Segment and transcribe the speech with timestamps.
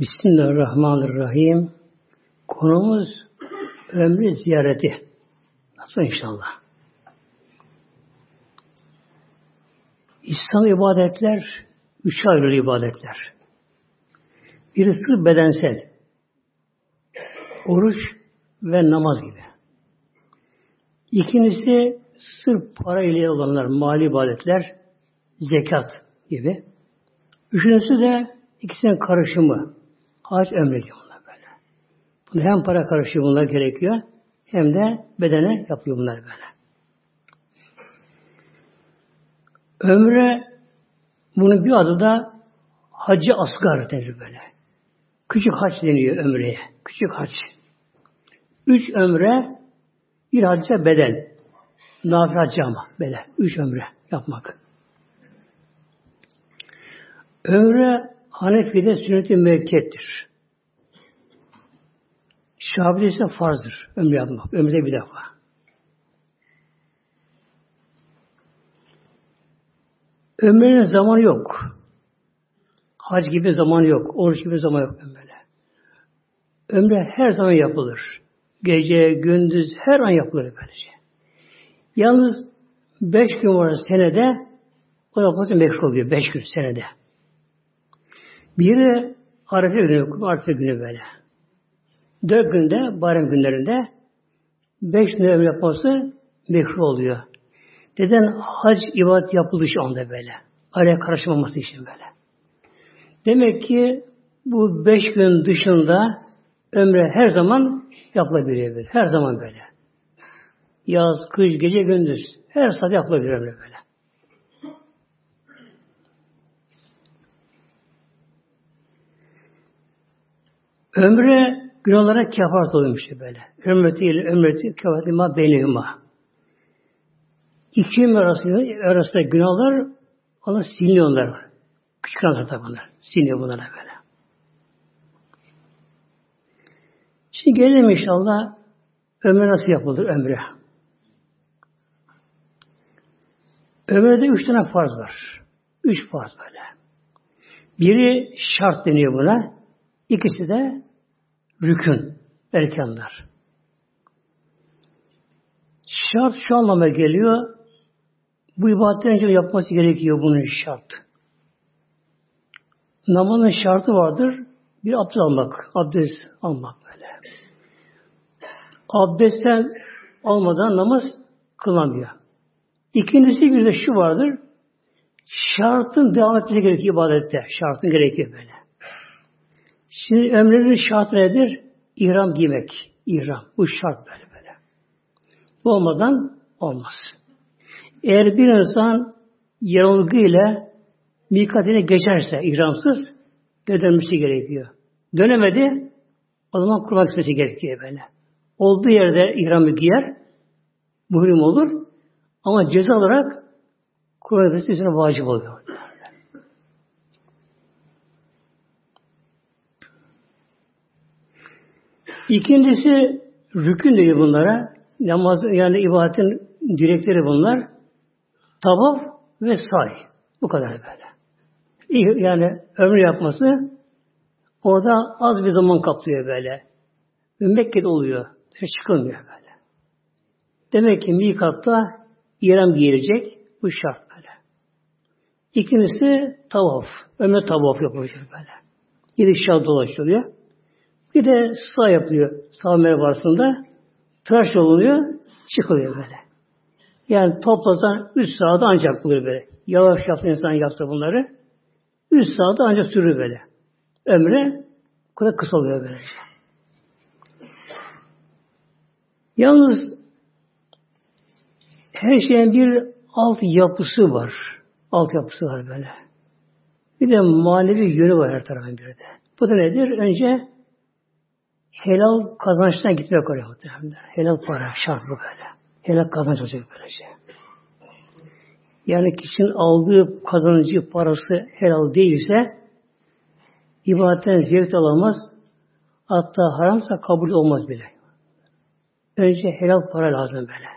[0.00, 1.70] Bismillahirrahmanirrahim.
[2.48, 3.08] Konumuz
[3.92, 5.08] ömrü ziyareti.
[5.78, 6.46] Nasıl inşallah?
[10.22, 11.44] İslam ibadetler
[12.04, 13.16] üç ayrı ibadetler.
[14.76, 15.90] Birisi bedensel.
[17.66, 17.96] Oruç
[18.62, 19.42] ve namaz gibi.
[21.12, 21.98] İkincisi
[22.44, 24.76] sırf para ile olanlar, mali ibadetler,
[25.38, 25.90] zekat
[26.30, 26.64] gibi.
[27.52, 29.83] Üçüncüsü de ikisinin karışımı.
[30.24, 31.46] Hac ömre gibi bunlar böyle.
[32.32, 34.02] Bunu hem para karışıyor bunlar gerekiyor
[34.44, 36.54] hem de bedene yapıyor bunlar böyle.
[39.80, 40.44] Ömre
[41.36, 42.32] bunun bir adı da
[42.90, 44.38] hacı asgar denir böyle.
[45.28, 46.58] Küçük haç deniyor ömreye.
[46.84, 47.30] Küçük haç.
[48.66, 49.58] Üç ömre
[50.32, 51.28] bir hacca beden.
[52.04, 53.24] Nafile hacca ama beden.
[53.38, 54.58] Üç ömre yapmak.
[57.44, 60.26] Ömre Hanefi'de sünnet-i müekkettir.
[62.58, 63.88] Şafi'de ise farzdır.
[63.96, 64.54] Ömre yapmak.
[64.54, 65.18] Ömrede bir defa.
[70.38, 71.76] Ömrünün zamanı yok.
[72.98, 74.10] Hac gibi zaman yok.
[74.14, 75.38] Oruç gibi zaman yok ömrüne.
[76.68, 78.00] Ömre her zaman yapılır.
[78.62, 80.88] Gece, gündüz, her an yapılır böylece.
[81.96, 82.48] Yalnız
[83.00, 84.48] beş gün var senede
[85.16, 86.10] o yapması meşhur oluyor.
[86.10, 86.84] Beş gün senede.
[88.58, 89.14] Biri
[89.48, 90.98] Arefe günü, Arefe günü böyle.
[92.28, 93.88] Dört günde, bayram günlerinde
[94.82, 95.88] beş ömür yapması
[96.48, 97.18] meşhur oluyor.
[97.98, 100.30] Neden hac ibadet yapıldığı şu anda böyle.
[100.72, 102.04] Araya karışmaması için böyle.
[103.26, 104.04] Demek ki
[104.46, 106.18] bu beş gün dışında
[106.72, 108.88] ömre her zaman yapılabiliyor böyle.
[108.90, 109.58] Her zaman böyle.
[110.86, 112.20] Yaz, kış, gece, gündüz.
[112.48, 113.83] Her saat yapılabilir ömre böyle.
[120.96, 123.38] Ömre günahlara kefaret oluyormuş böyle.
[123.64, 125.98] Ömreti ile ömreti kefaret ima beynihima.
[127.72, 129.86] İki ömür arasında, arasında günahlar
[130.46, 131.46] ona siliniyorlar.
[132.02, 132.90] Küçük günahlar tabi bunlar.
[133.00, 133.90] Siliniyor bunlara böyle.
[137.32, 138.56] Şimdi gelelim inşallah
[139.24, 140.38] ömre nasıl yapılır ömre.
[143.88, 145.42] Ömrede üç tane farz var.
[145.84, 146.60] Üç farz böyle.
[147.78, 149.54] Biri şart deniyor buna.
[150.08, 150.83] İkisi de
[151.64, 152.14] rükün,
[152.52, 153.24] erkanlar.
[155.86, 157.54] Şart şu anlama geliyor.
[158.56, 160.92] Bu ibadetten önce yapması gerekiyor bunun şart.
[163.08, 164.34] Namazın şartı vardır.
[164.84, 165.70] Bir abdest almak.
[165.74, 167.06] Abdest almak böyle.
[168.88, 169.72] Abdestten
[170.24, 171.02] almadan namaz
[171.56, 172.10] kılamıyor.
[172.94, 174.38] İkincisi bir de şu vardır.
[175.56, 177.46] Şartın devam etmesi gerekiyor ibadette.
[177.60, 178.53] Şartın gerekiyor böyle.
[179.94, 181.60] Şimdi ömrünün şartı nedir?
[181.96, 182.68] İhram giymek.
[183.06, 183.44] İhram.
[183.58, 184.50] Bu şart böyle böyle.
[185.64, 186.94] Bu olmadan olmaz.
[188.02, 189.14] Eğer bir insan
[189.60, 190.68] yanılgıyla
[191.30, 193.14] mikatine geçerse ihramsız
[193.68, 194.66] dönmesi gerekiyor.
[195.16, 195.92] Dönemedi
[196.52, 198.00] o zaman kurban kesmesi gerekiyor böyle.
[198.58, 200.16] Olduğu yerde ihramı giyer
[201.10, 201.86] muhrim olur
[202.44, 203.44] ama ceza olarak
[204.20, 205.60] kurban kesmesi üzerine vacip oluyor.
[212.28, 213.22] İkincisi
[213.56, 214.74] rükün dedi bunlara.
[215.00, 216.48] Namaz yani ibadetin
[216.78, 217.68] direkleri bunlar.
[218.62, 219.00] Tavaf
[219.42, 219.88] ve say.
[220.42, 221.04] Bu kadar böyle.
[222.20, 223.44] Yani ömür yapması
[224.62, 226.62] orada az bir zaman kaplıyor böyle.
[227.40, 228.26] Mekke'de oluyor.
[228.78, 229.50] Çıkılmıyor böyle.
[230.72, 231.80] Demek ki mikatta
[232.40, 233.38] İran giyilecek.
[233.62, 234.28] Bu şart böyle.
[235.54, 236.86] İkincisi tavaf.
[237.18, 238.50] Ömür tavaf yapılacak böyle.
[239.16, 240.22] Yedi şah dolaşılıyor.
[241.14, 242.32] Bir de sağ yapılıyor.
[242.62, 243.12] Sağ merhaba
[244.24, 245.14] tıraş olunuyor,
[245.56, 246.16] çıkılıyor böyle.
[247.08, 249.46] Yani toplasan üç saatte ancak bulur böyle.
[249.66, 251.28] Yavaş yaptı insan yaptı bunları.
[252.10, 253.40] Üç saatte ancak sürür böyle.
[254.06, 254.64] Ömre
[255.16, 255.98] kadar kısa oluyor böyle.
[259.36, 259.78] Yalnız
[261.92, 262.82] her şeyin bir
[263.14, 264.32] alt yapısı var.
[264.92, 265.88] Alt yapısı var böyle.
[267.00, 268.94] Bir de manevi yönü var her tarafın bir de.
[269.40, 269.98] Bu da nedir?
[269.98, 270.53] Önce
[271.82, 273.92] helal kazançtan gitmek oraya muhtemelen.
[273.92, 275.44] Helal para şart bu böyle.
[275.82, 277.04] Helal kazanç olacak böylece.
[278.86, 282.58] Yani kişinin aldığı kazancı parası helal değilse
[283.84, 285.14] ibadetten zevk alamaz.
[286.06, 287.84] Hatta haramsa kabul olmaz bile.
[289.16, 290.68] Önce helal para lazım böyle.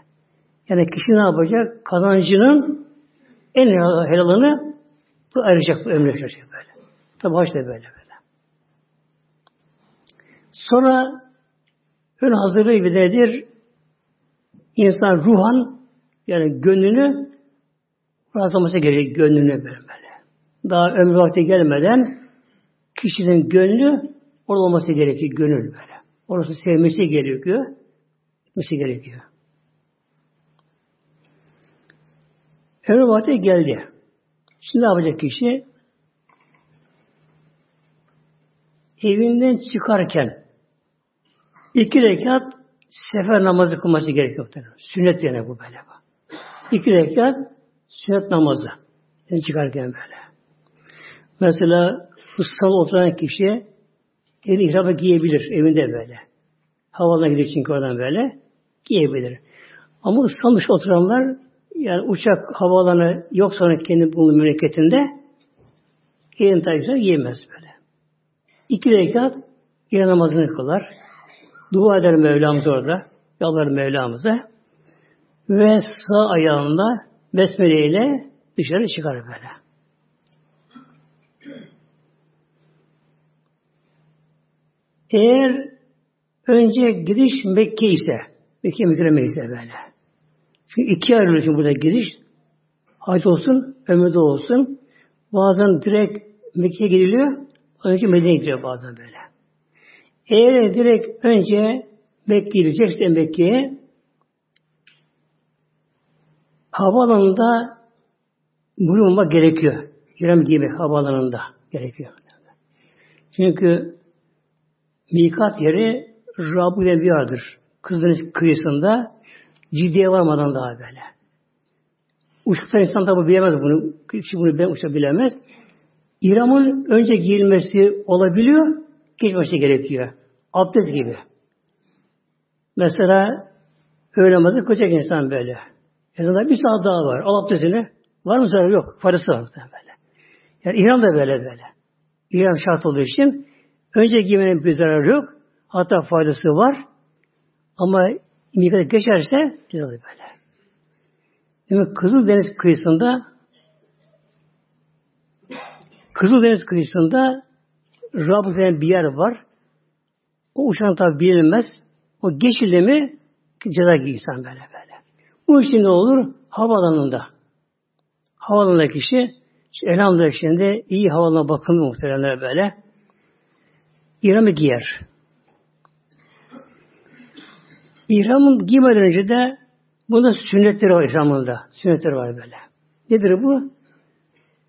[0.69, 1.85] Yani kişi ne yapacak?
[1.85, 2.87] Kazancının
[3.55, 3.67] en
[4.11, 4.75] helalını
[5.35, 6.71] bu arayacak, bu ömre böyle.
[7.19, 8.06] Tabi haç da böyle böyle.
[10.69, 11.21] Sonra
[12.21, 13.45] ön hazırlığı bir nedir?
[14.75, 15.79] İnsan ruhan
[16.27, 17.29] yani gönlünü
[18.35, 19.77] razılaması gerekiyor gönlünü böyle.
[20.69, 22.19] Daha ömrü vakti gelmeden
[23.01, 23.89] kişinin gönlü
[24.47, 25.97] orada olması gerekiyor gönül böyle.
[26.27, 27.65] Orası sevmesi gerekiyor.
[28.45, 29.21] Gitmesi gerekiyor.
[32.87, 33.89] Ömrü vakti geldi.
[34.61, 35.65] Şimdi ne yapacak kişi?
[39.03, 40.46] Evinden çıkarken
[41.81, 42.53] iki rekat
[43.11, 44.47] sefer namazı kılması gerekiyor.
[44.77, 45.77] Sünnet yani bu böyle.
[46.71, 47.35] İki rekat
[47.87, 48.69] sünnet namazı.
[49.29, 50.17] Yani çıkarken böyle.
[51.39, 52.09] Mesela
[52.39, 53.65] ıssal oturan kişi
[54.45, 56.15] evi ihrabı giyebilir evinde böyle.
[56.91, 58.39] Havalına gidiyor çünkü oradan böyle.
[58.85, 59.39] Giyebilir.
[60.03, 61.35] Ama ıslanmış oturanlar
[61.75, 65.07] yani uçak havaalanı yok sonra kendi bulunduğu memleketinde
[66.39, 67.67] yerin takipçiler yiyemez böyle.
[68.69, 69.35] İki rekat
[69.91, 71.06] yer namazını kılar.
[71.73, 73.05] Dua eder Mevlamız orada.
[73.41, 74.39] Yalvar Mevlamıza.
[75.49, 76.83] Ve sağ ayağında
[77.33, 79.47] besmele ile dışarı çıkar böyle.
[85.11, 85.69] Eğer
[86.47, 88.17] önce gidiş Mekke ise,
[88.63, 89.73] Mekke mükerreme ise böyle.
[90.67, 92.09] Çünkü iki ayrılıyor şimdi burada giriş.
[92.99, 94.79] Hac olsun, ömürde olsun.
[95.33, 97.37] Bazen direkt Mekke'ye gidiliyor,
[97.83, 99.26] önce Medine'ye gidiyor bazen böyle.
[100.29, 101.87] Eğer direkt önce
[102.27, 103.77] Mekke'ye gidecekse Mekke'ye
[106.71, 107.77] havaalanında
[108.77, 109.83] bulunmak gerekiyor.
[110.19, 111.41] İrem gibi havaalanında
[111.71, 112.11] gerekiyor.
[113.35, 113.95] Çünkü
[115.11, 116.07] mikat yeri
[116.39, 117.57] Rabu yerdir.
[117.81, 119.11] Kızdeniz kıyısında
[119.73, 120.99] ciddiye varmadan daha böyle.
[122.45, 123.93] Uçukta insan tabi bilemez bunu.
[124.11, 125.33] Kişi bunu ben uçak bilemez.
[126.21, 128.86] İramın önce giyilmesi olabiliyor,
[129.19, 130.13] geçmesi gerekiyor.
[130.53, 131.15] Abdest gibi.
[132.77, 133.47] Mesela
[134.17, 135.57] öğle namazı koyacak insan böyle.
[136.17, 137.21] Ezanda bir saat daha var.
[137.25, 137.89] Al abdestini.
[138.25, 138.69] Var mı zarar?
[138.69, 138.97] Yok.
[138.99, 139.91] Farısı var böyle.
[140.63, 141.63] Yani İran da böyle böyle.
[142.31, 143.47] İran şart olduğu için
[143.95, 145.29] önce giymenin bir zararı yok.
[145.67, 146.77] Hatta faydası var.
[147.77, 148.07] Ama
[148.55, 150.27] mikat geçerse cezalı böyle.
[151.69, 153.25] Demek Kızıldeniz kıyısında
[156.13, 157.46] Kızıldeniz kıyısında
[158.15, 159.37] Rabı denen bir yer var.
[160.55, 161.65] O uçan tabi bilinmez.
[162.21, 163.17] O geçildi mi
[163.63, 164.93] ceza insan böyle böyle.
[165.47, 166.33] Bu için ne olur?
[166.49, 167.27] Havalanında.
[168.35, 169.31] Havalanında kişi
[169.73, 172.75] işte elhamdülillah şimdi iyi havalana bakımlı muhteremler böyle.
[174.21, 174.99] İramı giyer.
[178.09, 179.57] İhramın giymeden önce de
[180.09, 181.67] bunda sünnetleri var ihramında.
[181.71, 182.55] Sünnetleri var böyle.
[183.09, 183.71] Nedir bu?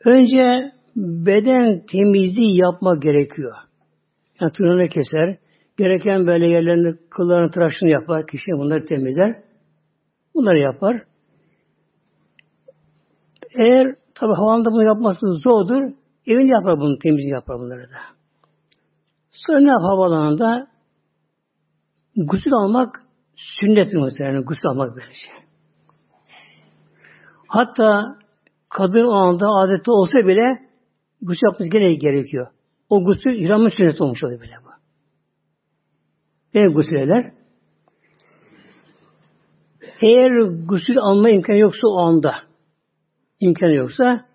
[0.04, 3.56] Önce beden temizliği yapma gerekiyor.
[4.40, 5.38] Yani tırnağını keser.
[5.76, 8.26] Gereken böyle yerlerini, kıllarını, tıraşını yapar.
[8.26, 9.42] Kişi bunları temizler.
[10.34, 11.02] Bunları yapar.
[13.54, 15.82] Eğer tabi havanda bunu yapması zordur,
[16.26, 17.98] evinde yapar bunu, temizliği yapar bunları da.
[19.30, 20.68] Sonra ne yapar havalanında?
[22.16, 23.02] Gusül almak
[23.36, 25.30] sünnet muhtemelen gusül almak böylece.
[27.48, 28.16] Hatta
[28.68, 30.67] kadın o anda adette olsa bile
[31.22, 32.46] gusül yapması gene gerekiyor.
[32.88, 34.68] O gusül ihramın sünnet olmuş oluyor böyle bu.
[36.54, 37.32] Ne gusül eder?
[40.02, 40.30] Eğer
[40.68, 42.34] gusül alma imkanı yoksa o anda
[43.40, 44.26] imkanı yoksa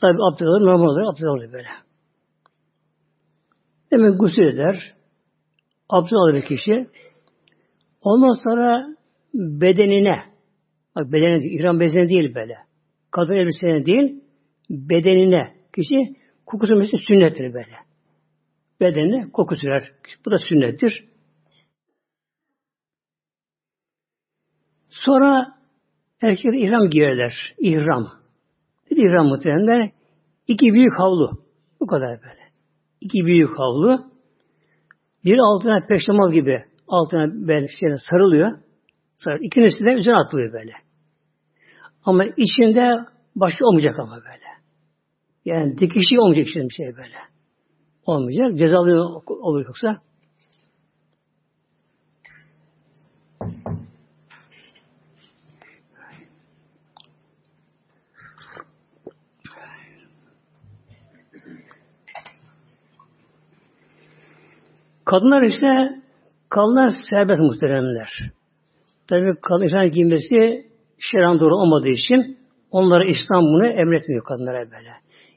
[0.00, 1.68] tabi abdest alır, normal olarak abdest alır böyle.
[3.92, 4.94] Demek gusül eder.
[5.88, 6.86] Abdest alır kişi.
[8.00, 8.96] Ondan sonra
[9.34, 10.24] bedenine
[10.96, 12.56] bak bedenine ihram bezine değil böyle.
[13.10, 14.24] Kadın elbisene değil
[14.70, 17.76] bedenine kişi koku sürmesi sünnettir böyle.
[18.80, 19.92] Bedenine koku sürer.
[20.26, 21.04] Bu da sünnettir.
[24.90, 25.58] Sonra
[26.22, 27.54] erkekler ihram giyerler.
[27.58, 28.08] İhram.
[28.90, 29.92] Bir ihram muhtemelen
[30.48, 31.30] iki büyük havlu.
[31.80, 32.48] Bu kadar böyle.
[33.00, 34.10] İki büyük havlu.
[35.24, 38.58] Bir altına peştemal gibi altına böyle şeyine sarılıyor.
[39.14, 39.44] Sarılıyor.
[39.44, 40.72] İkincisi de üzerine atılıyor böyle.
[42.04, 42.88] Ama içinde
[43.36, 44.47] başka olmayacak ama böyle.
[45.44, 47.18] Yani dikişi olmayacak işte bir şey böyle.
[48.06, 48.58] Olmayacak.
[48.58, 50.00] Cezalı olur yoksa.
[65.04, 65.98] Kadınlar işte
[66.50, 68.08] Kadınlar serbest muhteremler.
[69.08, 70.66] Tabi kadın insan giymesi
[70.98, 72.38] şeran doğru olmadığı için
[72.70, 74.90] onlara İslam bunu emretmiyor kadınlara böyle.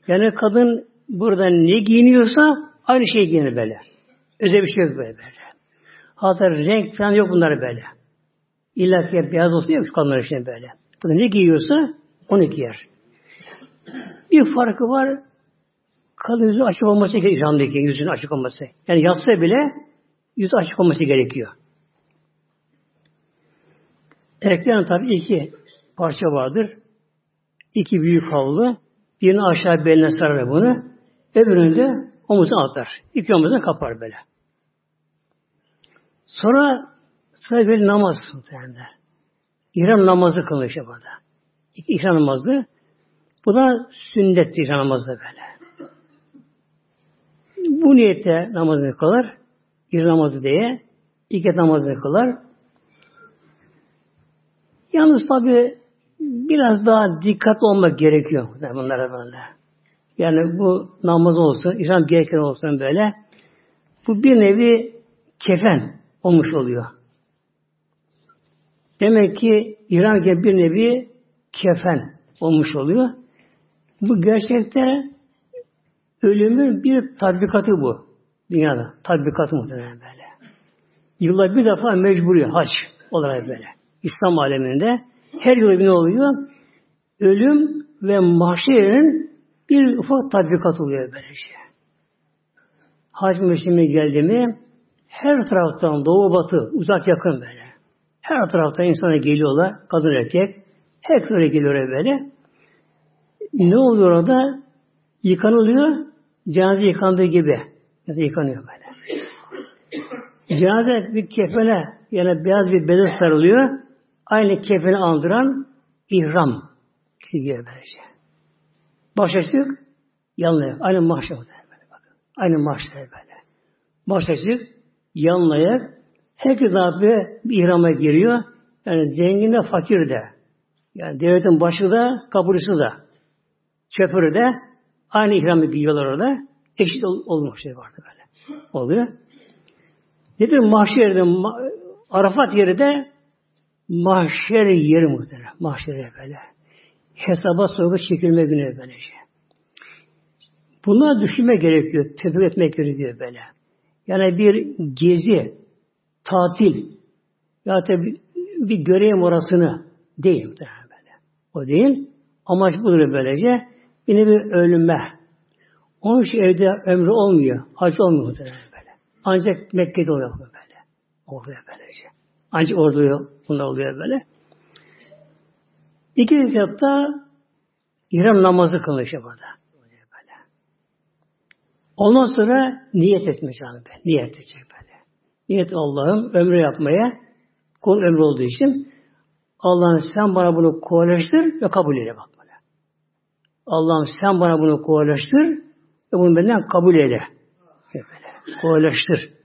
[0.08, 2.42] Yani kadın burada ne giyiniyorsa
[2.86, 3.80] aynı şey giyinir böyle.
[4.40, 5.18] Özel bir şey yok böyle.
[5.18, 5.42] böyle.
[6.16, 7.84] Hatta renk falan yok bunlar böyle.
[8.76, 10.68] İlla ki beyaz olsun yok kadınlar için böyle.
[11.04, 11.90] Bu ne giyiyorsa
[12.30, 12.88] onu giyer.
[14.32, 15.20] Bir farkı var.
[16.16, 17.38] Kadın yüzü açık olması gerekiyor.
[17.38, 18.66] İhramdaki yüzünün açık olması.
[18.88, 19.58] Yani yatsa bile
[20.38, 21.52] yüzü açık olması gerekiyor.
[24.42, 25.52] Erkeklerin tabi iki
[25.98, 26.78] parça vardır.
[27.76, 28.78] İki büyük havlu.
[29.22, 30.84] Birini aşağı beline sarar bunu.
[31.36, 32.88] Öbürünü de omuzuna atar.
[33.14, 34.16] İki omuzuna kapar böyle.
[36.26, 36.90] Sonra
[37.36, 38.88] sıra bir namaz muhtemelen.
[39.74, 41.10] İhram namazı kılıyor işte burada.
[41.76, 42.66] İhram namazı.
[43.46, 45.42] Bu da sünnet ihram namazı böyle.
[47.82, 49.38] Bu niyette namazını kılar.
[49.92, 50.82] İhram namazı diye.
[51.30, 52.38] İki namazını kılar.
[54.94, 55.81] Yalnız tabi
[56.22, 59.38] biraz daha dikkatli olmak gerekiyor bunlara böyle.
[60.18, 63.12] Yani bu namaz olsun, İslam gereken olsun böyle.
[64.08, 64.96] Bu bir nevi
[65.40, 66.86] kefen olmuş oluyor.
[69.00, 71.10] Demek ki İran bir nevi
[71.52, 73.10] kefen olmuş oluyor.
[74.02, 74.82] Bu gerçekte
[76.22, 78.06] ölümün bir tatbikatı bu.
[78.52, 78.94] Dünyada.
[79.04, 80.26] Tatbikatı muhtemelen böyle.
[81.20, 82.68] Yılda bir defa mecburi haç
[83.12, 83.66] olarak böyle.
[84.04, 86.34] İslam aleminde her yıl ne oluyor?
[87.20, 89.32] Ölüm ve mahşerin
[89.70, 91.62] bir ufak tatbikat oluyor böylece.
[93.12, 94.60] Hac mevsimi geldi mi
[95.08, 97.62] her taraftan doğu batı uzak yakın böyle.
[98.22, 99.74] Her taraftan insana geliyorlar.
[99.90, 100.56] Kadın erkek.
[101.02, 102.20] Herkes öyle geliyor böyle.
[103.54, 104.60] Ne oluyor orada?
[105.24, 106.06] Yıkanılıyor.
[106.50, 107.60] Cenaze yıkandığı gibi.
[108.06, 108.82] Cenaze yıkanıyor böyle.
[110.60, 113.70] Cenaze bir kefene yani beyaz bir beze sarılıyor.
[114.32, 115.68] Aynı kefeni andıran
[116.10, 116.70] ihram
[117.32, 117.98] giyiyor böylece.
[119.18, 119.84] Baş açık,
[120.38, 120.78] yanlıyor.
[120.82, 121.52] Aynı mahşer böyle.
[122.38, 123.36] Aynı mahşer böyle.
[124.08, 124.68] Baş açık,
[125.16, 125.82] yanlayak.
[126.36, 127.10] Herkes abi
[127.46, 128.44] bir ihrama giriyor.
[128.86, 130.22] Yani zengin de fakir de.
[130.96, 132.94] Yani devletin başı da kaburisi da.
[133.90, 134.54] Şoförü de
[135.10, 136.38] aynı ihramı giyiyorlar orada.
[136.78, 138.22] Eşit ol, olmuş şey vardı böyle.
[138.74, 139.08] Oluyor.
[140.40, 141.24] Nedir mahşerde
[142.10, 143.11] Arafat yeri de
[143.92, 145.54] mahşer yeri muhtemelen.
[145.60, 146.36] Mahşer böyle.
[147.14, 149.14] Hesaba sorgu çekilme günü böylece.
[150.86, 152.06] Bunlar düşünme gerekiyor.
[152.18, 153.40] Tefekkür etmek gerekiyor böyle.
[154.08, 155.54] Yani bir gezi,
[156.24, 156.86] tatil
[157.66, 158.18] ya da bir,
[158.70, 159.86] bir göreyim orasını
[160.18, 161.12] değil muhtemelen böyle.
[161.54, 162.10] O değil.
[162.46, 163.68] Amaç budur böylece.
[164.08, 165.20] Yine bir ölüme.
[166.02, 167.66] Onun için evde ömrü olmuyor.
[167.74, 168.92] Hac olmuyor muhtemelen böyle.
[169.24, 170.80] Ancak Mekke'de oluyor böyle.
[171.28, 172.21] Oluyor böylece.
[172.52, 173.28] Ancak orada oluyor.
[173.50, 174.26] Bunlar oluyor böyle.
[176.16, 177.08] İki rekatta
[178.12, 179.62] İram namazı kılıyor işte burada.
[181.98, 183.90] Ondan sonra niyet etmiş abi.
[184.06, 184.92] Niyet edecek böyle.
[185.50, 187.14] Niyet Allah'ım ömrü yapmaya
[187.82, 188.94] kul ömrü olduğu için
[189.60, 192.52] Allah'ım sen bana bunu kolaylaştır ve kabul eyle bak böyle.
[193.66, 195.48] Allah'ım sen bana bunu kolaylaştır
[196.14, 197.22] ve bunu benden kabul eyle.
[197.94, 198.60] Böyle.
[198.62, 199.41] Kolaylaştır.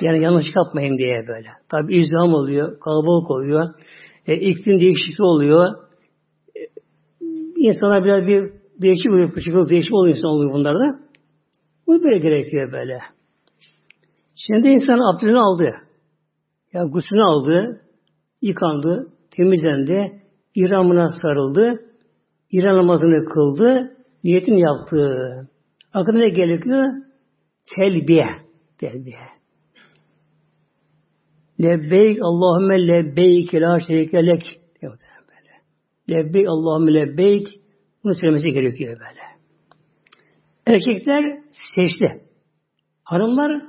[0.00, 1.48] Yani yanlış yapmayayım diye böyle.
[1.68, 3.74] Tabi izdiham oluyor, kalabalık oluyor.
[4.26, 5.74] E, iklim değişikliği oluyor.
[6.56, 6.60] E,
[7.56, 8.50] insana biraz bir
[8.82, 10.98] değişik oluyor, psikolojik değişik oluyor insan oluyor bunlarda.
[11.86, 12.98] Bu böyle gerekiyor böyle.
[14.36, 15.74] Şimdi insan abdestini aldı.
[16.72, 17.80] Ya gusülünü aldı,
[18.42, 20.22] yıkandı, temizlendi,
[20.54, 21.80] İramına sarıldı,
[22.50, 24.98] İran namazını kıldı, niyetini yaptı.
[25.94, 26.84] Aklına ne gerekiyor?
[27.76, 28.26] Telbiye.
[28.78, 29.37] Telbiye.
[31.60, 34.60] Lebbeyk Allahümme lebbeyk la şerike lek.
[36.10, 37.48] Lebbeyk Allahümme lebbeyk.
[38.04, 39.20] Bunu söylemesi gerekiyor böyle.
[40.66, 41.42] Erkekler
[41.74, 42.10] sesli.
[43.04, 43.62] Hanımlar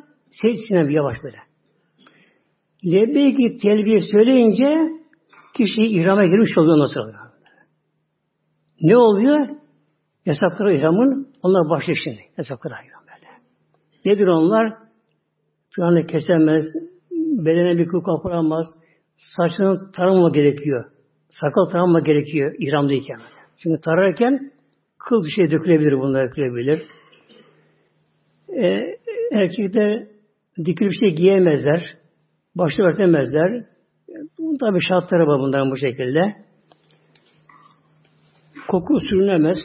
[0.71, 1.37] bir yavaş böyle.
[2.85, 4.99] Lebbeyki telbiye söyleyince
[5.57, 7.19] kişi ihrama girmiş oluyor nasıl oluyor?
[8.81, 9.47] Ne oluyor?
[10.25, 12.21] Yasakları ihramın onlar başlıyor şimdi.
[12.37, 13.27] Yasakları ihram böyle.
[14.05, 14.73] Nedir onlar?
[15.75, 16.65] Tırnağını kesemez,
[17.45, 18.65] bedene bir kıl kaparamaz.
[19.17, 20.85] Saçını tarama gerekiyor.
[21.29, 23.17] Sakal tarama gerekiyor ihramdayken.
[23.57, 24.51] Çünkü tararken
[24.97, 26.81] kıl bir şey dökülebilir, bunlar dökülebilir.
[28.49, 28.97] Ee,
[29.31, 30.07] erkekler
[30.65, 31.97] dikili bir şey giyemezler.
[32.55, 33.65] Başta örtemezler.
[34.39, 36.19] Bunun tabi şartları var bunların bu şekilde.
[38.67, 39.57] Koku sürünemez.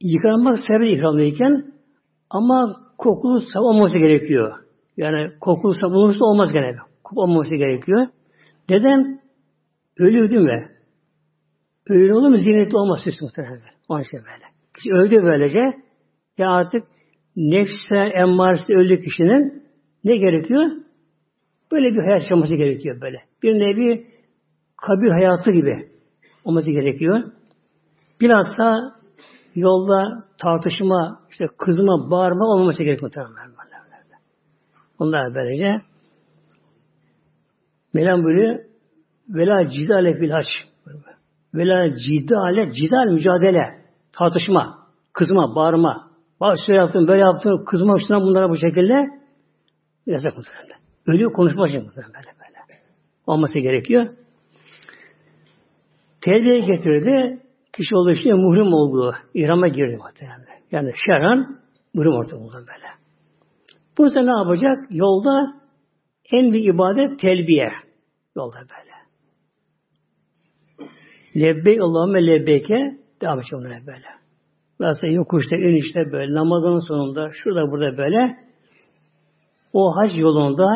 [0.00, 1.72] Yıkanmak serbest ihramdayken
[2.30, 4.58] ama kokulu savunması gerekiyor.
[4.96, 6.76] Yani kokulu sabun olursa olmaz gene.
[7.04, 8.06] Koku olmaması gerekiyor.
[8.68, 9.20] Neden?
[9.98, 10.68] Ölü değil mi?
[11.88, 13.60] Ölü olur mu zinetli olmaz süs muhtemelen.
[13.88, 14.44] Onun için böyle.
[14.74, 15.58] Kişi öldü böylece
[16.38, 16.82] ya artık
[17.36, 19.62] nefse emmaresi öldü kişinin
[20.04, 20.70] ne gerekiyor?
[21.72, 23.16] Böyle bir hayat yaşaması gerekiyor böyle.
[23.42, 24.06] Bir nevi
[24.76, 25.88] kabir hayatı gibi
[26.44, 27.22] olması gerekiyor.
[28.20, 28.76] Bilhassa
[29.54, 33.61] yolda tartışma, işte kızma, bağırma olmaması gerekiyor muhtemelen.
[35.02, 35.80] Onlar böylece
[37.94, 38.58] Mevlam buyuruyor
[39.28, 40.46] Vela cidale fil haç.
[41.54, 43.82] Vela cidale, cidal mücadele.
[44.12, 44.78] Tartışma,
[45.12, 46.10] kızma, bağırma.
[46.40, 48.94] Bak şöyle yaptın, böyle yaptın, kızma şuna bunlara bu şekilde
[50.06, 50.78] yasak muhtemelen.
[51.06, 52.80] Ölüyor konuşma için muhtemelen böyle böyle.
[53.26, 54.06] Olması gerekiyor.
[56.20, 57.40] Terbiye getirdi.
[57.72, 60.46] Kişi olduğu için muhrim olduğu, İhrama girdi muhtemelen.
[60.72, 61.58] Yani şerhan
[61.94, 63.01] muhrim orta oldu böyle.
[63.98, 64.78] Bu sefer ne yapacak?
[64.90, 65.62] Yolda
[66.32, 67.72] en büyük ibadet telbiye.
[68.36, 68.92] Yolda böyle.
[71.36, 74.06] Lebbeyk Allahümme lebbeyke devam edecek onlara böyle.
[74.80, 78.36] Nasıl yokuşta, inişte böyle, namazın sonunda, şurada burada böyle.
[79.72, 80.68] O hac yolunda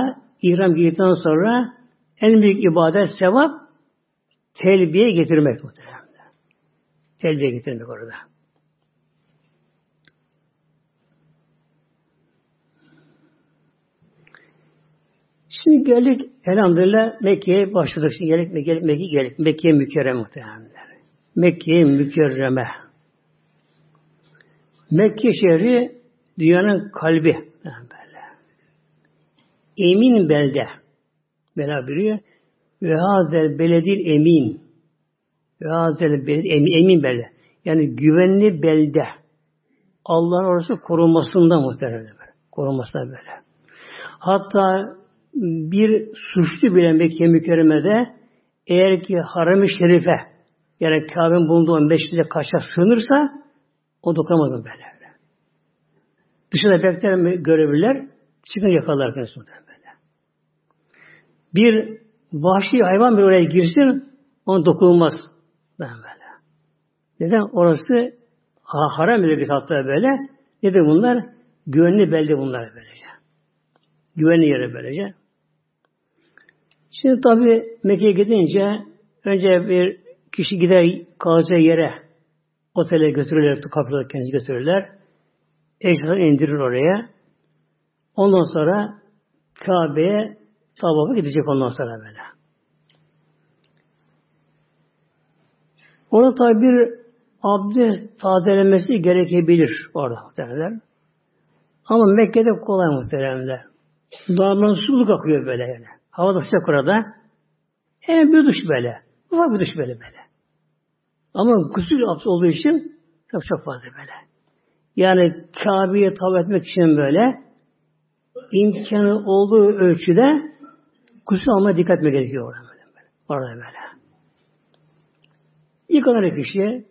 [0.42, 1.72] ihram giydikten sonra
[2.20, 3.50] en büyük ibadet, sevap
[4.54, 5.96] telbiye getirmek muhtemelen.
[7.22, 8.35] Telbiye getirmek orada.
[15.64, 18.12] Şimdi geldik elhamdülillah Mekke'ye başladık.
[18.18, 19.38] Şimdi geldik Mekke'ye Mekke geldik.
[19.38, 20.68] Mekke'ye mükerreme muhtemelen.
[21.36, 22.64] Mekke'ye mükerreme.
[24.90, 25.92] Mekke şehri
[26.38, 27.36] dünyanın kalbi.
[27.64, 28.20] Böyle.
[29.76, 30.66] Emin belde.
[31.56, 32.18] Bela buyuruyor.
[32.82, 34.60] Ve hazel beledil emin.
[35.62, 37.30] Ve hazel beledil emin, emin belde.
[37.64, 39.04] Yani güvenli belde.
[40.04, 42.16] Allah'ın orası korunmasında muhtemelen.
[42.52, 43.42] Korunmasında böyle.
[44.18, 44.96] Hatta
[45.70, 48.02] bir suçlu bile Mekke mükerremede
[48.66, 50.16] eğer ki haram-ı şerife
[50.80, 53.32] yani Kabe'nin bulunduğu meşride kaçta sığınırsa
[54.02, 54.96] o dokunamaz böyle.
[56.52, 58.06] Dışında bekler görebilirler,
[58.54, 59.88] çıkın yakalar kendisi böyle.
[61.54, 62.00] Bir
[62.32, 64.12] vahşi hayvan bir oraya girsin,
[64.46, 65.12] ona dokunulmaz.
[65.80, 66.26] Ben böyle.
[67.20, 67.48] Neden?
[67.52, 68.14] Orası
[68.62, 70.08] haram bir hatta böyle.
[70.62, 71.24] Ne de bunlar?
[71.66, 73.06] Güvenli belde bunlar böylece.
[74.16, 75.14] Güvenli yere böylece.
[77.02, 78.84] Şimdi tabi Mekke'ye gidince
[79.24, 80.00] önce bir
[80.32, 80.84] kişi gider
[81.18, 81.92] kalacağı yere
[82.74, 84.88] otele götürürler, kapıda kendisi götürürler.
[85.80, 87.10] Eşyalarını indirir oraya.
[88.16, 88.98] Ondan sonra
[89.54, 90.36] Kabe'ye
[90.80, 92.20] tavafa gidecek ondan sonra böyle.
[96.10, 96.98] Ona tabi bir
[97.42, 100.80] abdest tazelemesi gerekebilir orada muhtemelen.
[101.86, 103.60] Ama Mekke'de kolay muhtemelen.
[104.28, 105.95] Dağından suluk akıyor böyle yani.
[106.16, 107.06] Hava da sıcak orada.
[108.00, 109.02] Hemen bir duş böyle.
[109.30, 110.20] Ufak bir duş böyle böyle.
[111.34, 112.98] Ama gusül abdest olduğu için
[113.32, 114.12] tabii çok fazla böyle.
[114.96, 117.42] Yani Kabe'ye tavaf etmek için böyle
[118.52, 120.52] imkanı olduğu ölçüde
[121.26, 123.08] gusül almaya dikkat etmek gerekiyor orada böyle.
[123.28, 124.00] Orada böyle.
[125.88, 126.86] Yıkanan kişi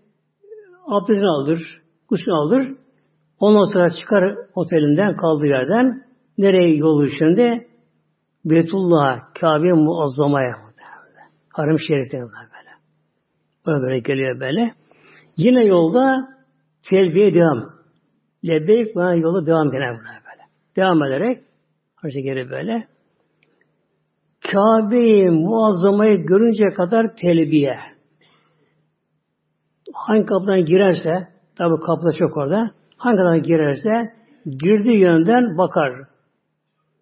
[0.88, 2.75] abdestini alır, gusül alır.
[3.39, 6.03] Ondan sonra çıkar otelinden, kaldığı yerden
[6.38, 7.67] nereye yol üstünde
[8.45, 10.65] Beytullah, Kabe muazzamaya
[11.49, 12.71] Haram şerifte böyle.
[13.65, 14.71] Buna böyle geliyor böyle.
[15.38, 16.29] Yine yolda
[16.89, 17.75] telbiye devam.
[18.45, 20.43] Lebbeyk bana yolda devam gene böyle.
[20.75, 21.43] Devam ederek
[21.95, 22.88] harca geri böyle.
[24.51, 27.79] Kabe'yi muazzamayı görünce kadar telbiye.
[29.93, 31.27] Hangi kapıdan girerse,
[31.58, 34.13] tabi kapıda çok orada, hangi kapıdan girerse
[34.45, 36.08] girdiği yönden bakar.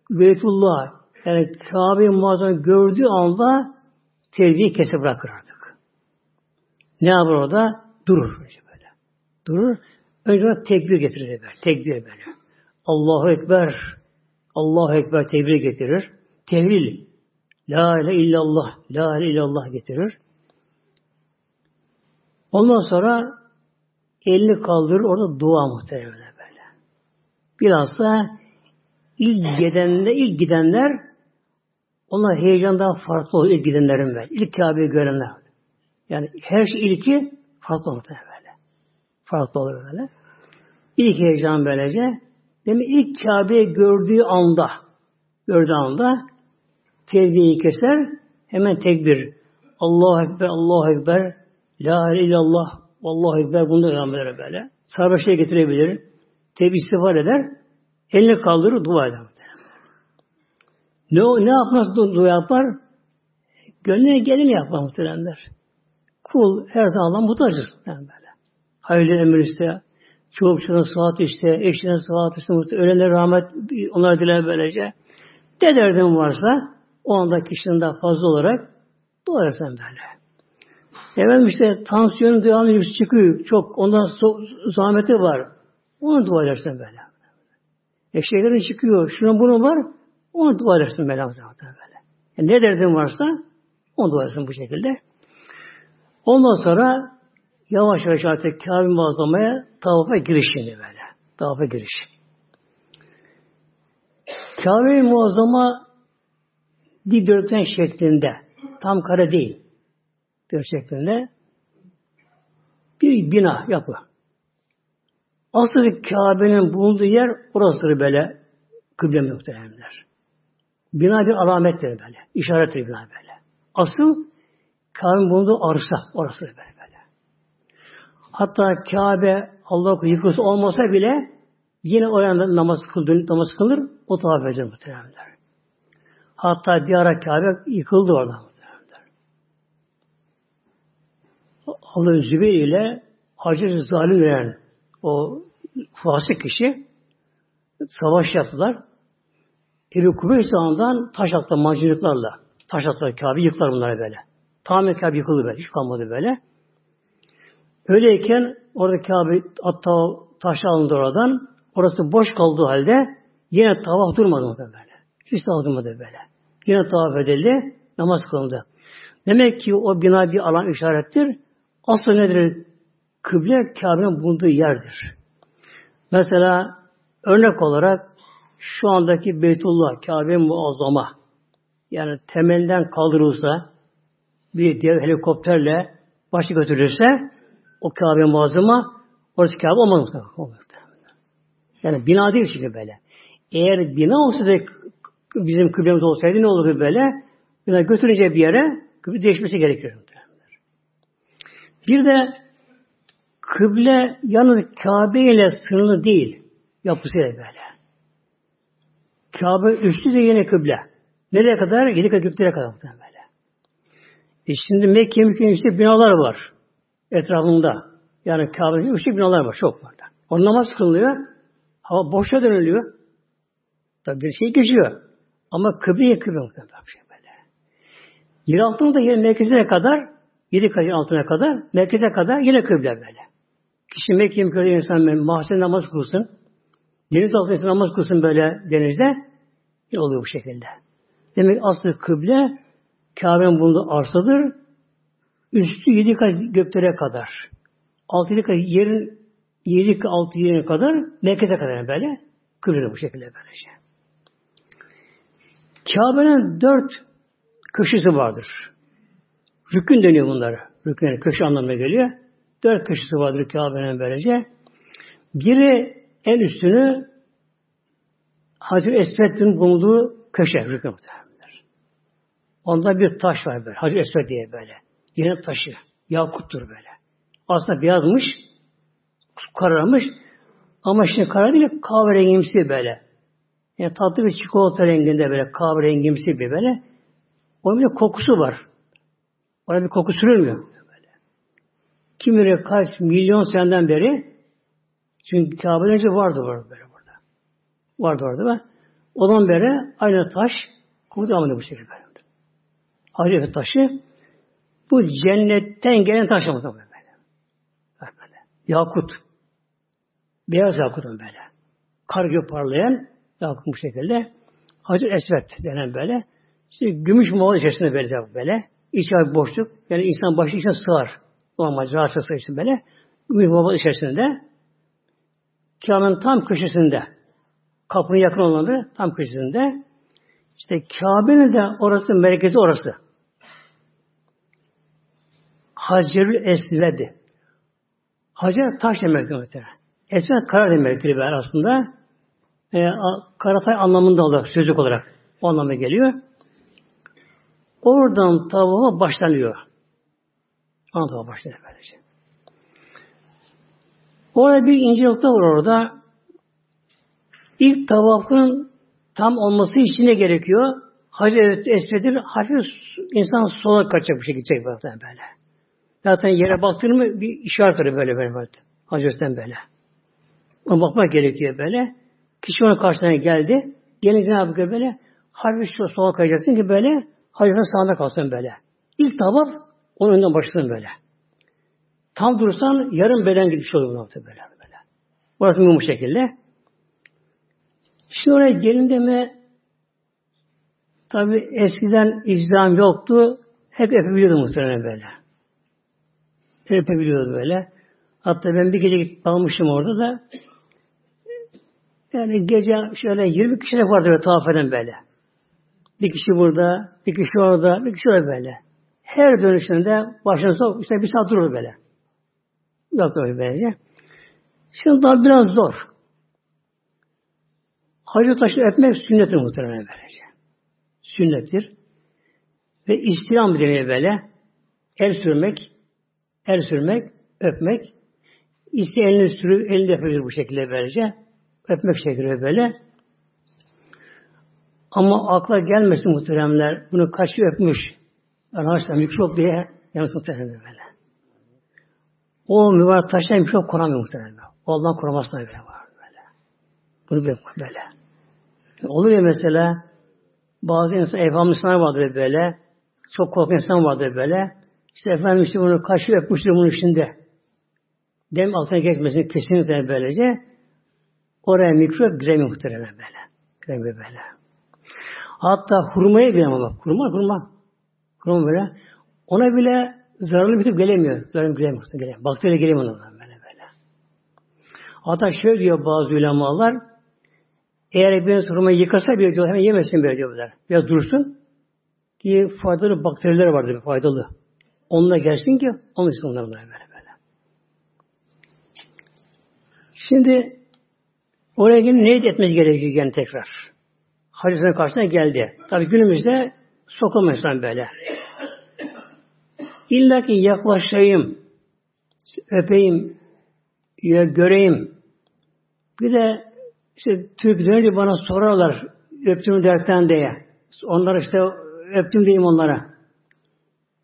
[0.09, 3.75] Beytullah, yani Kabe'yi muazzam gördüğü anda
[4.31, 5.77] terbiye kesip bırakır artık.
[7.01, 7.85] Ne yapar orada?
[8.07, 8.39] Durur.
[8.39, 8.87] Böyle.
[9.47, 9.77] Durur.
[10.25, 11.53] Önce ona tekbir getirir böyle.
[11.63, 12.23] Tekbir böyle.
[12.85, 13.75] Allahu Ekber.
[14.55, 16.09] Allahu Ekber tekbir getirir.
[16.45, 17.05] Tehlil.
[17.69, 18.77] La ilahe illallah.
[18.91, 20.17] La ilahe illallah getirir.
[22.51, 23.33] Ondan sonra
[24.25, 25.03] elini kaldırır.
[25.03, 26.61] Orada dua muhtemelen böyle.
[27.61, 28.29] Bilhassa
[29.17, 31.12] ilk gidenler, ilk gidenler
[32.13, 34.27] onlar heyecan daha farklı oluyor ilk gidenlerin böyle.
[34.29, 35.29] İlk Kabe'yi görenler.
[36.09, 38.49] Yani her şey ilki farklı olur böyle.
[39.25, 40.09] Farklı olur böyle.
[40.97, 42.01] İlk heyecan böylece.
[42.65, 44.69] Demek ilk Kabe'yi gördüğü anda
[45.47, 46.13] gördüğü anda
[47.11, 48.09] tevbiyeyi keser
[48.47, 49.33] hemen tekbir.
[49.79, 51.21] Allahu Ekber, Allahu Ekber,
[51.81, 54.69] La ilahe illallah, Allahu Ekber bunu devam eder böyle.
[54.97, 55.99] Sarbaşıya getirebilir.
[56.55, 57.45] Tevbi istiğfar eder.
[58.11, 59.19] Elini kaldırır, dua eder.
[61.13, 62.65] Ne, ne yapmaz dua yapar?
[63.83, 65.39] Gönlüne gelin yapar muhteremler.
[66.23, 67.65] Kul her zaman muhtaçtır.
[67.85, 68.29] Yani böyle.
[68.81, 69.81] Hayırlı emir iste,
[70.31, 73.43] Çoluk çocuğun sıhhat işte, eşinin sıhhat işte, ölenler rahmet,
[73.91, 74.93] onlar diler böylece.
[75.61, 76.47] Ne derdin varsa
[77.03, 78.59] o anda kişinin daha fazla olarak
[79.27, 80.13] dua edersen böyle.
[81.17, 83.43] Efendim işte tansiyonun devamlı yüksek çıkıyor.
[83.43, 84.37] Çok ondan so
[84.75, 85.47] zahmeti var.
[86.01, 86.99] Onu dua edersen böyle.
[88.13, 89.11] Eşeklerin çıkıyor.
[89.19, 89.85] Şunun bunun var.
[90.33, 91.21] Onu dua edersin böyle.
[91.21, 91.97] böyle.
[92.37, 93.25] Yani ne derdin varsa
[93.97, 94.89] onu dua edersin bu şekilde.
[96.25, 97.11] Ondan sonra
[97.69, 101.03] yavaş yavaş artık Kabe muazzamaya tavafa giriş şimdi böyle.
[101.37, 101.93] Tavafa giriş.
[104.63, 105.87] Kabe muazzama
[107.09, 108.31] dikdörtgen şeklinde.
[108.81, 109.59] Tam kare değil.
[110.51, 111.29] Dört şeklinde.
[113.01, 113.93] Bir bina yapı.
[115.53, 118.43] Asıl Kabe'nin bulunduğu yer orasıdır böyle.
[118.97, 120.05] Kıble muhteremler.
[120.93, 122.17] Bina bir alamettir böyle.
[122.35, 123.33] İşarettir bina böyle.
[123.75, 124.25] Asıl
[124.93, 126.97] Kabe'nin bulunduğu arsa orası böyle böyle.
[128.31, 131.31] Hatta Kabe Allah yıkılsa olmasa bile
[131.83, 135.33] yine oraya namaz kılır, namaz kılır o tavaf eder muhteremler.
[136.35, 138.53] Hatta bir ara Kabe yıkıldı orada muhteremler.
[141.95, 143.03] Allah Zübeyir ile
[143.37, 144.57] Hacı Zalim veren
[145.03, 145.41] o
[145.93, 146.87] fasık kişi
[147.99, 148.83] savaş yaptılar.
[149.95, 152.29] Ebu Kubeyr zamanından taş atla, mancınıklarla
[152.67, 154.15] taş atla Kabe yıktılar bunları böyle.
[154.63, 155.57] Tamamen Kabe yıkıldı böyle.
[155.57, 156.37] Hiç kalmadı böyle.
[157.87, 159.91] Öyleyken orada Kabe hatta
[160.41, 161.47] taş alındı oradan.
[161.75, 163.07] Orası boş kaldığı halde
[163.51, 164.93] yine tavaf durmadı böyle.
[165.25, 166.17] Hiç tavaf durmadı böyle.
[166.67, 167.75] Yine tavaf edildi.
[167.97, 168.65] Namaz kılındı.
[169.27, 171.39] Demek ki o bina bir alan işarettir.
[171.87, 172.65] Asıl nedir?
[173.21, 175.15] Kıble Kabe'nin bulunduğu yerdir.
[176.11, 176.77] Mesela
[177.23, 178.12] örnek olarak
[178.63, 181.09] şu andaki Beytullah, Kabe muazzama
[181.91, 183.69] yani temelden kaldırılsa
[184.55, 185.95] bir dev helikopterle
[186.33, 187.05] başı götürürse
[187.81, 188.93] o Kabe muazzama
[189.37, 190.23] orası Kabe olmaz mı?
[191.83, 192.99] Yani bina değil çünkü böyle.
[193.51, 194.65] Eğer bina olsaydı
[195.35, 196.99] bizim kıblemiz olsaydı ne olurdu böyle?
[197.67, 198.61] Bina götürünce bir yere
[199.01, 199.93] kıble değişmesi gerekiyor.
[201.87, 202.33] Bir de
[203.41, 206.43] kıble yalnız Kabe ile sınırlı değil.
[206.83, 207.72] Yapısıyla böyle.
[209.39, 210.79] Kabe üstü de yine kıble.
[211.31, 211.87] Nereye kadar?
[211.87, 213.19] Yedi göklere kadar böyle.
[214.47, 216.37] E şimdi Mekke mükemmel binalar var.
[217.11, 217.85] Etrafında.
[218.25, 219.55] Yani Kabe'nin yüksek binalar var.
[219.59, 219.93] Çok var.
[220.29, 221.17] O namaz kılınıyor.
[221.81, 222.93] Hava boşa dönülüyor.
[224.05, 225.01] Tabi bir şey geçiyor.
[225.51, 227.29] Ama kıbleye kıble muhtemelen bir şey böyle.
[228.47, 230.09] Yer altında yer merkezine kadar,
[230.51, 233.21] yedi kayın altına kadar, merkeze kadar yine kıble böyle.
[233.93, 236.29] Kişi Mekke'ye mükemmel insan mahzen namaz kılsın,
[237.13, 239.15] deniz altında namaz kılsın böyle denizde,
[239.93, 240.65] ne oluyor bu şekilde.
[241.35, 242.57] Demek aslı kıble
[243.21, 244.53] Kabe'nin bulunduğu arsadır.
[245.53, 247.29] Üstü yedi kat göklere kadar.
[248.09, 249.19] Altı yedi kat yerin
[249.65, 252.21] yedi altı yerine kadar merkeze kadar böyle
[252.61, 253.69] kıvrılır bu şekilde böylece.
[255.93, 256.91] Kabe'nin dört
[257.73, 258.45] köşesi vardır.
[259.75, 260.59] Rükün deniyor bunlar.
[260.87, 262.11] Rükün yani köşe anlamına geliyor.
[262.63, 264.45] Dört köşesi vardır Kabe'nin böylece.
[265.35, 267.13] Biri en üstünü
[268.59, 271.63] Hacı Esved'in bulunduğu köşe muhtemelendir.
[272.65, 273.75] Onda bir taş var böyle.
[273.77, 274.73] Hacı Esved diye böyle.
[275.15, 275.71] Yine taşı.
[276.09, 276.89] Yakuttur böyle.
[277.47, 278.23] Aslında beyazmış,
[279.59, 280.03] kararmış
[280.83, 283.01] ama şimdi kara değil kahverengimsi böyle.
[283.77, 286.83] Yani tatlı bir çikolata renginde böyle kahverengimsi bir böyle.
[287.63, 288.55] Onun bir kokusu var.
[289.67, 290.57] Ona bir koku sürülmüyor.
[290.57, 291.07] Böyle.
[292.19, 294.32] Kim bilir kaç milyon seneden beri
[295.23, 297.11] çünkü Kabe'den önce vardı var böyle burada.
[297.99, 298.59] Vardı orada ve
[299.15, 300.51] ondan beri aynı taş
[301.17, 302.03] ediyor bu şekilde.
[303.13, 304.01] Harif taşı
[304.91, 306.75] bu cennetten gelen taş mı böyle.
[308.01, 308.37] böyle.
[308.67, 309.11] Yakut.
[310.47, 311.39] Beyaz yakutun böyle.
[312.07, 313.07] Kar gibi parlayan
[313.41, 314.31] yakut bu şekilde.
[314.83, 316.23] Hacı Esvet denen böyle.
[316.71, 318.63] İşte gümüş muhabbet içerisinde böyle böyle.
[318.93, 319.71] İç boşluk.
[319.89, 321.11] Yani insan başı içine sığar.
[321.59, 322.81] Normal rahatsız için böyle.
[323.29, 324.41] Gümüş muhabbet içerisinde.
[325.87, 327.03] Kabe'nin tam köşesinde.
[327.87, 329.83] Kapının yakın olanları tam köşesinde.
[330.57, 332.95] İşte Kabe'nin de orası, merkezi orası.
[335.75, 337.15] Hacerül Esved'i.
[338.33, 339.73] Hacer taş demektir muhtemelen.
[340.09, 341.93] Esved kara demektir ben aslında.
[342.73, 342.91] E,
[343.37, 346.13] karatay anlamında olarak, sözlük olarak o anlamda geliyor.
[347.81, 349.55] Oradan tavafa başlanıyor.
[350.93, 352.02] Tavafa başlanıyor böylece.
[354.35, 355.91] Orada bir ince nokta var orada.
[357.59, 358.71] İlk tavafın
[359.15, 360.81] tam olması için ne gerekiyor?
[361.09, 362.65] Hacı Esved'in hafif
[363.13, 365.21] insan sola kaçacak bir şey gidecek böyle.
[366.03, 368.49] Zaten yere baktın mı bir işaret var böyle böyle böyle.
[368.85, 369.55] Hacı böyle.
[370.65, 371.95] Ona bakmak gerekiyor böyle.
[372.41, 373.75] Kişi ona karşısına geldi.
[374.01, 374.99] Gelince ne yapıyor böyle?
[375.77, 376.89] Şu sola kayacaksın ki böyle
[377.33, 378.49] Halife sağında kalsın böyle.
[378.97, 379.47] İlk tavaf
[379.99, 380.87] onun önünden başlasın böyle.
[382.15, 384.25] Tam durursan yarım beden gibi bir şey olur böyle.
[384.25, 384.75] böyle.
[385.39, 386.29] Burası bu şekilde.
[388.09, 389.33] Şimdi oraya gelin mi
[391.09, 393.39] tabi eskiden izdam yoktu.
[393.69, 395.05] Hep öpebiliyordu muhtemelen böyle.
[396.67, 397.69] Hep öpebiliyordu böyle.
[398.19, 400.19] Hatta ben bir gece kalmışım orada da
[402.13, 404.93] yani gece şöyle 20 kişilik vardı böyle tavaf eden böyle.
[406.01, 408.53] Bir kişi burada, bir kişi orada, bir kişi orada böyle.
[409.03, 411.82] Her dönüşünde başına sok, işte bir saat durur böyle.
[412.99, 413.77] Doktor böylece.
[414.83, 415.73] Şimdi daha biraz zor.
[418.05, 420.23] Hacı taşı öpmek sünnettir muhtemelen böylece.
[421.01, 421.71] Sünnettir.
[422.89, 424.21] Ve istilam deniyor böyle.
[424.97, 425.71] El sürmek,
[426.47, 427.03] el sürmek,
[427.41, 427.93] öpmek.
[428.71, 431.13] İşte elini sürüp, elini öpebilir bu şekilde böylece.
[431.69, 432.73] Öpmek şekilde böyle.
[434.91, 436.87] Ama akla gelmesin muhteremler.
[436.91, 437.77] Bunu kaçı öpmüş.
[438.53, 440.92] Arkadaşlar mikrop diye yanısı muhteremler böyle.
[442.47, 444.43] O mübarek taşlar mikrop koramıyor muhteremler.
[444.65, 446.19] Allah'ın korumasına böyle var böyle.
[447.09, 447.39] Bunu böyle.
[447.59, 447.79] böyle.
[448.87, 449.83] Olur ya mesela
[450.63, 452.57] bazı insan evham insanlar vardır böyle.
[453.17, 454.51] Çok korkan insan vardır böyle.
[454.95, 457.15] İşte efendim işte bunu kaşı öpmüştür bunun içinde.
[458.31, 460.33] Dem altına geçmesin kesinlikle böylece.
[461.43, 463.19] Oraya mikrop giremiyor muhtemelen böyle.
[463.65, 464.19] Giremiyor böyle.
[465.39, 466.85] Hatta hurmaya giremiyor bak.
[466.85, 467.49] Hurma, hurma.
[468.19, 468.71] Hurma böyle.
[469.27, 471.25] Ona bile zararlı bir tip gelemiyor.
[471.29, 471.85] Zararlı gelemiyor.
[471.93, 472.23] gelemiyor.
[472.23, 473.63] Bakteri gelemiyor ona böyle böyle.
[475.01, 476.73] Hatta şöyle diyor bazı ulemalar
[477.91, 480.53] eğer bir hurmayı yıkasa bir diyor hemen yemesin bir diyorlar.
[480.69, 481.37] Ya dursun
[482.19, 484.27] ki faydalı bakteriler vardır faydalı.
[484.89, 487.09] Onunla gelsin ki onun için onlar böyle böyle.
[490.09, 490.59] Şimdi
[491.57, 493.47] oraya gelin neydi etmesi gerekiyor yani tekrar.
[494.31, 495.57] Hacısının karşısına geldi.
[495.69, 496.53] Tabi günümüzde
[496.87, 497.87] sokamıyor böyle.
[499.93, 501.37] İlla ki yaklaşayım,
[502.51, 503.17] öpeyim,
[504.03, 504.91] ya göreyim.
[506.01, 506.43] Bir de
[506.97, 508.83] işte Türk dönünce bana sorarlar
[509.27, 510.29] öptüm dertten diye.
[510.85, 511.39] Onlara işte
[511.95, 512.85] öptüm diyeyim onlara.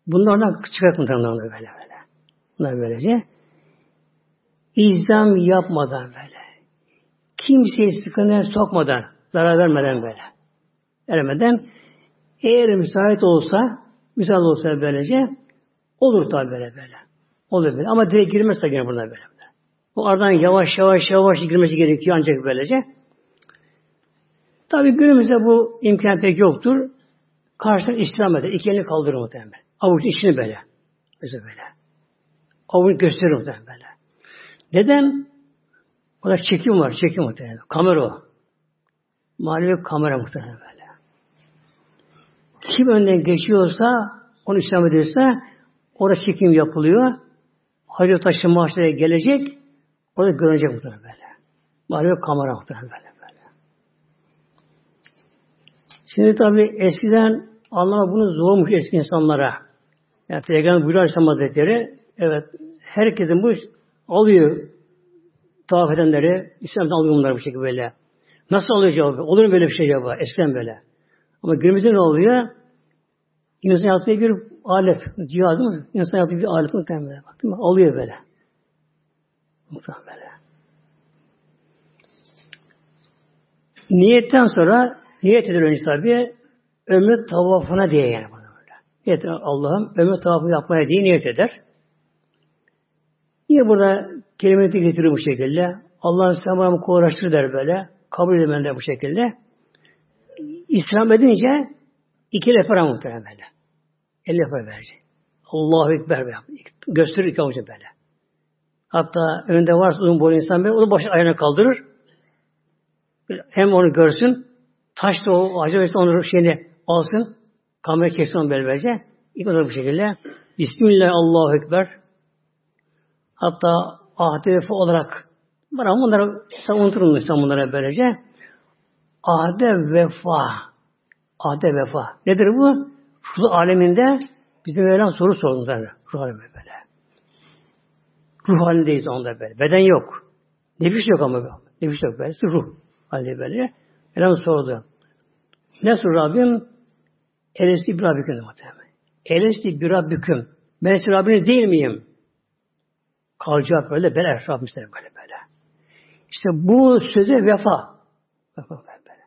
[0.06, 1.94] Bunlardan çıkartmadan onları böyle böyle.
[2.58, 3.22] Bunlar böylece.
[4.76, 6.40] İzdam yapmadan böyle.
[7.36, 10.22] Kimseyi sıkıntıya sokmadan, zarar vermeden böyle.
[11.08, 11.60] Vermeden
[12.42, 13.58] eğer müsait olsa,
[14.16, 15.39] müsait olsa böylece
[16.00, 16.96] olur tabi böyle böyle.
[17.50, 17.88] Olur böyle.
[17.88, 19.10] Ama direkt girmezse gene burada böyle.
[19.10, 19.50] böyle.
[19.96, 22.74] Bu aradan yavaş yavaş yavaş girmesi gerekiyor ancak böylece.
[24.68, 26.90] Tabi günümüzde bu imkan pek yoktur.
[27.58, 28.48] Karşıdan istirham eder.
[28.48, 29.52] İki elini kaldırır muhtemelen.
[29.80, 30.58] Avuç içini böyle.
[31.22, 31.62] Böyle böyle.
[32.68, 33.84] Avuç gösterir muhtemelen böyle.
[34.72, 35.26] Neden?
[36.24, 36.94] O da çekim var.
[37.00, 37.58] Çekim muhtemelen.
[37.68, 38.22] Kamera o.
[39.38, 40.84] Manevi kamera muhtemelen böyle.
[42.60, 43.84] Kim önden geçiyorsa
[44.46, 45.49] onu İslam ederse
[46.00, 47.12] orada çekim yapılıyor.
[47.86, 49.58] Hacı taşı maaşlara gelecek
[50.16, 51.26] orada görecek muhtemelen böyle.
[51.88, 53.10] Manevi kamera muhtemelen böyle.
[53.20, 53.40] böyle.
[56.14, 59.54] Şimdi tabi eskiden Allah bunu zormuş eski insanlara.
[60.28, 62.44] Yani Peygamber buyuruyor Aleyhisselam Hazretleri evet
[62.80, 63.52] herkesin bu
[64.08, 64.68] alıyor
[65.70, 67.92] tavaf edenleri, İslam'dan alıyor bunları bu şekilde böyle.
[68.50, 69.22] Nasıl oluyor cevabı?
[69.22, 70.14] Olur mu böyle bir şey cevabı?
[70.20, 70.80] Eskiden böyle.
[71.42, 72.48] Ama günümüzde ne oluyor?
[73.62, 74.96] İnsan yaptığı bir alet,
[75.26, 75.86] cihaz değil mi?
[75.94, 77.22] İnsan yaptığı bir alet muhtemelen böyle.
[77.26, 77.60] Bak, değil mi?
[77.60, 78.14] Alıyor böyle.
[79.70, 80.30] Muhtemelen böyle.
[83.90, 86.34] Niyetten sonra, niyet eder önce tabi,
[86.86, 88.26] ömür tavafına diye yani.
[89.06, 91.60] Niyet Allah'ım ömür tavafı yapmaya diye niyet eder.
[93.48, 95.66] Niye burada kelimeti getirir bu şekilde?
[96.02, 97.88] Allah sen bana kolaylaştır der böyle.
[98.10, 99.32] Kabul de bu şekilde.
[100.68, 101.74] İslam edince
[102.32, 103.59] iki lefera muhtemelen böyle.
[104.26, 104.98] El lefera verecek.
[105.52, 106.32] Allahu Ekber be.
[106.88, 107.84] Gösterir iki avucu böyle.
[108.88, 111.78] Hatta önünde varsa uzun boylu insan böyle, onu başı ayağına kaldırır.
[113.50, 114.46] Hem onu görsün,
[114.94, 117.36] taş da o acaba onu şeyini alsın,
[117.82, 118.90] kamera çeksin onu böyle böylece.
[119.34, 120.16] İlk bu şekilde.
[120.58, 121.88] Bismillah, Allahu Ekber.
[123.34, 123.68] Hatta
[124.16, 125.28] ahde vefa olarak
[125.78, 128.02] ama bunları unuturun insan bunlara böylece.
[129.22, 130.46] Ahde vefa.
[131.38, 132.06] Ahde vefa.
[132.26, 132.90] Nedir bu?
[133.38, 134.20] Ruh aleminde
[134.66, 135.90] bizim Mevlam soru sordu zaten.
[136.14, 136.70] Ruh aleminde böyle.
[138.48, 139.58] Ruh halindeyiz onda böyle.
[139.58, 140.30] Beden yok.
[140.80, 141.54] Nefis yok ama böyle.
[141.82, 142.32] Nefis yok böyle.
[142.42, 142.74] Ruh
[143.08, 143.72] halinde böyle.
[144.16, 144.84] Mevlam sordu.
[145.82, 146.64] Sor Rabbim?
[147.54, 148.44] Elesti bir Rabbiküm.
[149.24, 150.48] Elesti bir Rabbiküm.
[150.82, 152.04] Ben size Rabbiniz değil miyim?
[153.38, 155.34] Kal cevap böyle böyle Rabbimiz de böyle böyle.
[156.30, 158.00] İşte bu söze vefa.
[158.56, 159.24] Böyle.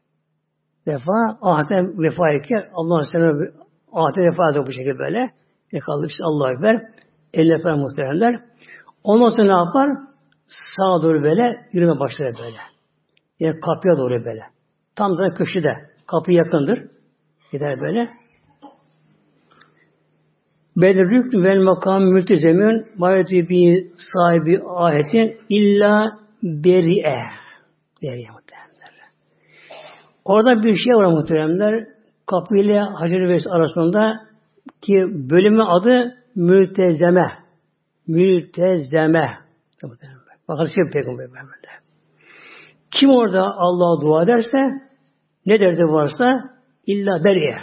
[0.87, 3.62] Vefa, ahde vefa eki Allah'ın sana
[3.93, 5.29] ahde vefa ediyor bu şekilde böyle.
[5.71, 6.75] Yakaldı işte Allah'a Ekber.
[7.33, 8.41] Eline falan muhteremler.
[9.03, 9.89] Ondan sonra ne yapar?
[10.47, 12.57] Sağa doğru böyle yürüme başlar böyle.
[13.39, 14.41] Yani kapıya doğru böyle.
[14.95, 15.73] Tam da köşede.
[16.07, 16.79] Kapı yakındır.
[17.51, 18.09] Gider böyle.
[20.77, 26.11] Bel rükn vel makam mültezemün mayeti bir sahibi ayetin illa
[26.43, 27.19] beri'e.
[28.01, 28.93] Beri'e muhteremler.
[30.25, 31.92] Orada bir şey var muhteremler.
[32.25, 34.11] Kapı ile Hacer Veysi arasında
[34.81, 34.93] ki
[35.29, 37.27] bölümün adı mültezeme.
[38.07, 39.37] Mültezeme.
[40.47, 41.73] Bakın şey peygamber böyle.
[42.91, 44.57] Kim orada Allah'a dua ederse
[45.45, 46.31] ne derdi varsa
[46.87, 47.57] illa beriye.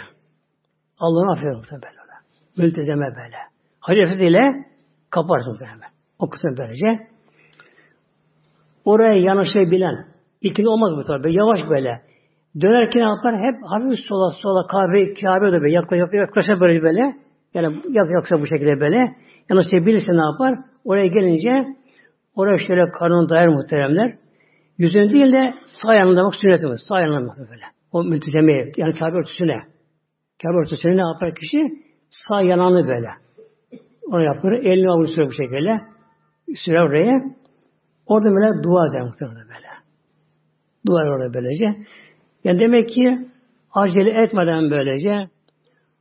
[0.99, 2.67] Allah'ın affeder muhtemelen böyle.
[2.67, 3.37] Mültezeme böyle.
[3.79, 4.65] Hacı ile
[5.09, 5.91] kaparsın muhtemelen.
[6.19, 7.07] O kısmı böylece.
[8.85, 10.07] Oraya yanaşabilen,
[10.41, 12.01] ilkinde olmaz bu tabi, yavaş böyle.
[12.61, 13.35] Dönerken yapar?
[13.35, 17.15] Hep hafif sola sola kahve, kahve de böyle yaklaşa, yaklaşa böyle böyle.
[17.53, 19.15] Yani yak, yaksa bu şekilde böyle.
[19.49, 20.65] Yanaşabilirse ne yapar?
[20.85, 21.65] Oraya gelince
[22.35, 24.15] oraya şöyle karnını dayar muhteremler.
[24.77, 26.81] Yüzünü değil de sağ yanında bak sünnetimiz.
[26.89, 27.63] Sağ yanında bak böyle.
[27.91, 29.59] O mültizemeye yani Kabe örtüsüne.
[30.43, 31.69] Kabe örtüsüne ne yapar kişi?
[32.09, 33.09] Sağ yanağını böyle.
[34.07, 34.51] Onu yapar.
[34.51, 35.81] Elini avuç bu şekilde.
[36.55, 37.23] Sürer oraya.
[38.05, 39.71] Orada böyle dua eder muhtemelen böyle.
[40.87, 41.65] Dua orada böylece.
[42.43, 43.27] Yani demek ki
[43.73, 45.29] acele etmeden böylece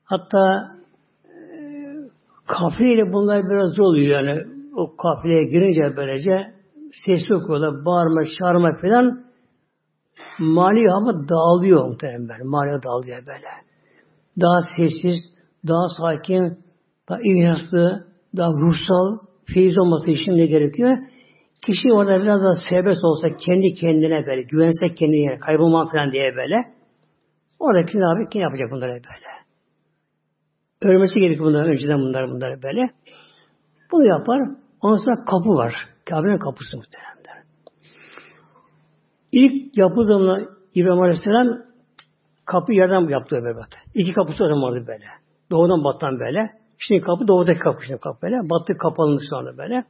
[0.05, 0.75] hatta
[1.25, 1.33] e,
[2.47, 4.45] kafileyle bunlar biraz zor oluyor yani
[4.77, 6.55] o kafileye girince böylece
[7.07, 9.25] sesli okuyorlar, bağırma, çağırma falan
[10.39, 12.47] mali ama dağılıyor muhtemelen.
[12.47, 13.51] Mali dağılıyor böyle.
[14.41, 15.17] Daha sessiz,
[15.69, 16.59] daha sakin,
[17.09, 19.19] daha ihlaslı, daha ruhsal,
[19.55, 20.99] feyiz olması için ne gerekiyor?
[21.67, 26.57] Kişi orada biraz daha serbest olsa kendi kendine böyle, güvense kendine, kaybolmam falan diye böyle.
[27.59, 29.31] Orada kişi abi kim yapacak bunları böyle?
[30.83, 32.91] Ölmesi gerekiyor bunlar önceden bunlar bunlar böyle.
[33.93, 34.41] Bunu yapar.
[34.81, 35.75] Ondan sonra kapı var.
[36.05, 37.11] Kabe'nin kapısı muhtemelen.
[39.33, 41.59] İlk yapı zamanı İbrahim Aleyhisselam
[42.45, 43.59] kapı yerden yaptı böyle.
[43.95, 45.05] İki kapısı o zaman vardı böyle.
[45.51, 46.47] Doğudan battan böyle.
[46.79, 48.37] Şimdi kapı doğudaki kapı şimdi kapı böyle.
[48.51, 49.85] Batı kapalındı sonra böyle.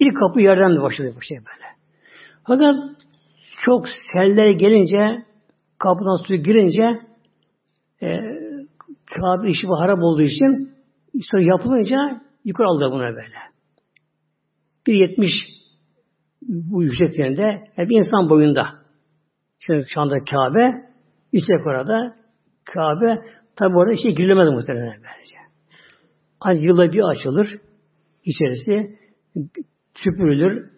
[0.00, 1.66] İlk kapı yerden de başladı bu şey böyle.
[2.46, 2.74] Fakat
[3.64, 5.24] çok seller gelince
[5.78, 7.00] kapıdan su girince
[8.02, 8.08] e,
[9.06, 10.70] Kabe işi harap olduğu için
[11.30, 13.38] sonra yapılınca yukarı aldı buna böyle.
[14.86, 15.28] 1.70
[16.42, 17.42] bu yüksekliğinde
[17.76, 18.68] yani bir insan boyunda.
[19.66, 20.72] Şimdi şu anda Kabe
[21.32, 22.16] yüksek orada
[22.64, 23.22] Kabe
[23.56, 25.36] tabi orada şey girilemez muhtemelen bence.
[26.40, 27.58] Ancak yılda bir açılır
[28.24, 28.98] içerisi
[30.04, 30.70] süpürülür.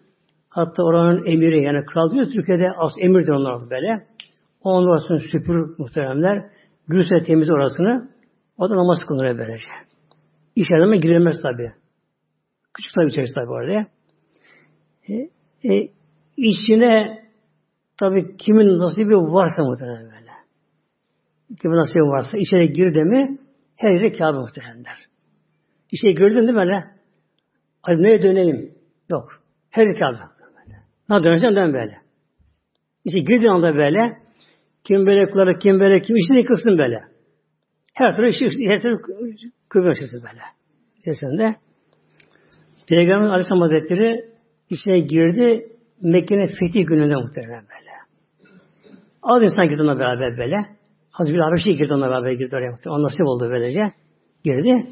[0.49, 4.07] Hatta oranın emiri yani kral diyor Türkiye'de az emirdir onlar böyle.
[4.61, 6.49] Onun orasını süpürür muhteremler.
[6.87, 8.09] Gülse temiz orasını.
[8.57, 9.63] O da namaz kılınır böylece.
[10.55, 11.71] İçeriden girilmez tabi.
[12.73, 13.87] Küçük tabi içerisi tabi orada.
[15.09, 15.13] E,
[15.73, 15.89] e,
[16.37, 17.23] içine
[17.97, 20.31] tabi kimin nasibi varsa muhtemelen böyle.
[21.61, 23.37] Kimin nasibi varsa içeri girdi mi
[23.75, 24.97] her yere Kabe muhtemelenler.
[25.91, 26.83] İçeri girdin değil mi böyle?
[27.81, 28.78] Hadi neye döneyim?
[29.09, 29.41] Yok.
[29.69, 30.17] Her yere Kabe.
[31.09, 31.97] Ne döneceksin dön böyle.
[33.05, 34.17] İşte girdiğin anda böyle
[34.83, 37.03] kim böyle kılar, kim böyle, kim işini kılsın böyle.
[37.93, 39.01] Her türlü işi, her türlü
[39.69, 40.41] kıvırma böyle.
[40.97, 41.55] İçerisinde.
[42.87, 44.25] Peygamber Aleyhisselam Hazretleri
[44.69, 45.65] içine girdi.
[46.01, 47.89] Mekke'nin fethi gününde muhtemelen böyle.
[49.23, 50.55] Az insan girdi onunla beraber böyle.
[51.11, 52.99] Hazreti bir Habeşi girdi onunla beraber girdi oraya muhtemelen.
[52.99, 53.91] O nasip oldu böylece.
[54.43, 54.87] Girdi.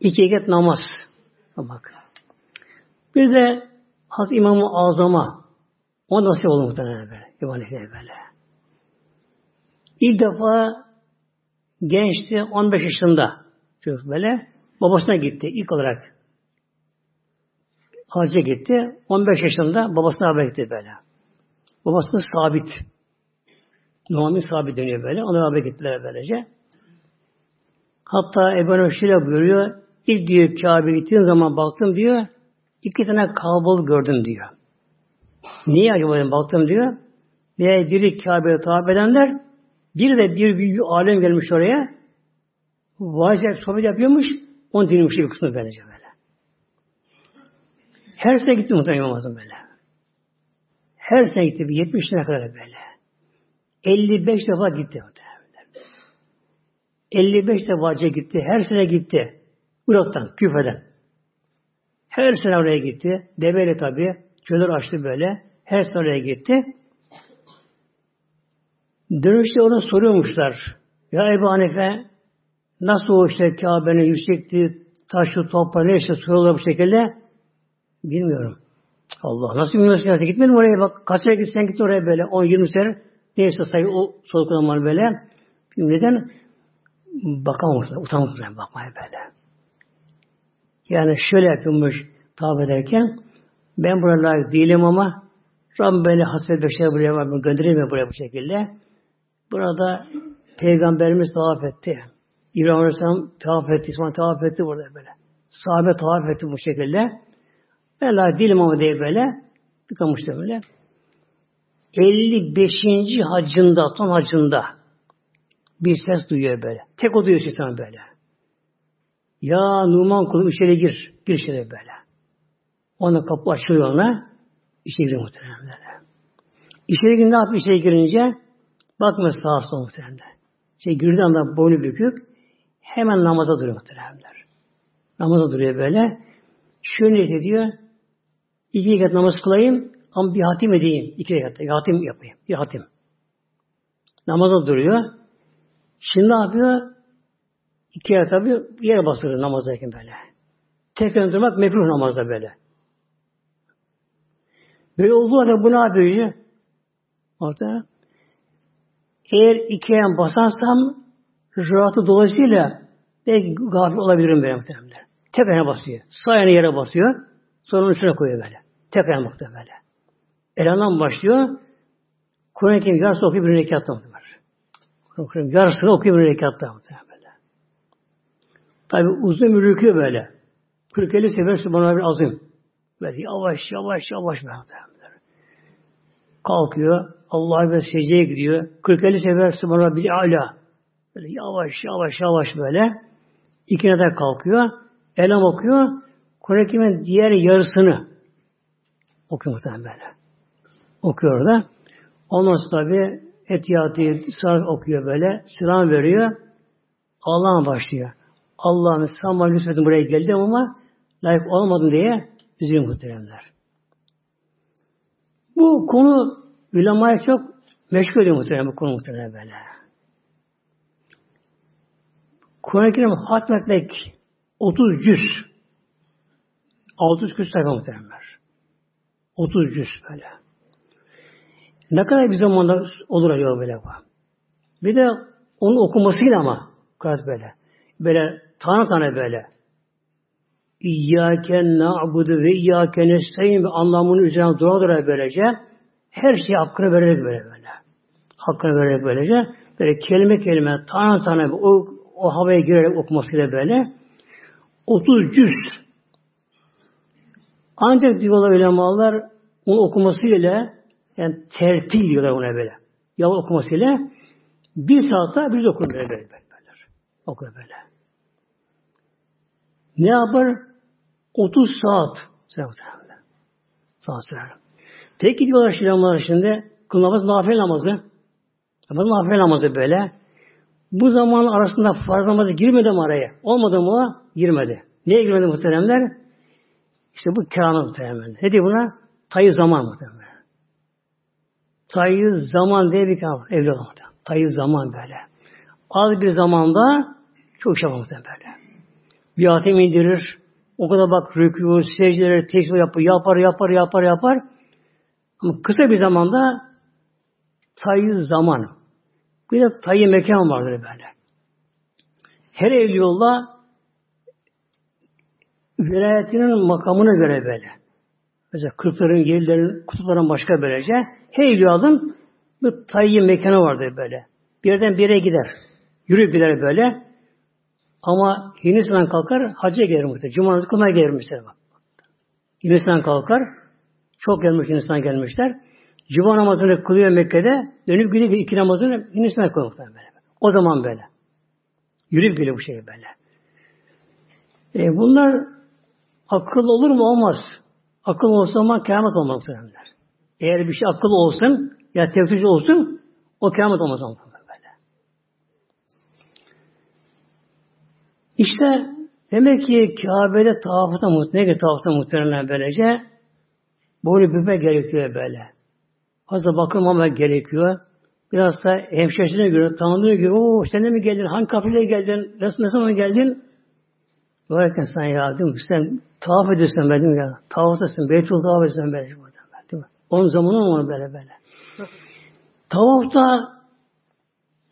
[0.00, 0.78] İki eket namaz.
[1.56, 1.97] Bak.
[3.18, 3.68] Bir de
[4.08, 5.44] Hazreti İmam-ı Azam'a
[6.08, 7.34] o nasip oldu muhtemelen böyle.
[7.42, 8.12] İmam böyle.
[10.00, 10.84] İlk defa
[11.80, 13.36] gençti 15 yaşında
[13.80, 14.48] çocuk böyle
[14.80, 16.02] babasına gitti ilk olarak
[18.08, 18.74] hacca gitti.
[19.08, 20.90] 15 yaşında babasına haber gitti böyle.
[21.84, 22.68] Babasının sabit.
[24.10, 25.24] Nuham'ın sabit dönüyor böyle.
[25.24, 26.46] Ona haber gittiler böylece.
[28.04, 29.74] Hatta Ebu Neşir'e buyuruyor.
[30.06, 32.26] İlk diyor Kabe'ye gittiğim zaman baktım diyor.
[32.82, 34.46] İki tane kalabalık gördüm diyor.
[35.66, 36.96] Niye acaba baktım diyor.
[37.58, 39.40] Ve biri Kabe'ye tabi edenler
[39.96, 41.88] bir de bir büyük alem gelmiş oraya.
[43.00, 44.26] Vacip sohbet yapıyormuş.
[44.72, 46.08] Onu dinlemiş bir kısmı böylece böyle.
[48.16, 49.54] Her sene gitti muhtemelen İmam Azam böyle.
[50.96, 51.68] Her sene gitti.
[51.68, 52.76] Bir 70 sene kadar böyle.
[53.84, 55.28] 55 defa gitti muhtemelen.
[57.12, 58.40] 55 defa gitti.
[58.42, 59.42] Her sene gitti.
[59.88, 60.87] Irak'tan, Küfe'den.
[62.18, 63.28] Her sene oraya gitti.
[63.40, 64.16] Deveyle tabi.
[64.44, 65.42] Çöller açtı böyle.
[65.64, 66.54] Her sene oraya gitti.
[69.10, 70.76] Dönüşte ona soruyormuşlar.
[71.12, 72.04] Ya Ebu Hanife
[72.80, 77.06] nasıl o işte Kabe'nin yüksekliği, taşı, toprağı neyse soruyorlar bu şekilde?
[78.04, 78.58] Bilmiyorum.
[79.22, 80.06] Allah nasıl bilmiyorsun?
[80.06, 80.16] Ya?
[80.16, 81.06] Gitmedim oraya bak.
[81.06, 82.22] Kaç sene gitsen git oraya böyle.
[82.22, 83.02] 10-20 sene.
[83.36, 85.02] Neyse sayı o sorgulamalar böyle.
[85.76, 86.30] Neden?
[87.22, 87.96] Bakamamışlar.
[87.96, 89.37] Utanmışlar bakmaya böyle.
[90.88, 91.94] Yani şöyle yapılmış
[92.36, 93.16] tavaf ederken
[93.78, 95.22] ben buraya layık değilim ama
[95.80, 98.68] Rabbim beni hasret beşer buraya göndereyim buraya bu şekilde.
[99.52, 100.06] Burada
[100.58, 101.98] Peygamberimiz tavaf etti.
[102.54, 105.08] İbrahim Aleyhisselam tavaf etti, İsmail tavaf etti burada böyle.
[105.50, 107.10] Sahabe tavaf etti bu şekilde.
[108.00, 109.24] Ben layık değilim ama diye böyle.
[109.88, 110.60] Tıkamıştı böyle.
[111.94, 112.72] 55.
[113.30, 114.64] hacında, son hacında
[115.80, 116.80] bir ses duyuyor böyle.
[116.96, 118.07] Tek o duyuyor şeytan böyle.
[119.42, 121.14] Ya Numan kulum içeri gir.
[121.26, 121.92] Gir içeri böyle.
[122.98, 124.30] Ona kapı açılıyor ona.
[124.84, 125.88] İçeri giriyor muhtemelen böyle.
[126.88, 128.38] İçeri girince ne yapıyor içeri girince?
[129.00, 130.38] Bakmıyor sağa sola muhtemelen.
[130.78, 132.28] Şey girdiği anda boynu bükük.
[132.80, 134.18] Hemen namaza duruyor muhtemelen.
[135.18, 136.18] Namaza duruyor böyle.
[136.82, 137.66] Şöyle ediyor.
[138.72, 141.14] İki rekat namaz kılayım ama bir hatim edeyim.
[141.16, 141.64] İki rekatta.
[141.64, 142.36] Bir hatim yapayım.
[142.48, 142.82] Bir hatim.
[144.26, 145.00] Namaza duruyor.
[146.00, 146.97] Şimdi ne yapıyor?
[147.98, 148.48] İki rekat tabi
[148.80, 150.12] yere basıyor namazdayken böyle.
[150.94, 152.52] Tekrar durmak mekruh namazda böyle.
[154.98, 156.32] Böyle olduğu halde bu ne yapıyor?
[157.40, 157.84] Orada
[159.32, 161.04] eğer iki ayağım basarsam
[161.56, 162.82] rahatı dolayısıyla
[163.26, 165.06] belki gafil olabilirim böyle muhtemelen.
[165.32, 166.00] Tek ayağına basıyor.
[166.24, 167.14] Sağ yere basıyor.
[167.62, 168.56] Sonra onun üstüne koyuyor böyle.
[168.90, 169.72] Tek ayağına böyle.
[170.56, 171.48] Elandan başlıyor.
[172.54, 174.18] Kur'an-ı Kerim yarısı okuyor bir rekatta muhtemelen.
[175.16, 177.07] Kur'an-ı yarısını okuyor bir rekatta böyle.
[178.88, 180.30] Tabi uzun bir rükü böyle.
[180.92, 182.40] 40-50 sefer Sübhanallah bir azim.
[183.00, 184.78] Böyle yavaş yavaş yavaş böyle.
[186.44, 187.14] Kalkıyor.
[187.30, 188.68] Allah'a ve secdeye gidiyor.
[188.82, 190.56] 40-50 sefer Sübhanallah bir ala.
[191.16, 192.94] Böyle yavaş yavaş yavaş böyle.
[193.66, 194.68] İkine de kalkıyor.
[195.16, 195.88] Elam okuyor.
[196.40, 198.08] Kur'an-ı diğer yarısını
[199.30, 200.04] okuyor muhtemelen böyle.
[201.02, 201.64] Okuyor da.
[202.30, 204.02] Ondan sonra tabi Etiyatı
[204.66, 205.44] okuyor böyle.
[205.58, 206.36] Selam veriyor.
[207.22, 208.10] Allah'a başlıyor.
[208.58, 210.76] Allah'ım sen bana buraya geldim ama
[211.24, 212.28] layık olmadın diye
[212.60, 213.40] üzgün muhteremler.
[215.56, 216.44] Bu konu
[216.74, 217.40] ulemaya çok
[217.90, 219.52] meşgul ediyor muhterem bu konu muhterem böyle.
[222.62, 223.90] Kur'an-ı Kerim hatmetmek
[224.60, 225.48] 30 cüz
[226.98, 228.38] 600 küs sayfa muhteremler.
[229.36, 230.26] 30 cüz böyle.
[231.90, 233.88] Ne kadar bir zamanda olur acaba böyle bu.
[234.82, 235.06] Bir de
[235.60, 236.70] onun okumasıyla ama
[237.04, 237.54] biraz böyle.
[238.00, 239.46] Böyle tane tane böyle.
[240.80, 245.42] İyyâke na'budu ve iyyâke nestaîn ve anlamının üzerine dura dura böylece
[246.10, 247.68] her şeyi hakkını vererek böyle böyle.
[248.36, 249.34] Hakkını vererek böylece
[249.80, 251.86] böyle kelime kelime tane tane o,
[252.16, 253.92] o havaya girerek okumasıyla böyle
[254.86, 255.88] 30 cüz
[257.76, 259.22] ancak diyorlar ulemalar
[259.66, 260.72] onu okumasıyla
[261.16, 262.72] yani tertil diyorlar ona böyle.
[263.18, 263.98] Yavaş okumasıyla
[264.76, 266.22] bir saatte bir okur böyle böyle.
[266.22, 266.40] böyle.
[267.26, 267.87] Okur böyle.
[269.98, 270.58] Ne yapar?
[271.34, 272.16] 30 saat.
[273.98, 274.52] Saat sürer.
[275.18, 277.90] Peki diyorlar şiramlar şimdi kıl namaz nafile namazı.
[278.90, 280.12] Namaz nafile namazı böyle.
[280.92, 283.30] Bu zaman arasında farz namazı girmedi mi araya?
[283.42, 284.22] Olmadı mı?
[284.36, 284.82] Girmedi.
[285.06, 286.12] Niye girmedi muhteremler?
[287.14, 288.28] İşte bu kâhına muhteremler.
[288.42, 288.94] Ne diyor buna?
[289.30, 290.28] Tayı zaman muhteremler.
[291.88, 293.46] Tayı zaman diye bir kâhına.
[293.50, 293.86] Evli olan
[294.24, 295.16] Tayı zaman böyle.
[295.90, 297.14] Az bir zamanda
[297.58, 298.67] çok şey muhterem böyle.
[299.38, 300.38] Bir hatim indirir.
[300.78, 304.38] O kadar bak rükû, secdeleri, tesbih yapar, yapar, yapar, yapar, yapar.
[305.40, 306.60] Ama kısa bir zamanda
[307.76, 308.66] tayyi zaman.
[309.52, 311.04] Bir de tayyi mekan vardır böyle.
[312.52, 313.48] Her evliyolla
[315.78, 317.66] vilayetinin makamına göre böyle.
[318.52, 320.92] Mesela kırkların, yerlerin, kutupların başka böylece.
[321.30, 322.16] Her evliyanın
[322.62, 324.26] bir tayyi mekanı vardır böyle.
[324.64, 325.46] Bir yerden bir yere gider.
[326.08, 327.07] Yürüyüp gider böyle.
[328.02, 330.34] Ama Hindistan'dan kalkar, hacca gelir muhtemelen.
[330.34, 331.42] Cuma namazı kılmaya gelir mesela.
[332.64, 333.42] Hindistan'dan kalkar,
[334.18, 335.60] çok gelmiş Hindistan'a gelmişler.
[336.08, 340.08] Cuma namazını kılıyor Mekke'de, dönüp gidiyor iki namazını Hindistan'a kılıyor muhtemelen böyle.
[340.40, 341.02] O zaman böyle.
[342.10, 343.06] Yürüyüp geliyor bu şey böyle.
[344.74, 345.46] E bunlar
[346.28, 347.02] akıl olur mu?
[347.02, 347.36] Olmaz.
[348.04, 349.72] Akıl olsa zaman kıyamet olmaz muhtemelen.
[350.40, 353.00] Eğer bir şey akıl olsun, ya tevkif olsun,
[353.40, 354.37] o kıyamet olmaz ama.
[358.38, 358.86] İşte
[359.32, 363.02] demek ki Kabe'de tavafta muhtemelen, ne ki tavafta muhtemelen böylece
[364.04, 365.40] boynu büpe gerekiyor böyle.
[366.30, 367.80] Fazla bakılmamak gerekiyor.
[368.32, 372.62] Biraz da hemşerisine göre, tanıdığına göre, o sen de mi geldin, hangi kafileyle geldin, nasıl,
[372.62, 373.44] ne zaman geldin?
[374.50, 375.56] Böyleyken sen ya, değil mi?
[375.68, 377.38] Sen tavaf ediyorsun ben değil mi ya?
[377.50, 379.06] Tavaftasın, Beytul tavaf ediyorsun böyle.
[379.72, 379.88] Değil mi?
[380.10, 381.32] Onun zamanı mı böyle böyle?
[382.70, 383.48] Tavafta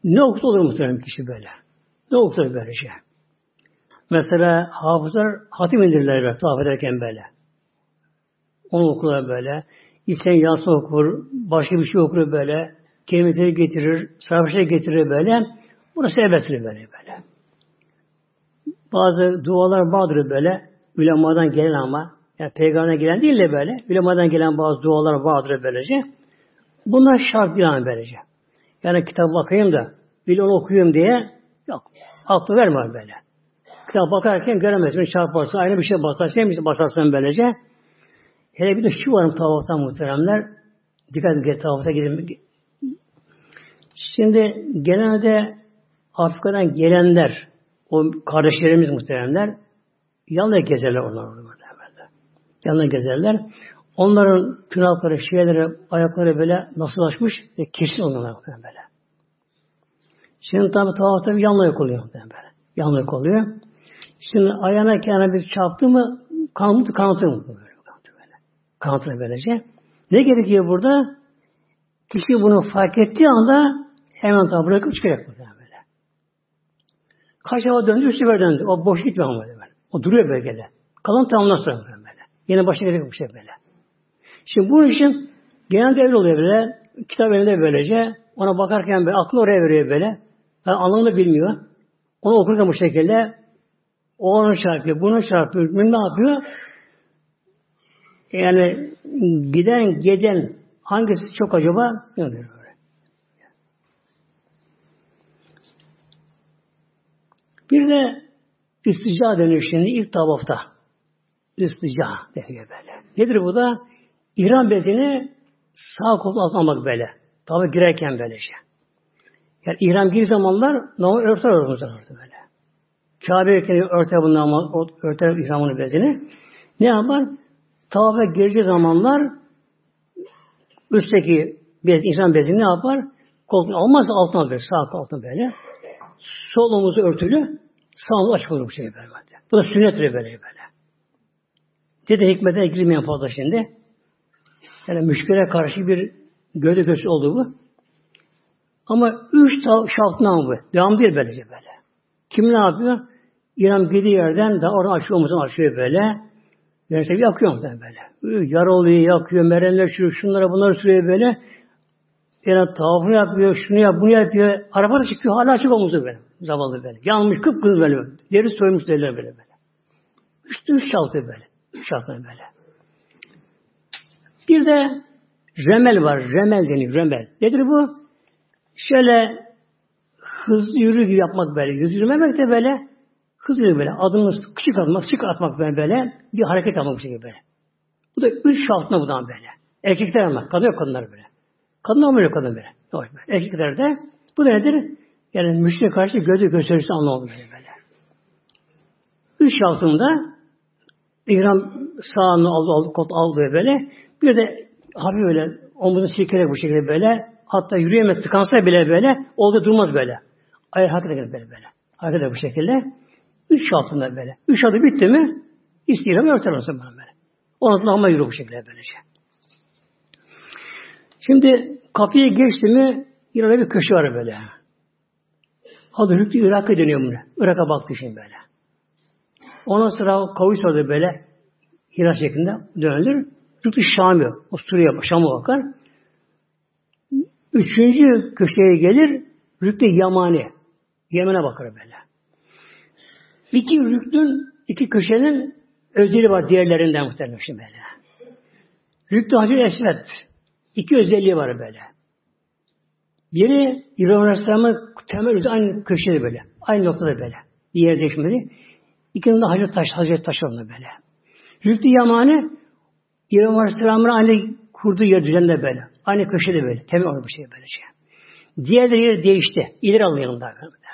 [0.05, 1.49] ne okudu olur muhtemelen kişi böyle?
[2.11, 3.06] Ne okudu böylece?
[4.11, 7.23] Mesela hafızlar hatim indirirler böyle, tavaf ederken böyle.
[8.71, 9.65] Onu okurlar böyle.
[10.07, 12.75] İsteyen yansın okur, başka bir şey okur böyle.
[13.07, 15.47] Kelimeleri getirir, sarhoşa getirir böyle.
[15.97, 17.23] Burası serbesttir böyle böyle.
[18.93, 20.71] Bazı dualar vardır böyle.
[20.99, 22.13] Ulemadan gelen ama.
[22.39, 23.77] Yani peygamberden gelen değil de böyle.
[23.91, 25.95] Ulemadan gelen bazı dualar vardır böylece.
[26.87, 28.17] Bunlar şart yani böylece.
[28.83, 29.93] Yani kitap bakayım da
[30.27, 31.31] bir onu okuyayım diye
[31.69, 31.83] yok.
[32.27, 33.26] Aklı verme böyle.
[33.87, 35.05] Kitap bakarken göremezsin.
[35.05, 37.43] Çarparsın, aynı bir şey basarsın, bir şey basarsın böylece.
[38.53, 40.47] Hele bir de şu varım tavaftan muhteremler.
[41.14, 42.39] Dikkat edin tavafta gidin.
[43.95, 45.57] Şimdi genelde
[46.14, 47.49] Afrika'dan gelenler,
[47.91, 49.57] o kardeşlerimiz muhteremler,
[50.28, 52.09] yanına gezerler onlar muhteremler.
[52.64, 53.41] Yanına gezerler.
[53.97, 57.03] Onların tırnakları, şeyleri, ayakları böyle nasıl
[57.59, 58.80] ve kesin oluyorlar böyle.
[60.41, 62.51] Şimdi tabi tavafta bir yanlılık oluyor böyle.
[62.76, 63.47] Yanlılık oluyor.
[64.33, 66.20] Şimdi ayağına kendine bir çarptı mı
[66.55, 67.45] kanıtı kanıtır mı?
[67.49, 68.33] Böyle, kanıtır böyle.
[68.79, 69.64] Kanıtır böylece.
[70.11, 71.16] Ne gerekiyor burada?
[72.12, 75.77] Kişi bunu fark ettiği anda hemen tabi bırakıp çıkacak burada böyle.
[77.45, 78.64] Kaç defa döndü, üç sefer döndü.
[78.66, 79.57] O boş gitmiyor ama böyle.
[79.93, 80.70] O duruyor böyle.
[81.03, 82.22] Kalan tamamdan sonra böyle.
[82.49, 83.51] Yine başına gelecek bir şey böyle.
[84.45, 85.31] Şimdi bu için
[85.70, 86.79] genelde öyle oluyor böyle.
[87.09, 88.14] Kitap elinde böylece.
[88.37, 90.05] Ona bakarken böyle aklı oraya veriyor böyle.
[90.66, 91.57] Yani anlamını bilmiyor.
[92.22, 93.46] Onu okurken bu şekilde
[94.19, 95.75] o onu çarpıyor, bunu çarpıyor.
[95.75, 96.43] Ne yapıyor?
[98.33, 98.91] Yani
[99.53, 100.53] giden gelen
[100.83, 102.07] hangisi çok acaba?
[102.17, 102.57] Ne oluyor?
[107.71, 108.23] Bir de
[108.87, 110.61] istica deniyor şimdi ilk tavafta.
[111.57, 113.03] İstica deniyor böyle.
[113.17, 113.79] Nedir bu da?
[114.37, 115.33] İran bezini
[115.75, 117.07] sağ kolda atlamak böyle.
[117.47, 118.53] Tabi girerken böylece.
[119.67, 122.36] Yani İran bir zamanlar normal örter örtümüzden böyle.
[123.27, 126.21] Kabe ekini örter bundan örter ihramını bezini.
[126.81, 127.25] Ne yapar?
[127.91, 129.23] Tavafa gireceği zamanlar
[130.91, 133.05] üstteki bez, insan bezini ne yapar?
[133.49, 135.55] Koltuğunu almaz altına böyle, sağ altına böyle.
[136.55, 137.59] Sol omuzu örtülü,
[137.97, 139.09] sağ omuzu açık olur bu şey böyle.
[139.53, 140.67] Bu da sünnettir böyle böyle.
[142.09, 143.69] Dedi hikmete girmeyen fazla şimdi.
[144.89, 146.12] Yani müşküle karşı bir
[146.55, 147.55] gövde göğsü oldu bu.
[148.87, 150.55] Ama üç şartından bu.
[150.75, 151.66] Devam değil böylece böyle.
[152.37, 152.99] Kim ne yapıyor?
[153.57, 156.01] İran bir yerden da oradan açıyor omuzunu açıyor böyle.
[156.91, 158.47] Yani tabi yakıyor mu böyle.
[158.47, 161.39] Yar oluyor, yakıyor, meremler sürüyor, şunlara bunları sürüyor böyle.
[162.47, 164.61] Yani tavafını yapıyor, şunu yapıyor, bunu yapıyor.
[164.72, 166.18] Araba da çıkıyor, hala açık omuzu böyle.
[166.41, 166.99] Zavallı böyle.
[167.05, 167.97] Yanmış, kıpkırmızı böyle.
[168.32, 169.53] Deri soymuş derler böyle böyle.
[170.45, 171.45] Üç, üç şaltı böyle.
[171.74, 172.43] Üç şaltı böyle.
[174.49, 175.03] Bir de
[175.68, 176.20] remel var.
[176.20, 177.28] Remel deniyor, remel.
[177.41, 177.91] Nedir bu?
[178.76, 179.46] Şöyle
[180.47, 181.73] hızlı yürü gibi yapmak böyle.
[181.73, 182.89] Yürümemek de böyle
[183.39, 183.91] hızlı böyle.
[183.93, 186.13] Adımı küçük atmak, sık atmak böyle, böyle.
[186.33, 187.37] Bir hareket yapmak bu şekilde böyle.
[188.17, 189.49] Bu da üç şartına bu da böyle.
[189.85, 190.49] Erkekler ama.
[190.49, 191.23] Kadın yok kadınlar böyle.
[191.83, 192.69] Kadın olmuyor kadın böyle.
[192.93, 193.11] Böyle.
[193.29, 193.97] Erkekler de
[194.39, 194.99] bu nedir?
[195.35, 197.67] Yani müşterine karşı gözü gösterisi anlamı böyle böyle.
[199.41, 200.37] Üç şartında
[201.27, 201.59] İhram
[202.15, 203.89] sağını aldı, aldı, kot aldı böyle.
[204.23, 209.65] Bir de hafif böyle omuzunu silkerek bu şekilde böyle hatta yürüyemez tıkansa bile böyle oldu
[209.65, 210.19] durmaz böyle.
[210.77, 211.66] Ayağı hareket eder böyle böyle.
[211.97, 212.85] Hareket bu şekilde.
[213.51, 214.37] Üç altında böyle.
[214.49, 215.43] Üç adı bitti mi
[215.87, 217.11] istiyorum örter olsun bana böyle.
[217.61, 218.93] Sonra ama yürü bu şekilde böylece.
[221.20, 224.35] Şimdi kapıya geçti mi İran'da bir köşe var böyle.
[226.24, 227.45] Hüktü Irak'a dönüyor bunu.
[227.45, 228.35] Irak'a baktı şimdi böyle.
[229.66, 231.24] Ondan sonra kavuş oldu böyle.
[231.99, 232.51] Hira şeklinde
[232.81, 233.29] dönülür.
[233.64, 234.35] Hüktü Şam'ı.
[234.51, 235.62] O Suriye Şam'a bakar.
[237.53, 239.22] Üçüncü köşeye gelir.
[239.62, 240.56] Rükne Yamani.
[241.11, 241.95] Yemen'e bakar böyle.
[243.53, 245.55] İki rüknün, iki köşenin
[245.95, 247.81] özelliği var diğerlerinden muhtemelen şimdi böyle.
[249.13, 250.07] Rüknü Hacer Esvet.
[250.75, 251.79] İki özelliği var böyle.
[253.33, 256.43] Biri İbrahim Aleyhisselam'ın temel aynı köşede böyle.
[256.61, 257.37] Aynı noktada böyle.
[257.75, 258.53] Bir yer değişmedi.
[259.15, 260.89] İkinin de Hazreti Taş, Hazreti Taş oldu böyle.
[261.67, 262.51] Rüknü Yamani
[263.31, 265.81] İbrahim Aleyhisselam'ın aynı kurduğu yer düzeninde böyle.
[266.05, 266.87] Aynı köşede böyle.
[266.87, 267.85] Temel oldu bir şey böyle şey.
[268.65, 269.67] Diğerleri değişti.
[269.83, 270.86] İleri alındı derler.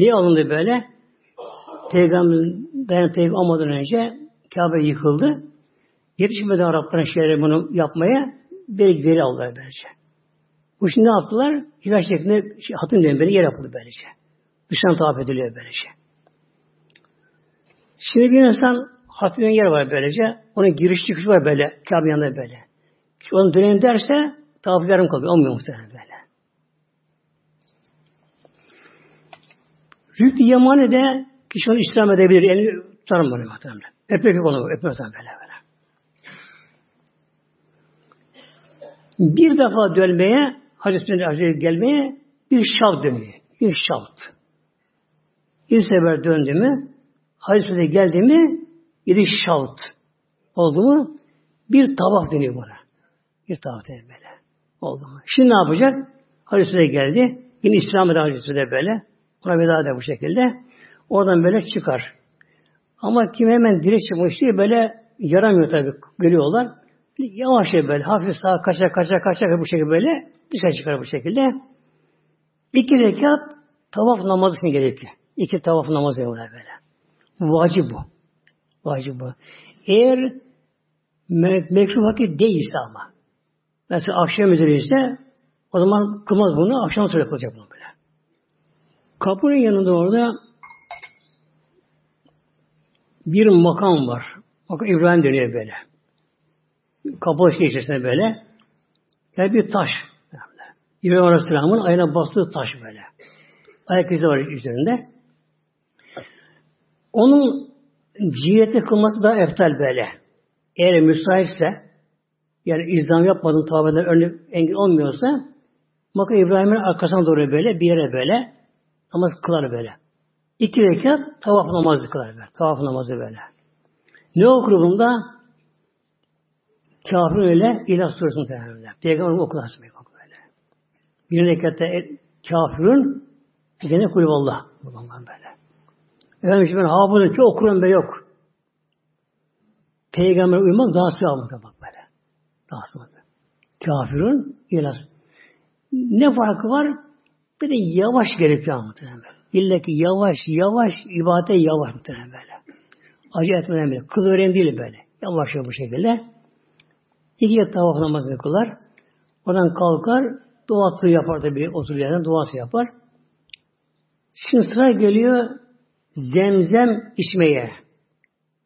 [0.00, 0.84] Niye alındı böyle?
[1.92, 4.12] Peygamberin dayan tevhid olmadan önce
[4.54, 5.42] Kabe yıkıldı.
[6.18, 8.26] Yetişmedi Arapların şeyleri bunu yapmaya.
[8.68, 9.88] bir geri aldılar böylece.
[10.80, 11.64] Bu şimdi ne yaptılar?
[11.84, 14.06] Hiraç şeklinde şey, hatın dönbeli yer yapıldı böylece.
[14.70, 15.88] Dıştan tavaf ediliyor böylece.
[17.98, 20.22] Şimdi bir insan hatın yer var böylece.
[20.56, 21.80] Onun giriş çıkışı var böyle.
[21.90, 22.56] Kabe yanında böyle.
[23.32, 24.14] Onun dönem derse
[24.62, 25.32] tavaf yarım kalıyor.
[25.32, 26.09] Olmuyor muhtemelen böyle.
[30.20, 32.50] Rükn-i Yemani'de kişi onu İslam edebilir.
[32.50, 33.90] Elini tutarım bunu muhtemelen.
[34.08, 34.70] Öpmek onu.
[34.70, 35.50] Öpmek böyle böyle.
[39.18, 42.16] Bir defa dönmeye, Hazreti Hazreti gelmeye
[42.50, 43.34] bir şalt dönüyor.
[43.60, 44.18] Bir şalt.
[45.70, 46.88] Bir sefer döndü mü,
[47.38, 48.60] Hazreti geldi mi,
[49.06, 49.78] bir şalt
[50.54, 51.16] oldu mu,
[51.70, 52.76] bir tavaf dönüyor buna.
[53.48, 54.28] Bir tavaf dönüyor böyle.
[54.80, 55.20] Oldu mu?
[55.26, 56.12] Şimdi ne yapacak?
[56.44, 57.38] Hazreti geldi.
[57.62, 59.02] Yine İslam'da Hazreti de böyle.
[59.44, 60.54] Ona veda da bu şekilde.
[61.08, 62.02] Oradan böyle çıkar.
[63.02, 65.92] Ama kim hemen direkt çıkmış diye böyle yaramıyor tabii.
[66.18, 66.68] Görüyorlar.
[67.18, 70.08] Yavaş böyle hafif sağa kaçar kaçar kaçar bu şekilde böyle
[70.52, 71.46] dışarı çıkar bu şekilde.
[72.72, 73.40] İki rekat
[73.92, 75.12] tavaf namazı için gerekiyor.
[75.36, 76.70] İki tavaf namazı var böyle.
[77.40, 77.98] Vacip bu.
[78.84, 79.32] Vacip bu.
[79.86, 80.32] Eğer
[81.28, 83.12] me mekruh vakit değilse ama
[83.90, 85.18] mesela akşam üzeriyse
[85.72, 86.84] o zaman kılmaz bunu.
[86.84, 87.84] Akşam sonra kılacak bunu böyle.
[89.20, 90.32] Kapının yanında orada
[93.26, 94.22] bir makam var.
[94.68, 95.72] Makam İbrahim dönüyor böyle.
[97.20, 98.42] Kapalı şey içerisinde böyle.
[99.36, 99.88] Yani bir taş.
[101.02, 103.00] İbrahim Aleyhisselam'ın ayağına bastığı taş böyle.
[103.86, 105.08] Ayak izi var üzerinde.
[107.12, 107.70] Onun
[108.44, 110.08] cihete kılması da eftal böyle.
[110.76, 111.66] Eğer müsaitse
[112.64, 115.26] yani izdam yapmadığın tavbeden önü engel olmuyorsa
[116.14, 118.59] Makam İbrahim'in arkasına doğru böyle bir yere böyle
[119.14, 119.96] namaz kılar böyle.
[120.58, 122.48] İki rekat tavaf namazı kılar böyle.
[122.58, 123.38] Tavaf namazı böyle.
[124.36, 125.40] Ne okur bunda?
[127.10, 128.88] Kafir öyle İlah Suresi'ni temelinde.
[129.02, 129.58] Peygamber okur
[130.12, 130.36] böyle.
[131.30, 131.84] Bir rekatta
[132.48, 133.24] kafirun
[133.82, 134.66] bir de kulüballah.
[134.82, 135.50] Bundan böyle.
[136.42, 138.30] Efendim ben hafızım ki okurum be yok.
[140.12, 142.06] Peygamber uymak daha sevabı bak böyle.
[142.70, 143.20] Daha sevabı.
[143.84, 144.96] Kafirun ilas.
[145.92, 147.09] Ne farkı var?
[147.62, 149.22] Bir de yavaş gerekiyor muhtemelen.
[149.52, 152.80] İlle ki yavaş yavaş ibadete yavaş muhtemelen böyle.
[153.32, 154.06] Acı etmeden böyle.
[154.06, 154.96] Kıl öğren değil böyle.
[155.22, 156.24] Yavaş bu şekilde.
[157.40, 158.78] İki tavaf namazını kılar.
[159.46, 160.24] Oradan kalkar.
[160.68, 162.88] Duası yapar da bir otur yerine duası yapar.
[164.50, 165.50] Şimdi sıra geliyor
[166.14, 167.70] zemzem içmeye.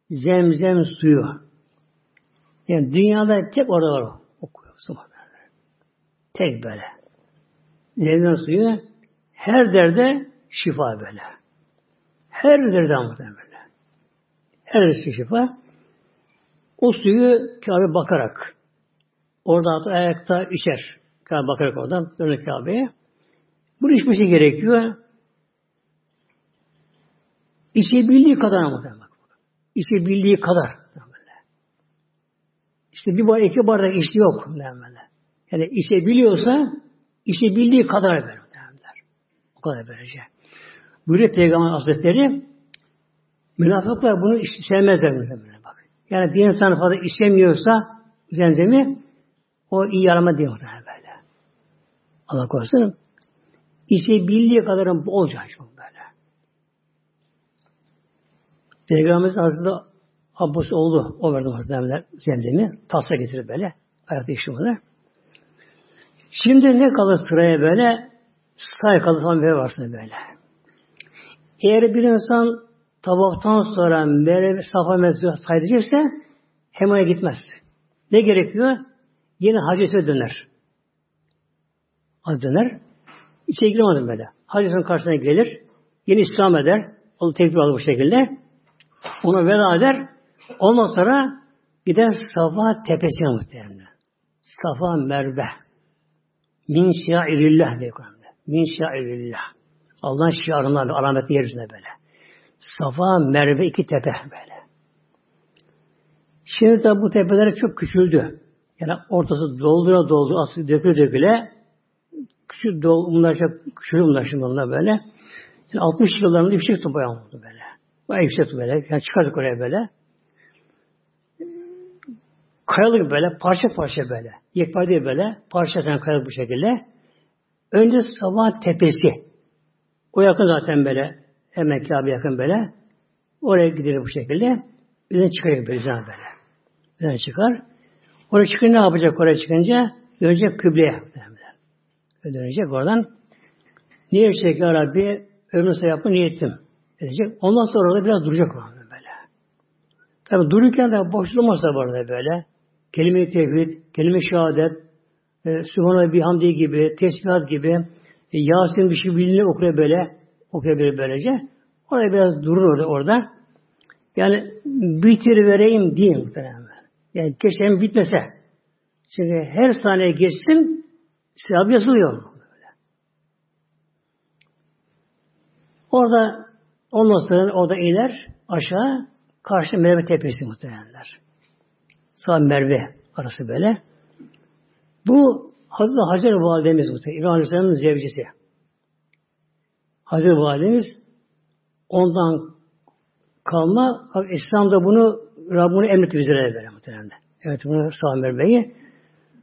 [0.09, 1.25] Zemzem suyu.
[2.67, 4.21] Yani dünyada tek orada var o.
[6.33, 7.04] Tek böyle.
[7.97, 8.81] Zemzem suyu
[9.31, 11.21] her derde şifa böyle.
[12.29, 13.57] Her derde muhtemelen böyle.
[14.63, 15.57] Her derde şifa.
[16.77, 18.55] O suyu Kabe bakarak
[19.45, 20.97] orada ayakta içer.
[21.23, 22.85] Kabe bakarak oradan dönüyor Kabe'ye.
[23.81, 24.95] Bunu içmesi gerekiyor.
[27.73, 29.39] İçebildiği kadar muhtemelen bak.
[29.75, 30.85] İçebildiği kadar.
[32.95, 34.47] İşte bir bardak iki bardak içti yok.
[35.51, 36.71] Yani içebiliyorsa
[37.25, 38.39] içebildiği kadar ver.
[39.57, 40.19] O kadar böylece.
[41.07, 42.45] Buyuruyor Peygamber Hazretleri
[43.57, 45.75] münafıklar bunu sevmezler muhtemelen bak.
[46.09, 47.71] Yani bir insan fazla istemiyorsa
[48.31, 48.99] zemzemi
[49.69, 51.11] o iyi arama değil muhtemelen böyle.
[52.27, 52.95] Allah korusun.
[53.89, 55.99] İçebildiği kadarın olacak çok böyle.
[58.87, 59.69] Peygamberimiz Hazreti
[60.35, 61.17] Abbas oldu.
[61.19, 62.71] O verdi muhtemelen zemzemi.
[62.89, 63.73] Tasla getirip böyle.
[64.07, 64.77] Ayakta işlemede.
[66.43, 68.09] Şimdi ne kalır sıraya böyle?
[68.81, 70.13] Say kalır böyle varsın böyle.
[71.59, 72.59] Eğer bir insan
[73.01, 75.97] tabaktan sonra merve safa mezunu saydıracaksa
[76.71, 77.37] hemen gitmez.
[78.11, 78.77] Ne gerekiyor?
[79.39, 80.47] Yine hacete döner.
[82.23, 82.79] Az döner.
[83.47, 84.23] İçeri giremedim böyle.
[84.47, 85.59] Hacet'in karşısına gelir.
[86.07, 86.91] Yine İslam eder.
[87.19, 88.37] Onu tekbir alır bu şekilde.
[89.23, 90.09] Ona veda eder.
[90.59, 91.41] Ondan sonra
[91.85, 93.87] gider Safa tepesine muhtemelen.
[94.41, 95.64] Safa merve.
[96.67, 98.25] Min şiairillah diye Kur'an'da.
[98.47, 99.39] Min şiairillah.
[100.01, 101.87] Allah'ın şiarından alametli yeryüzünde böyle.
[102.57, 104.55] Safa, Merve iki tepe böyle.
[106.45, 108.39] Şimdi de bu tepeler çok küçüldü.
[108.79, 111.51] Yani ortası doldura doldu, aslı döküle döküle
[112.47, 115.01] küçük dol, bunlar çok küçüldü bunlar şimdi bunlar böyle.
[115.71, 117.63] Şimdi 60 yıllarında yüksek bayağı oldu böyle.
[118.09, 118.85] Bayağı yüksek böyle.
[118.89, 119.89] Yani çıkardık oraya böyle.
[122.65, 124.31] Kayalık böyle, parça parça böyle.
[124.53, 126.85] Yekpare böyle, parça sen kayalık bu şekilde.
[127.71, 129.09] Önce sabah tepesi.
[130.13, 131.19] O yakın zaten böyle.
[131.51, 132.73] Hemen Kabe yakın böyle.
[133.41, 134.63] Oraya gidilir bu şekilde.
[135.11, 135.79] Bizden çıkıyor böyle.
[135.79, 136.25] Bizden böyle.
[136.99, 137.61] Bizden çıkar.
[138.31, 139.91] Oraya çıkınca ne yapacak oraya çıkınca?
[140.21, 140.99] Dönecek kıbleye.
[142.33, 143.05] Dönecek oradan.
[144.11, 145.25] Niye çek ya Rabbi?
[145.53, 146.53] Ömrü yapma niyetim.
[146.99, 147.37] Edecek.
[147.41, 149.09] Ondan sonra orada biraz duracak orada böyle.
[150.25, 152.45] Tabi dururken de boşluğumasa orada böyle.
[152.95, 154.71] Kelime-i tevhid, kelime-i şehadet,
[155.45, 157.71] e, Sübhanallah bihamdi gibi, tesbihat gibi,
[158.33, 160.17] e, Yasin bir şey bilinir okuyor böyle,
[160.51, 161.29] okuyabilir böylece.
[161.91, 162.85] Orada biraz durur orada.
[162.87, 163.31] orada.
[164.15, 164.51] Yani
[165.03, 166.65] bitir vereyim diyeyim muhtemelen.
[167.13, 168.17] Yani geçen bitmese.
[169.15, 170.85] Çünkü her saniye geçsin
[171.35, 172.23] sevap yazılıyor.
[172.23, 172.65] Böyle.
[175.91, 176.45] Orada
[176.91, 179.07] ondan sonra orada iner aşağı
[179.43, 181.24] karşı Merve tepesi muhtemelenler.
[182.25, 183.81] Sağ Merve arası böyle.
[185.07, 187.19] Bu Hazreti Hacer Validemiz muhtemelen.
[187.19, 188.23] İbrahim Aleyhisselam'ın zevcisi.
[190.03, 190.85] Hazreti Validemiz
[191.89, 192.55] ondan
[193.43, 194.09] kalma.
[194.31, 195.19] İslam'da bunu
[195.51, 197.09] Rabbini emretti bizlere böyle muhtemelen.
[197.41, 198.75] Evet bunu Sami Bey'i.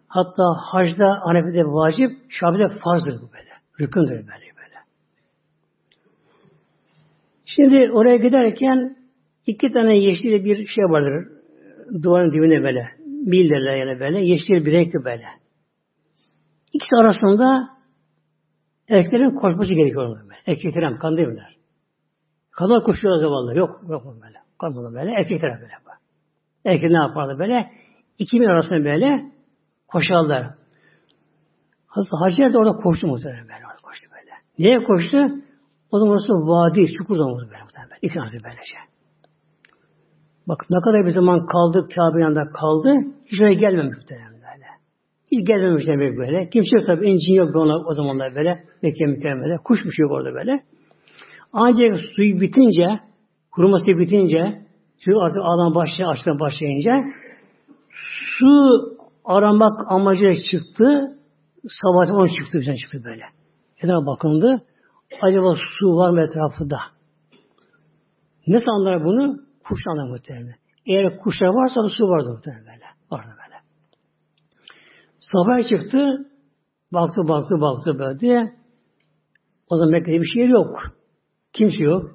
[0.08, 3.50] Hatta hacda Hanefi'de vacip, Şafi'de farzdır bu böyle.
[3.80, 4.26] Rükündür böyle
[4.56, 4.78] böyle.
[7.44, 8.96] Şimdi oraya giderken
[9.46, 11.41] iki tane yeşil bir şey vardır.
[12.02, 12.88] Duvarın dibinde böyle.
[13.26, 14.20] Mil yani böyle.
[14.20, 15.26] Yeşil bir renkli böyle.
[16.72, 17.68] İkisi arasında
[18.90, 20.34] erkeklerin koşması gerekiyor böyle.
[20.46, 21.56] Erkekler kan değiller.
[22.50, 23.58] Kadınlar koşuyor zavallı.
[23.58, 24.38] Yok, yok böyle.
[24.60, 25.10] Kadınlar böyle.
[25.10, 25.72] Erkekler böyle.
[26.64, 27.70] Erkekler ne yaparlar böyle?
[28.18, 29.32] İki bin arasında böyle
[29.88, 30.54] koşarlar.
[31.86, 33.66] Hazreti Hacer de orada koştu muhtemelen böyle.
[33.66, 34.30] Orada koştu böyle.
[34.58, 35.18] Niye koştu?
[35.90, 37.62] O zaman orası vadi, çukur da oldu böyle.
[38.02, 38.91] İki tanesi böylece.
[40.48, 42.94] Bak ne kadar bir zaman kaldı, Kabe yanında kaldı,
[43.26, 44.66] hiç oraya gelmemiş muhtemelen böyle.
[45.32, 46.50] Hiç gelmemiş demek böyle.
[46.50, 48.64] Kimse yok tabi, incin yok ona o zamanlar böyle.
[48.82, 49.56] Mekke mükemmele.
[49.64, 50.60] Kuş bir şey yok orada böyle.
[51.52, 53.00] Ancak suyu bitince,
[53.50, 54.62] kuruması bitince,
[54.98, 56.92] suyu artık ağdan başlayınca, açtan başlayınca
[58.38, 58.48] su
[59.24, 61.18] aramak amacıyla çıktı.
[61.82, 63.24] Sabah on çıktı, bizden çıktı böyle.
[63.82, 64.62] Etrafa bakındı.
[65.20, 66.78] Acaba su var mı etrafında?
[68.46, 69.40] Ne sandılar bunu?
[69.64, 70.54] Kuş anlar muhtemelen.
[70.86, 72.84] Eğer kuşlar varsa su vardı muhtemelen böyle.
[73.10, 73.60] Vardı böyle.
[75.20, 76.28] Sabah çıktı.
[76.92, 78.52] Baktı, baktı, baktı böyle.
[79.68, 80.76] O zaman Mekke'de bir şey yok.
[81.52, 82.10] Kimse yok.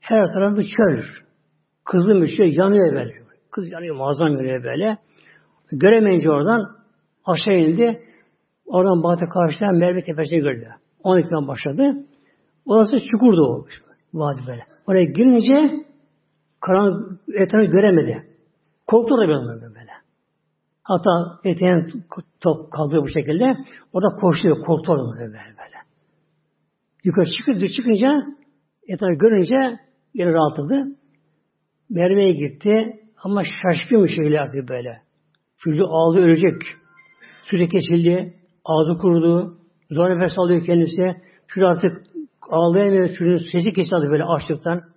[0.00, 1.02] Her tarafı çöl.
[1.84, 3.14] Kızım bir şey yanıyor böyle.
[3.50, 4.98] Kız yanıyor, muazzam yanıyor böyle.
[5.72, 6.76] Göremeyince oradan
[7.24, 8.02] aşağı indi.
[8.66, 10.68] Oradan baktı karşıdan Merve tepesini gördü.
[11.04, 12.06] 12'den başladı.
[12.66, 13.66] Orası çukurdu o.
[14.14, 14.62] Vadi böyle.
[14.86, 15.86] Oraya girince
[16.66, 18.26] karanlık etrafı göremedi.
[18.86, 19.92] Korktu da böyle böyle.
[20.82, 22.04] Hatta eteğin
[22.40, 23.56] top kaldığı bu şekilde.
[23.92, 25.78] Orada koştu, korktu orada böyle böyle.
[27.04, 28.22] Yukarı çıkınca, çıkınca
[28.88, 29.78] etrafı görünce
[30.14, 30.96] yine rahatladı.
[31.90, 35.02] Merve'ye gitti ama şaşkın bir şekilde artık böyle.
[35.58, 36.62] Çocuğu ağlıyor ölecek.
[37.44, 38.34] Sürekli kesildi.
[38.64, 39.58] Ağzı kurudu.
[39.90, 41.22] Zor nefes alıyor kendisi.
[41.48, 42.02] Çocuğu artık
[42.50, 43.08] ağlayamıyor.
[43.08, 44.95] Çocuğun sesi kesildi böyle açlıktan.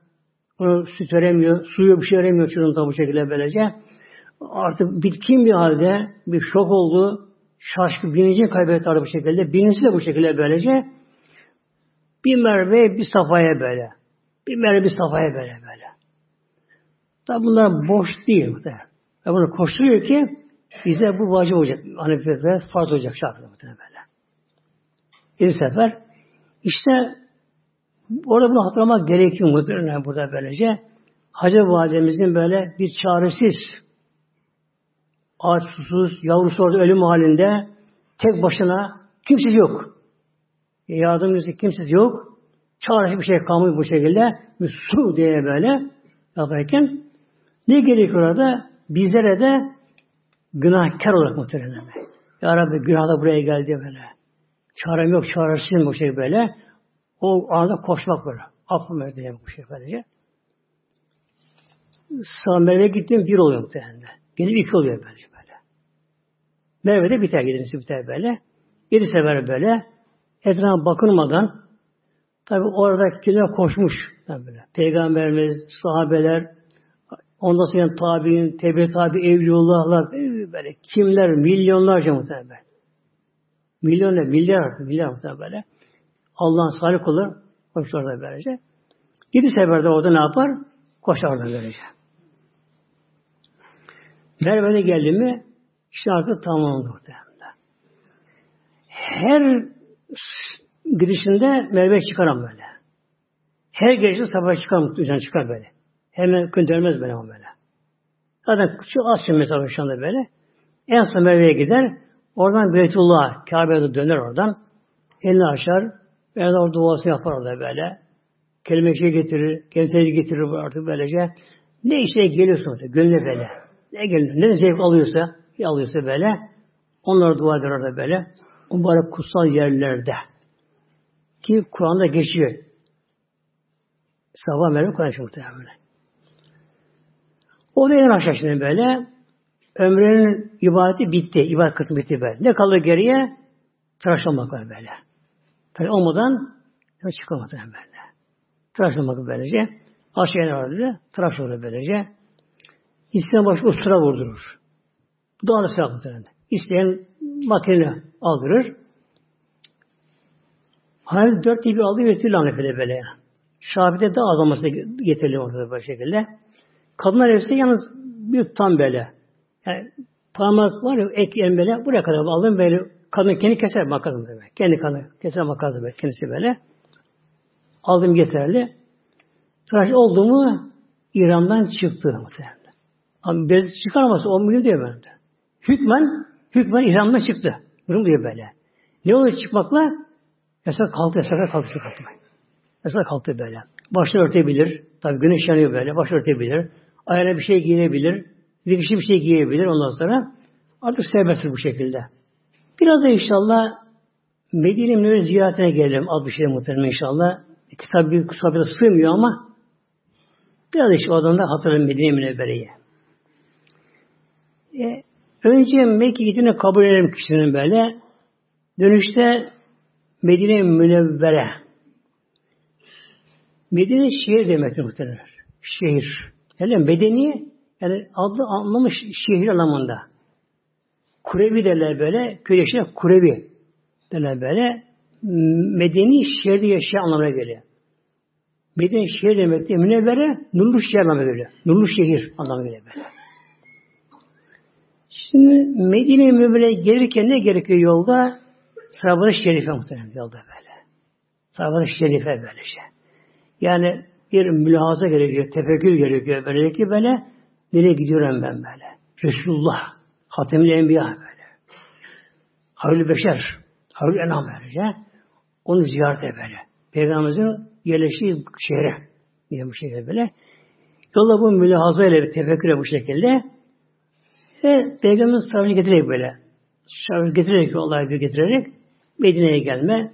[0.60, 1.66] Onu süt veremiyor.
[1.76, 3.76] Suyu bir şey veremiyor çocuğun da bu şekilde böylece.
[4.42, 7.30] Artık bitkin bir halde bir şok oldu.
[7.60, 9.54] Şaşkın bilinci kaybetti bu şekilde.
[9.54, 10.86] Bilinci de bu şekilde böylece.
[12.26, 13.90] Bir Merve bir Safa'ya böyle.
[14.48, 15.86] Bir Merve bir Safa'ya böyle böyle.
[17.28, 18.88] Tabi bunlar boş değil muhtemelen.
[19.26, 20.26] Ve bunu koşturuyor ki
[20.86, 21.80] bize bu vacip olacak.
[21.98, 24.00] Hanefi'de farz olacak şartlı muhtemelen böyle.
[25.40, 25.98] Bir sefer
[26.64, 27.16] işte
[28.26, 30.68] orada bunu hatırlamak gerekiyor muhtemelen burada böylece.
[31.32, 33.56] Hacı validemizin böyle bir çaresiz
[35.40, 37.68] ağaç susuz, yavrusu orada ölüm halinde
[38.18, 38.92] tek başına
[39.28, 39.86] kimsesi yok.
[40.88, 42.14] Yardımcısı kimsesi yok.
[42.80, 44.40] Çaresiz bir şey kalmış bu şekilde.
[44.62, 45.90] Bir su diye böyle
[46.38, 47.04] yaparken
[47.68, 48.70] ne gerekiyor orada?
[48.90, 49.60] Bizlere de
[50.54, 51.84] günahkar olarak muhtemelen.
[52.42, 54.00] Ya Rabbi günah da buraya geldi böyle.
[54.76, 56.56] Çarem yok, çaresizim bu şey böyle.
[57.22, 58.42] O anda koşmak böyle.
[58.68, 60.04] Affım ödeyem bu şey böylece.
[62.60, 64.02] Merve'ye gittim bir oluyor muhtemelen.
[64.38, 65.54] Gelip iki oluyor böylece böyle.
[66.84, 68.40] Merve'de biter gidiniz biter böyle.
[68.92, 69.84] Yedi sefer böyle.
[70.46, 71.62] Etrafa bakılmadan
[72.46, 73.94] tabi orada kimler koşmuş.
[74.28, 74.66] Tabi böyle.
[74.74, 75.54] Peygamberimiz,
[75.84, 76.60] sahabeler,
[77.40, 80.12] Ondan sonra tabi'in, tebe tabi, evliyullahlar,
[80.54, 82.64] böyle kimler, milyonlarca muhtemelen.
[83.82, 85.64] Milyonlar, milyar, milyar muhtemelen.
[86.40, 87.36] Allah'ın salih kulu
[87.74, 88.60] koşar da böylece.
[89.34, 90.48] Yedi seferde orada ne yapar?
[91.02, 91.82] Koşar da böylece.
[94.46, 95.44] Merve'ne geldi mi
[95.92, 97.30] işte artık tamam muhtemelen.
[99.00, 99.66] Her
[101.00, 102.64] girişinde Merve çıkaram böyle.
[103.72, 105.68] Her girişinde sabah çıkar muhtemelen çıkar böyle.
[106.12, 107.46] Hemen göndermez böyle ama böyle.
[108.46, 110.18] Zaten çok az şey mesafe şu anda böyle.
[110.88, 111.98] En son Merve'ye gider.
[112.36, 114.56] Oradan Beytullah, Kabe'ye döner oradan.
[115.22, 115.99] Elini açar.
[116.36, 118.00] Yani orada duası yapar orada böyle.
[118.64, 119.70] Kelime şey getirir.
[119.72, 121.18] Kelime getirir artık böylece.
[121.84, 122.86] Ne işe geliyorsa orada.
[122.86, 123.48] Gönlüne böyle.
[123.94, 124.36] Ne geliyor?
[124.36, 126.40] Ne zevk alıyorsa, ne alıyorsa böyle.
[127.04, 128.28] Onlara dua eder orada böyle.
[128.74, 130.14] Mübarek kutsal yerlerde.
[131.42, 132.52] Ki Kur'an'da geçiyor.
[134.34, 135.80] Sabah Merve Kur'an muhtemelen.
[137.76, 139.08] O da en aşağı şimdi böyle.
[139.76, 141.40] Ömrünün ibadeti bitti.
[141.40, 142.38] İbadet kısmı bitti böyle.
[142.42, 143.38] Ne kaldı geriye?
[144.00, 144.90] Tıraş olmak var böyle.
[145.80, 146.50] Böyle olmadan
[147.22, 148.00] çıkamadı böyle.
[148.74, 149.58] Tıraş olmak böylece.
[150.16, 151.00] Aşağıya vardı.
[151.14, 152.08] Tıraş olur böylece.
[153.14, 154.60] İsteyen başka ustura vurdurur.
[155.44, 156.26] Bu da anı sevaplıdır.
[156.52, 157.00] İsteyen
[157.48, 158.76] makine aldırır.
[161.04, 163.02] Halil dört gibi aldı getirir Hanefe'de böyle.
[163.60, 164.68] Şafi'de daha az olması
[165.06, 166.28] getirilir ortada böyle şekilde.
[166.98, 167.80] Kadınlar ise yalnız
[168.34, 169.14] bir tutam böyle.
[169.66, 169.92] Yani
[170.34, 174.50] parmak var ya ek yerim böyle buraya kadar aldım böyle kadın kendi keser makasını böyle.
[174.56, 176.58] Kendi kadın keser makasını böyle kendisi böyle.
[177.84, 178.76] Aldım yeterli.
[179.70, 180.72] Tıraş oldu mu
[181.14, 182.60] İran'dan çıktı muhtemelen.
[183.24, 185.08] Ama bez çıkaramazsa on milyon diyor benim de.
[185.70, 187.56] Hükmen, hükmen İran'dan çıktı.
[187.90, 188.50] Durum diyor böyle.
[189.06, 189.92] Ne oluyor çıkmakla?
[190.66, 192.06] Yasak kalktı, yasak kalktı çıkmakla.
[192.86, 193.58] Yasak kalktı böyle.
[193.92, 194.84] Başını örtebilir.
[195.02, 195.96] Tabi güneş yanıyor böyle.
[195.96, 196.70] Baş örtebilir.
[197.06, 198.26] Ayağına bir şey giyebilir.
[198.66, 200.32] Dikişi bir şey giyebilir ondan sonra.
[200.82, 202.00] Artık serbest bu şekilde.
[202.82, 203.72] Biraz da inşallah
[204.54, 206.10] Medine Münevver ziyaretine gelelim.
[206.10, 207.40] Az bir şey muhtemelen inşallah.
[207.70, 209.48] Kitap bir sohbete sığmıyor ama
[210.74, 212.70] biraz işte oradan da hatırlayın Medine Münevvere'yi.
[214.80, 215.04] E,
[215.44, 218.00] önce Mekke gittiğini kabul edelim kişinin böyle.
[218.80, 219.50] Dönüşte
[220.22, 221.50] Medine Münevvere.
[223.72, 225.26] Medine şehir demektir muhtemelen.
[225.62, 226.32] Şehir.
[226.60, 227.50] Yani bedeni
[227.82, 230.10] yani adlı anlamı şehir anlamında.
[231.24, 232.40] Kurevi derler böyle.
[232.46, 233.48] Köy yaşayan Kurevi
[234.12, 234.84] derler böyle.
[235.78, 237.62] Medeni şehirde yaşayan anlamına geliyor.
[238.76, 241.52] Medeni şehir demek de münevvere nurlu şehir anlamına geliyor.
[241.66, 243.08] Nurlu şehir anlamına geliyor böyle.
[245.10, 245.56] Şimdi
[245.90, 248.40] Medine Münevvere gelirken ne gerekiyor yolda?
[249.02, 250.70] Sahabe-i Şerife muhtemelen yolda böyle.
[251.50, 252.84] Sahabe-i Şerife böyle şey.
[253.62, 256.46] Yani bir mülahaza gerekiyor, tefekkür gerekiyor.
[256.46, 257.16] Böyle ki böyle
[257.74, 258.86] nereye gidiyorum ben böyle?
[259.24, 259.82] Resulullah,
[260.30, 261.44] Hatemli Enbiya böyle.
[262.74, 263.60] Hayrül Beşer,
[263.94, 264.98] Hayrül Enam böylece.
[265.66, 266.58] Onu ziyaret böyle.
[266.92, 269.10] Peygamberimizin yerleştiği şehre.
[269.50, 270.32] Diye bu şekilde böyle.
[271.16, 273.44] Yolla bu mülahaza ile bir tefekkürle bu şekilde
[274.64, 276.34] ve Peygamberimiz tarafını getirerek böyle.
[276.88, 278.68] Şarkı getirerek, olay bir getirerek
[279.20, 280.12] Medine'ye gelme.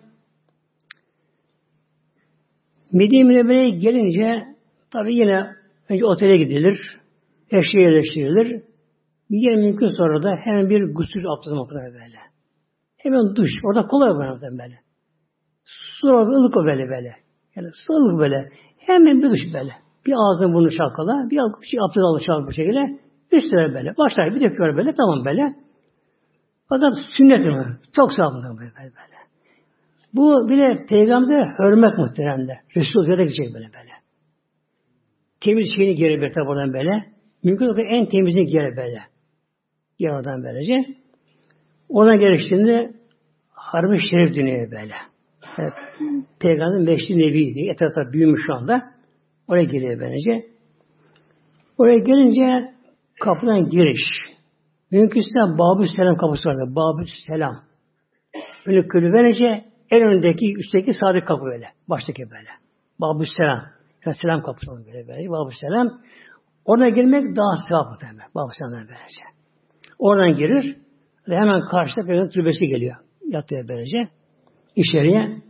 [2.91, 4.45] Medine Münevvere'ye gelince
[4.91, 5.55] tabi yine
[5.89, 6.79] önce otele gidilir.
[7.51, 8.61] Eşya yerleştirilir.
[9.29, 12.19] Yine mümkün sonra da hemen bir gusül abdesti o böyle.
[12.97, 13.51] Hemen duş.
[13.63, 14.79] Orada kolay var böyle.
[15.65, 17.15] Su ılık o böyle böyle.
[17.55, 18.49] Yani su ılık böyle.
[18.77, 19.71] Hemen bir duş böyle.
[20.05, 21.37] Bir ağzını bunu şalkala, bir
[21.69, 22.99] şey abdest alır şalkala bu şekilde.
[23.31, 23.97] Üstüne böyle.
[23.97, 24.93] Başlar bir döküyor böyle.
[24.93, 25.55] Tamam böyle.
[26.69, 27.77] Fakat sünnet mi?
[27.95, 29.15] Çok sağlıklı böyle, böyle.
[30.13, 32.53] Bu bile peygamber hürmet muhteremde.
[32.75, 33.91] Resul üzerine gidecek böyle böyle.
[35.41, 37.05] Temiz şeyini giyer bir tabi oradan böyle.
[37.43, 39.14] Mümkün olduğu en temizini giyer böyle.
[40.01, 40.85] Oradan böylece.
[41.89, 42.93] Ona geliştiğinde
[43.51, 44.93] Harbi Şerif dinliyor böyle.
[45.57, 45.73] Evet.
[46.39, 48.91] Peygamberin Beşli Nebi diye etrafta büyümüş şu anda.
[49.47, 50.45] Oraya giriyor böylece.
[51.77, 52.73] Oraya gelince
[53.23, 54.01] kapıdan giriş.
[54.91, 56.75] Mümkünse Babü Selam kapısı vardı.
[56.75, 57.63] Babü Selam.
[58.67, 61.67] Böyle külü verince en öndeki, üstteki sağdaki kapı böyle.
[61.89, 62.49] Baştaki böyle.
[63.01, 63.61] Babü Selam.
[64.05, 65.29] Yani selam kapısı böyle böyle.
[65.29, 66.01] Babü Selam.
[66.65, 68.35] Oraya girmek daha sevap demek.
[68.35, 69.34] Babü Selam'dan böylece.
[69.99, 70.77] Oradan girir.
[71.27, 72.95] Ve hemen karşıda Peygamber türbesi geliyor.
[73.27, 73.97] Yatıyor böylece.
[74.75, 75.41] İçeriye.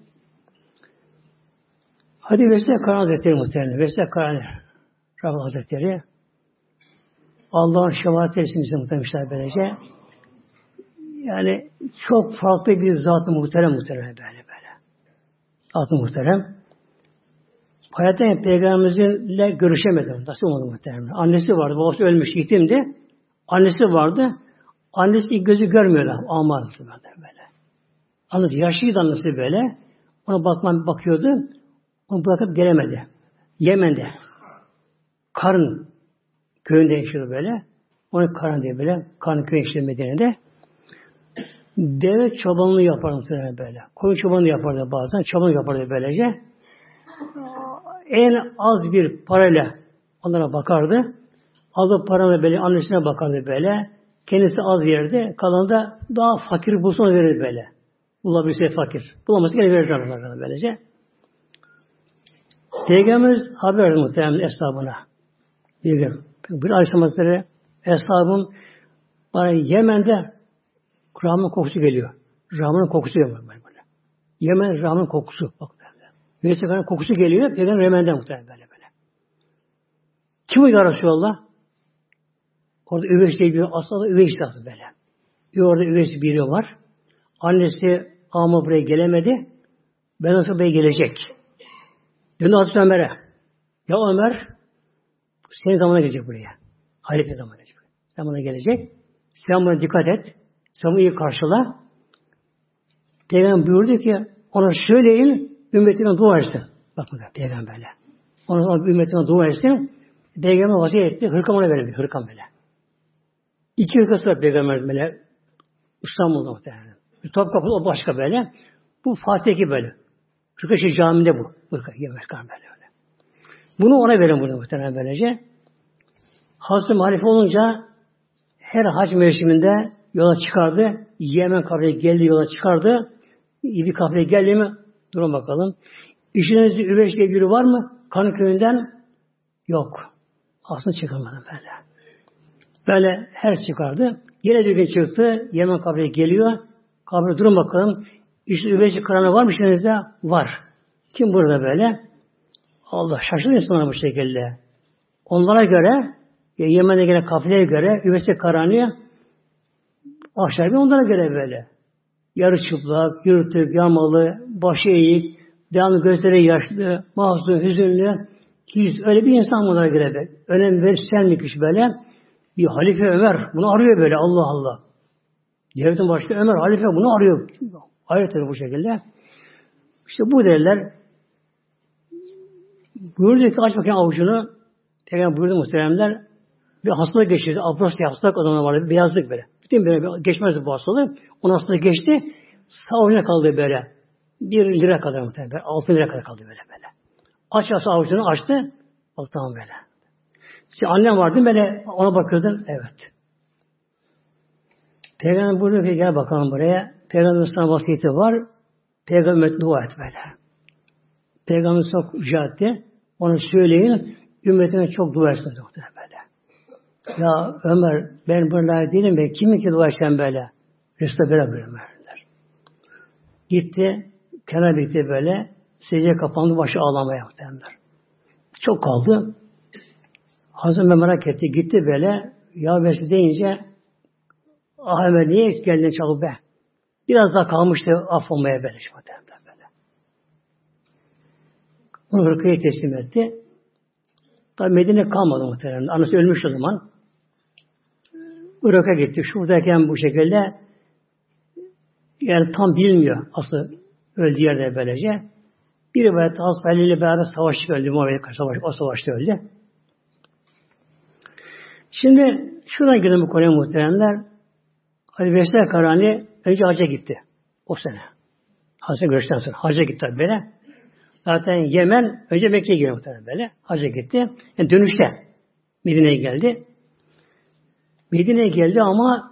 [2.22, 3.80] Hadi Vesile Karan Hazretleri muhtemelen.
[3.80, 4.42] Vesile Karan
[5.24, 6.02] Rabbim Hazretleri
[7.52, 9.78] Allah'ın şefaat etsin bize muhtemelen böylece.
[11.24, 11.70] Yani
[12.08, 14.70] çok farklı bir zat-ı muhterem muhterem böyle böyle.
[15.74, 16.56] Zat-ı muhterem.
[17.92, 20.10] Hayatta peygamberimizle görüşemedi.
[20.28, 21.14] Nasıl olmadı muhterem?
[21.14, 22.80] Annesi vardı, babası ölmüş, yetimdi.
[23.48, 24.36] Annesi vardı.
[24.94, 26.26] Annesi gözü görmüyordu.
[26.28, 26.68] Ama
[27.18, 27.42] böyle.
[28.30, 29.62] Annesi yaşlıydı annesi böyle.
[30.28, 31.28] Ona bakman bakıyordu.
[32.10, 33.08] Onu bırakıp gelemedi.
[33.60, 34.08] Yemen'de.
[35.34, 35.88] Karın
[36.64, 37.64] köyünde yaşıyordu böyle.
[38.12, 39.06] Onu Karın diye böyle.
[39.20, 40.36] Karın köyü yaşıyordu Medine'de.
[41.78, 43.80] Deve çobanlığı yapardı muhtemelen böyle.
[43.96, 45.22] Koyun çobanlığı yapardı bazen.
[45.22, 46.42] Çobanlığı yapardı böylece.
[48.10, 49.74] En az bir parayla
[50.24, 51.14] onlara bakardı.
[51.76, 53.90] Aldığı paranı böyle annesine bakardı böyle.
[54.28, 57.66] Kendisi az yerde, kalan da daha fakir bulsun verir böyle.
[58.24, 59.16] Bulabilirse fakir.
[59.28, 60.78] Bulamazsa gene verir onlara böylece.
[62.88, 64.96] Peygamberimiz haber verdi muhtemelen eshabına.
[65.84, 66.22] Gün.
[66.50, 67.44] Bir Aleyhisselam
[67.86, 68.50] eshabım
[69.34, 70.34] bana Yemen'de
[71.24, 72.14] Rahman kokusu geliyor.
[72.60, 73.80] Rahman'ın kokusu geliyor böyle.
[74.40, 75.52] Yemen Rahman'ın kokusu.
[75.62, 75.72] Bak
[76.42, 77.56] Peygamber'in kokusu geliyor.
[77.56, 78.84] Peygamber Yemen'den muhtemelen böyle böyle.
[80.48, 81.46] Kim ya Resulallah?
[82.86, 84.84] Orada Üveys diye bir aslında Üveys adı böyle.
[85.54, 86.76] Bir orada Üveys biri var.
[87.40, 89.32] Annesi ama buraya gelemedi.
[90.20, 91.18] Ben nasıl buraya gelecek?
[92.42, 93.10] Döndü Hazreti Ömer'e.
[93.88, 94.48] Ya Ömer
[95.64, 96.50] senin zamana gelecek buraya.
[97.02, 97.76] Halife zamanı gelecek.
[98.16, 98.92] Sen buna gelecek.
[99.48, 100.36] Sen buna dikkat et.
[100.74, 101.76] Sen bunu iyi karşıla.
[103.30, 104.16] Peygamber buyurdu ki
[104.52, 106.62] ona söyleyin ümmetine dua etsin.
[106.98, 107.88] Bak burada peygamberle.
[108.48, 109.92] Ona ümmetine dua etsin.
[110.42, 111.28] Peygamber vasiyet etti.
[111.28, 111.98] Hırkam ona verebilir.
[111.98, 112.42] Hırkam böyle.
[113.78, 115.18] İki hırkası peygamber böyle.
[116.04, 116.96] İstanbul'da muhtemelen.
[117.34, 118.52] Topkapı o başka böyle.
[119.06, 119.96] Bu Fatih'ki böyle.
[120.56, 121.52] Hırkaşı camide bu.
[121.70, 122.86] Hırka yemek böyle öyle.
[123.80, 125.40] Bunu ona verin bunu muhtemelen böylece.
[126.58, 127.62] Hazreti Halife olunca
[128.60, 131.08] her hac mevsiminde yola çıkardı.
[131.20, 133.12] Yemen kabreye geldi yola çıkardı.
[133.64, 134.72] İyi bir kabreye geldi mi?
[135.14, 135.76] Durun bakalım.
[136.34, 138.00] İşinizde Üveş diye biri var mı?
[138.10, 138.90] Kanı köyünden
[139.68, 140.14] yok.
[140.64, 141.85] Aslında çıkamadı böyle.
[142.88, 144.22] Böyle her çıkardı.
[144.44, 145.50] Yine bir gün çıktı.
[145.52, 146.60] Yemen kabreye geliyor.
[147.06, 148.06] Kabre durun bakalım.
[148.48, 149.94] İşte Üveş'i kıranı var mı işinizde?
[150.24, 150.50] Var.
[151.18, 152.00] Kim burada böyle?
[152.92, 154.58] Allah şaşırdı insanlar bu şekilde.
[155.26, 156.14] Onlara göre
[156.58, 158.88] Yemen'e gelen kafileye göre Üveş'i karanıyor.
[160.36, 161.68] Aşağı bir onlara göre böyle.
[162.36, 165.40] Yarı çıplak, yırtık, yamalı, başı eğik,
[165.74, 168.28] devamlı gözleri yaşlı, mahzun, hüzünlü.
[168.68, 170.30] Hiç öyle bir insan bunlara göre böyle.
[170.48, 171.96] Önem verirsen mi kişi böyle?
[172.58, 174.80] Bir halife Ömer bunu arıyor böyle Allah Allah.
[175.76, 177.50] Devletin başkanı Ömer halife bunu arıyor.
[178.06, 179.02] Hayret bu şekilde.
[180.08, 180.94] İşte bu derler
[183.18, 184.50] buyurdu ki aç bakayım avucunu.
[185.06, 186.22] Peygamber buyurdu muhteremler.
[186.86, 187.60] Bir hastalık geçirdi.
[187.62, 188.90] Abros diye hastalık adamı vardı.
[188.90, 189.46] Beyazlık böyle.
[189.64, 191.18] Bütün böyle geçmezdi bu hastalık.
[191.42, 192.20] O hastalık geçti.
[192.68, 193.96] Sağ kaldı böyle.
[194.42, 195.62] Bir lira kadar muhtemelen.
[195.64, 196.88] Altı lira kadar kaldı böyle böyle.
[197.52, 198.72] Aç avucunu açtı.
[199.34, 199.72] Tamam böyle.
[200.76, 202.66] İşte annem vardı böyle ona bakıyordun.
[202.68, 203.12] Evet.
[205.20, 206.94] Peygamber buyuruyor ki gel bakalım buraya.
[207.10, 208.36] Peygamber sana vasiyeti var.
[209.08, 210.18] Peygamber dua et böyle.
[211.48, 212.86] Peygamber çok rica etti.
[213.20, 214.18] Onu söyleyin.
[214.46, 216.16] Ümmetine çok dua etsin böyle.
[217.22, 219.32] Ya Ömer ben böyle değilim be.
[219.32, 220.50] Kimin ki dua edeceğim böyle?
[221.02, 221.90] Resulullah böyle buyururlar.
[223.50, 224.12] Gitti.
[224.48, 225.50] Kenar bitti böyle.
[225.90, 226.58] Secdeye kapandı.
[226.58, 227.76] Başı ağlamaya muhtemelenler.
[228.62, 229.36] Çok kaldı.
[230.56, 231.52] Hazreti merak etti.
[231.52, 232.34] Gitti böyle.
[232.54, 233.66] Ya Mesih deyince
[234.78, 236.32] ah Ömer niye geldin çabuk be?
[237.08, 238.78] Biraz daha kalmıştı affolmaya böyle.
[238.96, 239.64] böyle.
[242.12, 243.36] Onu hırkaya teslim etti.
[244.58, 245.88] Tabi Medine kalmadı muhtemelen.
[245.88, 246.90] Anası ölmüş o zaman.
[248.64, 249.22] Irak'a gitti.
[249.34, 250.56] Şuradayken bu şekilde
[252.22, 253.58] yani tam bilmiyor asıl
[254.18, 255.24] öldüğü yerde böylece.
[255.96, 257.92] Bir rivayette Hazreti Ali ile beraber savaştık öldü.
[257.92, 259.55] Muhammed savaş, o savaşta öldü.
[261.92, 264.26] Şimdi şuradan gidelim bu konuya muhteremler.
[265.18, 267.16] Ali Veysel Karani önce hacca gitti.
[267.66, 268.02] O sene.
[268.82, 269.56] Hacca görüşten sonra.
[269.58, 270.56] Hacca gitti böyle.
[271.26, 273.52] Zaten Yemen önce Mekke'ye giriyor muhtemelen böyle.
[273.62, 274.18] Hacca gitti.
[274.58, 275.08] Yani dönüşte
[275.86, 276.64] Medine'ye geldi.
[278.12, 279.32] Medine'ye geldi ama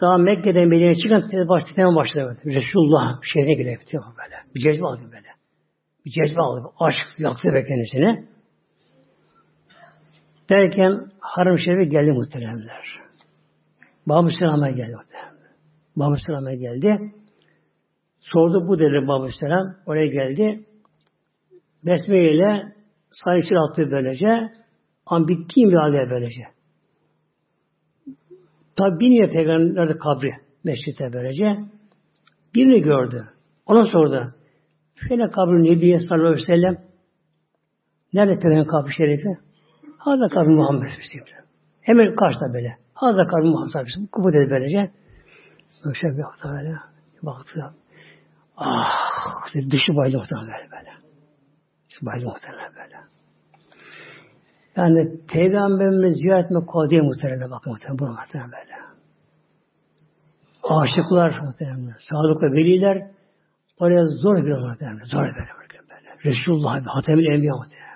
[0.00, 2.38] daha Mekke'den Medine'ye çıkan titreme başladı.
[2.44, 4.36] Resulullah şehrine giriyor böyle.
[4.54, 5.28] Bir cezbe aldı böyle.
[6.04, 6.68] Bir cezbe aldı.
[6.78, 8.33] Aşk yaktı be kendisini.
[10.50, 12.84] Derken Haram Şerif'e geldi muhteremler.
[14.06, 15.50] Babı Selam'a geldi muhteremler.
[15.96, 17.12] Babı Selam'a geldi.
[18.20, 19.76] Sordu bu dedi Babı Selam.
[19.86, 20.64] Oraya geldi.
[21.86, 22.62] Besmele ile
[23.10, 24.52] sahipçi attı böylece.
[25.06, 26.42] Ama bittiğim bir halde böylece.
[28.76, 30.30] Tabi bilmiyor peygamber de kabri
[30.64, 31.44] mescitte böylece.
[32.54, 33.24] Birini gördü.
[33.66, 34.34] Ona sordu.
[35.08, 36.76] Şöyle kabri Nebiye sallallahu aleyhi ve sellem
[38.12, 39.28] nerede peygamber kabri şerifi?
[40.04, 41.44] Hazda kabri Muhammed Bismillah.
[41.80, 42.76] Hemen karşıda böyle.
[42.94, 44.10] Hazda kabri Muhammed Bismillah.
[44.12, 44.90] Kubu dedi böylece.
[45.84, 46.74] Böyle bir baktı böyle.
[47.22, 47.74] Baktı.
[48.56, 49.54] Ah!
[49.54, 50.90] Dedi, dışı bayıldı muhtemelen böyle böyle.
[51.90, 52.96] Dışı bayıldı muhtemelen böyle.
[54.76, 58.74] Yani Peygamberimiz ziyaret etmek kolay değil muhtemelen bakın muhtemelen bunu muhtemelen böyle.
[60.62, 63.10] Aşıklar muhtemelen, sadıklı veliler
[63.78, 65.34] oraya zor bir muhtemelen, zor böyle
[65.90, 66.08] böyle.
[66.24, 67.93] Resulullah abi, Hatemül Enbiya muhtemelen.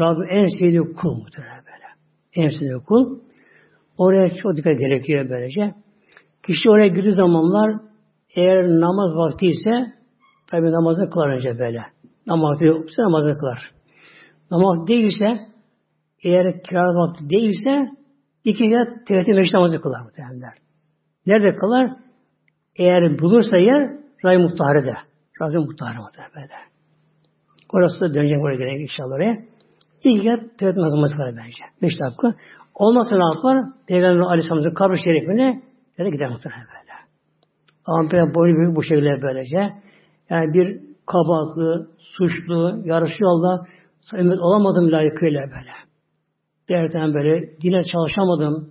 [0.00, 1.86] Rabbim en sevdiği kul muhtemelen böyle.
[2.34, 3.18] En sevdiği kul.
[3.98, 5.74] Oraya çok dikkat gerekiyor böylece.
[6.42, 7.80] Kişi oraya girdiği zamanlar
[8.34, 9.92] eğer namaz vakti ise
[10.50, 11.82] tabi namazını kılar önce böyle.
[12.26, 13.70] Namaz vakti yoksa namazını kılar.
[14.50, 15.38] Namaz değilse
[16.22, 17.90] eğer kira vakti değilse
[18.44, 20.52] iki kere teveccüh meşri namazı kılar muhtemelenler.
[21.26, 21.96] Nerede kılar?
[22.76, 23.90] Eğer bulursa yer
[24.24, 24.96] Ray Muhtarı'da.
[25.40, 26.68] Ray Muhtarı muhtemelen.
[27.72, 29.38] Orası da dönecek oraya gerek inşallah oraya.
[30.04, 31.64] İlk kez teveccüh namazı kılar bence.
[31.82, 32.34] Beş dakika.
[32.74, 33.72] Olmazsa ne yapar?
[33.88, 35.62] Peygamber Aleyhisselam'ın kabri şerifine
[35.98, 36.92] da gider muhtemelen böyle.
[37.84, 39.72] Ama boynu büyük bu şekilde böylece.
[40.30, 43.66] Yani bir kabaklı, suçlu, yarışı yolda
[44.14, 45.72] ümmet olamadım layıkıyla böyle.
[46.68, 48.70] Derden böyle dine çalışamadım.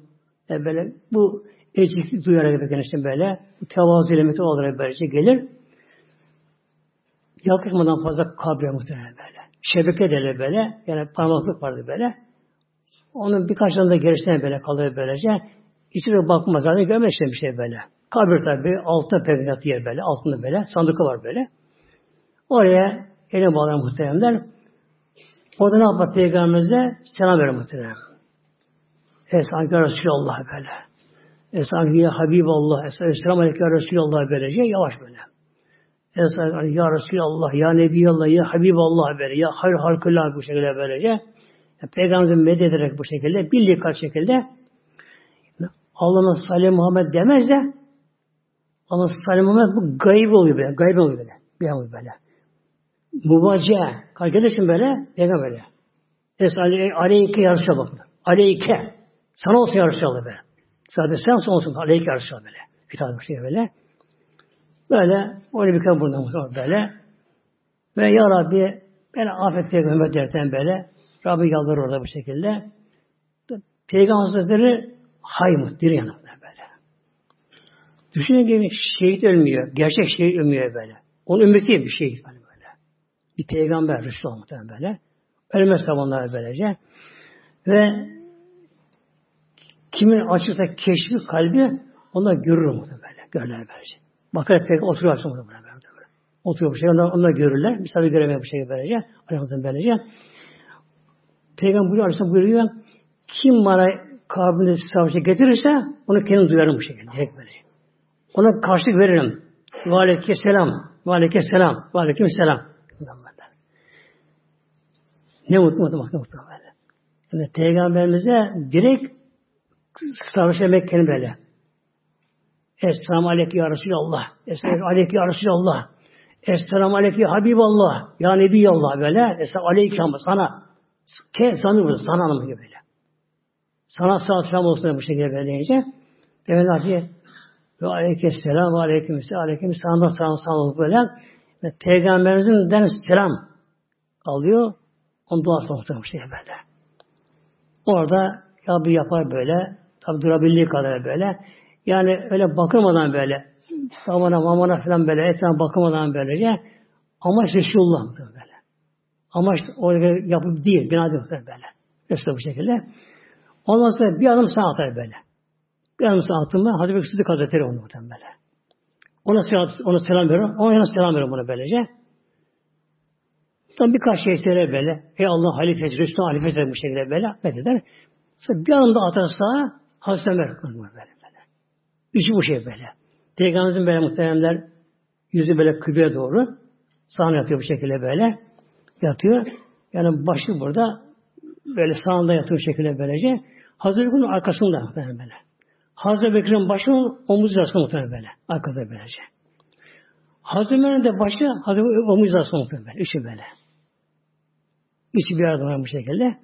[0.49, 1.43] Yani böyle bu
[1.75, 5.49] eksiklik duyarak kendisine böyle bu tevazu ile olarak böylece gelir.
[7.45, 9.46] Yakışmadan fazla kabre muhtemelen böyle.
[9.61, 10.77] Şebeke derler böyle.
[10.87, 12.15] Yani parmaklık vardı böyle.
[13.13, 15.29] Onun birkaç tane de gerisine böyle kalıyor böylece.
[15.93, 16.63] İçine bakmaz.
[16.63, 17.77] Zaten görmez işte bir şey böyle.
[18.09, 20.01] Kabir tabi altında peygamber yer böyle.
[20.01, 20.65] Altında böyle.
[20.73, 21.47] Sandıkı var böyle.
[22.49, 24.41] Oraya eline bağlar muhteremler.
[25.59, 26.97] Orada ne yapar peygamberimize?
[27.17, 27.95] Selam verir muhterem.
[29.31, 30.69] Esanki Resulallah böyle.
[31.53, 32.85] Esanki ya Habiballah.
[32.85, 34.61] Esselamu Aleyke ya Resulallah böylece.
[34.63, 35.17] Yavaş böyle.
[36.18, 39.36] Esanki ya Resulallah, ya Nebiyallah, ya Habiballah böyle.
[39.36, 41.07] Ya hayır halkıllah bu şekilde böylece.
[41.07, 44.43] Yani Peygamberimizin medederek bu şekilde, bildiği kaç şekilde
[45.95, 47.74] Allah'ın salih Muhammed demez de
[48.89, 50.74] Allah'ın salih Muhammed bu gayb oluyor böyle.
[50.74, 51.32] Gayb oluyor böyle.
[51.61, 52.09] Bir oluyor böyle.
[54.13, 54.95] Kardeşim böyle.
[55.15, 55.63] Peygamber böyle.
[56.39, 56.53] Es
[56.97, 57.89] aleyke yarışa bak.
[58.26, 58.95] Aleyke.
[59.45, 60.38] Sana olsun yarışa böyle.
[60.89, 62.57] Sadece sen olsun aleyke yarışa böyle.
[62.93, 63.70] Hitap bir şey böyle.
[64.89, 65.38] Böyle.
[65.59, 66.93] Öyle bir kan burnumuz böyle.
[67.97, 68.81] Ve Ya Rabbi
[69.15, 70.89] ben afet peygamber derken böyle.
[71.25, 72.71] Rabbi yalvarır orada bu şekilde.
[73.88, 76.63] Peygamber Hazretleri haymut, diri yanımda böyle.
[78.15, 78.67] Düşünün gibi
[78.99, 79.71] şehit ölmüyor.
[79.73, 80.93] Gerçek şehit ölmüyor böyle.
[81.25, 82.38] Onun ümmeti bir şehit böyle.
[82.38, 82.65] böyle.
[83.38, 84.99] Bir peygamber, Resulullah muhtemelen böyle.
[85.53, 86.77] Ölmez zamanlar böylece.
[87.67, 88.07] Ve
[89.91, 91.69] kimin açıkta keşfi kalbi
[92.13, 93.27] onlar görür muhtemelen.
[93.31, 94.06] Görürler böylece.
[94.36, 96.07] Bakar pek oturuyor muhtemelen böyle.
[96.43, 96.89] Oturuyor bu şey.
[96.89, 97.80] Onlar, onlar görürler.
[97.84, 98.95] Bir tabi göremiyor bu şeyi böylece.
[99.30, 99.91] Aleyhisselam böylece.
[101.57, 102.63] Peygamber buyuruyor, Aleyhisselam buyuruyor.
[103.28, 103.88] Kim bana
[104.28, 105.69] kabrini savaşa getirirse
[106.07, 107.11] onu kendim duyarım bu şekilde.
[107.11, 107.49] Direkt böyle.
[108.34, 109.41] Ona karşılık veririm.
[109.86, 110.69] Ve aleyke selam.
[111.07, 111.75] Ve aleyke selam.
[111.95, 112.59] Ve aleyküm selam.
[115.49, 116.73] Ne mutlu mutlu mutlu mutlu böyle.
[117.34, 119.13] Yani Peygamberimize direkt
[120.36, 121.46] savaşa Mekke'nin böyle.
[122.82, 124.23] Esselamu aleyke ya Resulallah.
[124.47, 125.89] Esselamu aleyke ya Resulallah.
[126.43, 128.09] Esselamu aleyke ya Habiballah.
[128.19, 129.38] Ya Nebiyallah böyle.
[129.39, 130.63] Esselamu aleyke ama sana.
[131.38, 132.78] Ke, sanır sana anlamı gibi böyle.
[133.88, 135.86] Sana sağ selam olsun bu şekilde böyle deyince.
[136.47, 137.09] Mehmet Ali
[137.82, 140.97] ve aleyküm selam ve aleyküm selam aleyküm selam da selam selam böyle.
[141.63, 143.31] Ve Peygamberimizin den selam
[144.26, 144.73] alıyor.
[145.30, 146.57] Onun duası muhtemelen bu şekilde böyle.
[147.85, 148.43] Orada
[148.85, 149.77] bir yapar böyle.
[150.06, 151.39] Tabi durabildiği kadar böyle.
[151.88, 153.45] Yani öyle bakılmadan böyle
[154.05, 156.47] samana mamana falan böyle etrafına bakılmadan böylece
[157.22, 158.53] amaç Resulullah böyle.
[159.31, 161.68] Amaç orada yapıp değil, bina değil böyle.
[162.11, 162.88] Resulullah bu şekilde.
[163.65, 165.14] Ondan sonra bir adım sağa atar böyle.
[165.99, 166.72] Bir adım sağa attım ben.
[166.80, 168.30] Hazreti Bekir Sıddık Hazretleri onu muhtemelen böyle.
[169.26, 170.55] Ona, selam, ona selam veriyorum.
[170.59, 171.77] Ona yana selam veriyorum ona böylece.
[173.77, 175.03] Tam birkaç şey söyler böyle.
[175.18, 177.27] Ey Allah halifesi, Resulullah halifesi bu şekilde böyle.
[177.43, 177.81] Eder.
[178.38, 179.80] Sonra bir adım da atar sağa.
[179.99, 181.16] Hazreti Ömer böyle.
[182.18, 182.85] Üçü bu şey böyle.
[183.38, 184.64] Peygamberimizin böyle muhteremler
[185.31, 186.57] yüzü böyle kıbleye doğru.
[187.07, 188.39] Sağına yatıyor bu şekilde böyle.
[189.02, 189.48] Yatıyor.
[189.94, 191.02] Yani başı burada
[191.65, 193.44] böyle sağında yatıyor şekilde böylece.
[193.77, 195.34] Hazreti Bekir'in arkasında muhtemelen böyle.
[195.95, 198.27] Hazreti Bekir'in başının omuz arasında muhtemelen böyle.
[198.48, 199.22] Arkada böylece.
[200.41, 202.99] Hazreti Ömer'in de başı Hazreti omuz arasında muhtemelen böyle.
[202.99, 203.44] Üçü böyle.
[205.14, 206.38] Üçü bir arada var bu şekilde.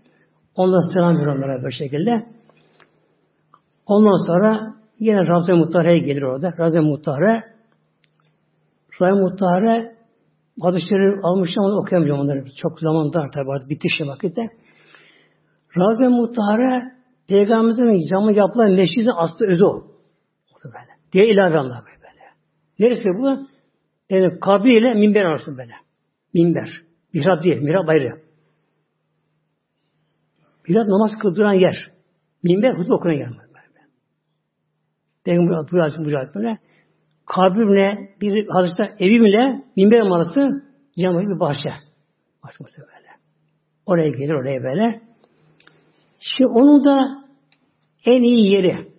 [0.56, 2.26] Ondan selam veriyor onlara böyle şekilde.
[3.86, 6.53] Ondan sonra yine Ramza Muhtare'ye gelir orada.
[6.60, 7.44] Ramza Muhtare
[9.02, 9.95] Ramza Muhtare
[10.61, 12.45] hadisleri almışım ama okuyamayacağım onları.
[12.61, 14.41] Çok zaman dar tabi artık bitti vakitte.
[15.78, 16.94] Razi Muhtare
[17.28, 19.84] Peygamberimizin camı yapılan meşridin aslı özü o.
[20.64, 20.94] Böyle.
[21.14, 22.24] Diye ilave Allah böyle.
[22.80, 23.48] Neresi bu?
[24.10, 25.74] Yani kabri ile minber arası böyle.
[26.34, 26.70] Minber.
[27.14, 27.57] Mihrab değil.
[27.61, 28.22] Mihrab ayrı.
[30.68, 31.91] Mihrab namaz kıldıran yer.
[32.44, 33.30] Minber hutbe okunan yer.
[35.26, 36.58] Peygamber buyuruyor böyle.
[37.26, 40.64] Kabrimle bir Hazreti evimle minber arası
[41.00, 41.70] camı bir bahçe.
[42.44, 43.10] Bahçe böyle.
[43.86, 45.02] Oraya gelir oraya böyle.
[46.20, 47.24] Şimdi onu da
[48.06, 48.94] en iyi yeri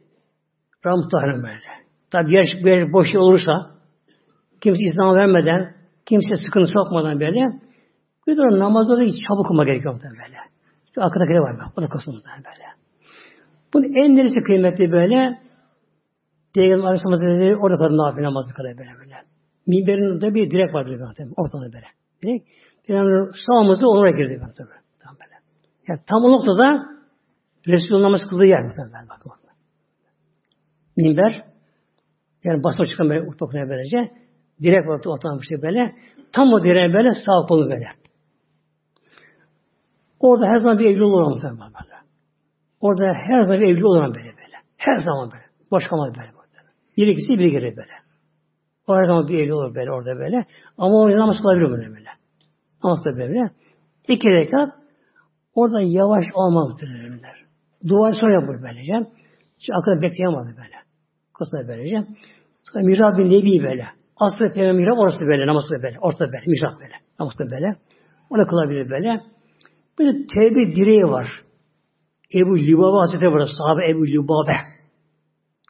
[0.87, 1.75] Ramutlarım böyle.
[2.11, 3.71] Tabi yer, yer boş olursa
[4.61, 5.75] kimse izin vermeden
[6.07, 7.61] kimse sıkıntı sokmadan böyle
[8.27, 10.39] bir de namazda da çabuk olma gerekiyor böyle.
[10.95, 11.79] Şu arkadaki var bak.
[11.79, 12.67] O da kısımda böyle.
[13.75, 15.39] Bunun en neresi kıymetli böyle
[16.55, 19.15] Peygamber Aleyhisselam Hazretleri orada kadar nafile namazı kadar böyle böyle.
[19.67, 21.87] Minberin de bir direk vardır zaten ortada böyle.
[22.23, 22.43] Direk.
[22.87, 24.69] Peygamber sağımızda onlara girdi tabi.
[25.01, 25.35] Tam böyle.
[25.89, 26.95] Yani tam o noktada
[27.69, 29.21] Resulullah namaz kıldığı yer muhtemelen bak.
[29.27, 29.39] bak.
[30.97, 31.45] Minber
[32.45, 34.13] yani basma çıkan böyle dokunuyor böylece.
[34.63, 35.93] Direk vakti oturmıştı böyle.
[36.33, 37.89] Tam o direğe böyle sağ kolu böyle.
[40.21, 41.95] Orada her zaman bir evli olur muhtemelen böyle.
[42.81, 44.57] Orada her zaman bir evli olur böyle böyle.
[44.77, 45.45] Her zaman böyle.
[45.71, 46.44] Boş kalmaz böyle.
[46.99, 47.09] Böyle.
[47.09, 47.93] Bir ikisi biri gelir böyle.
[48.87, 50.45] O zaman bir evli olur böyle orada böyle.
[50.79, 52.09] Ama o namaz kılabilir böyle böyle.
[52.85, 53.51] Namaz da böyle.
[54.09, 54.73] İki rekat
[55.55, 57.45] orada yavaş olma muhtemelenler.
[57.89, 59.11] Dua sonra yapılır böylece.
[59.59, 60.77] Hiç akılda bekleyemedi böyle.
[61.35, 62.05] Kısa böylece.
[62.62, 63.87] Sonra mihrab bin nebi böyle.
[64.16, 65.47] Aslı peygamber mihrab orası böyle.
[65.47, 65.99] Namazı da böyle.
[66.01, 66.45] Ortada böyle.
[66.47, 66.95] Mihrab böyle.
[67.21, 67.77] Namazı da böyle.
[68.31, 69.21] Onu kılabilir böyle.
[69.99, 71.27] Bir de tevbe direği var.
[72.35, 73.49] Ebu Lübaba Hazretleri var.
[73.59, 74.74] Sahabe Ebu Lübabe.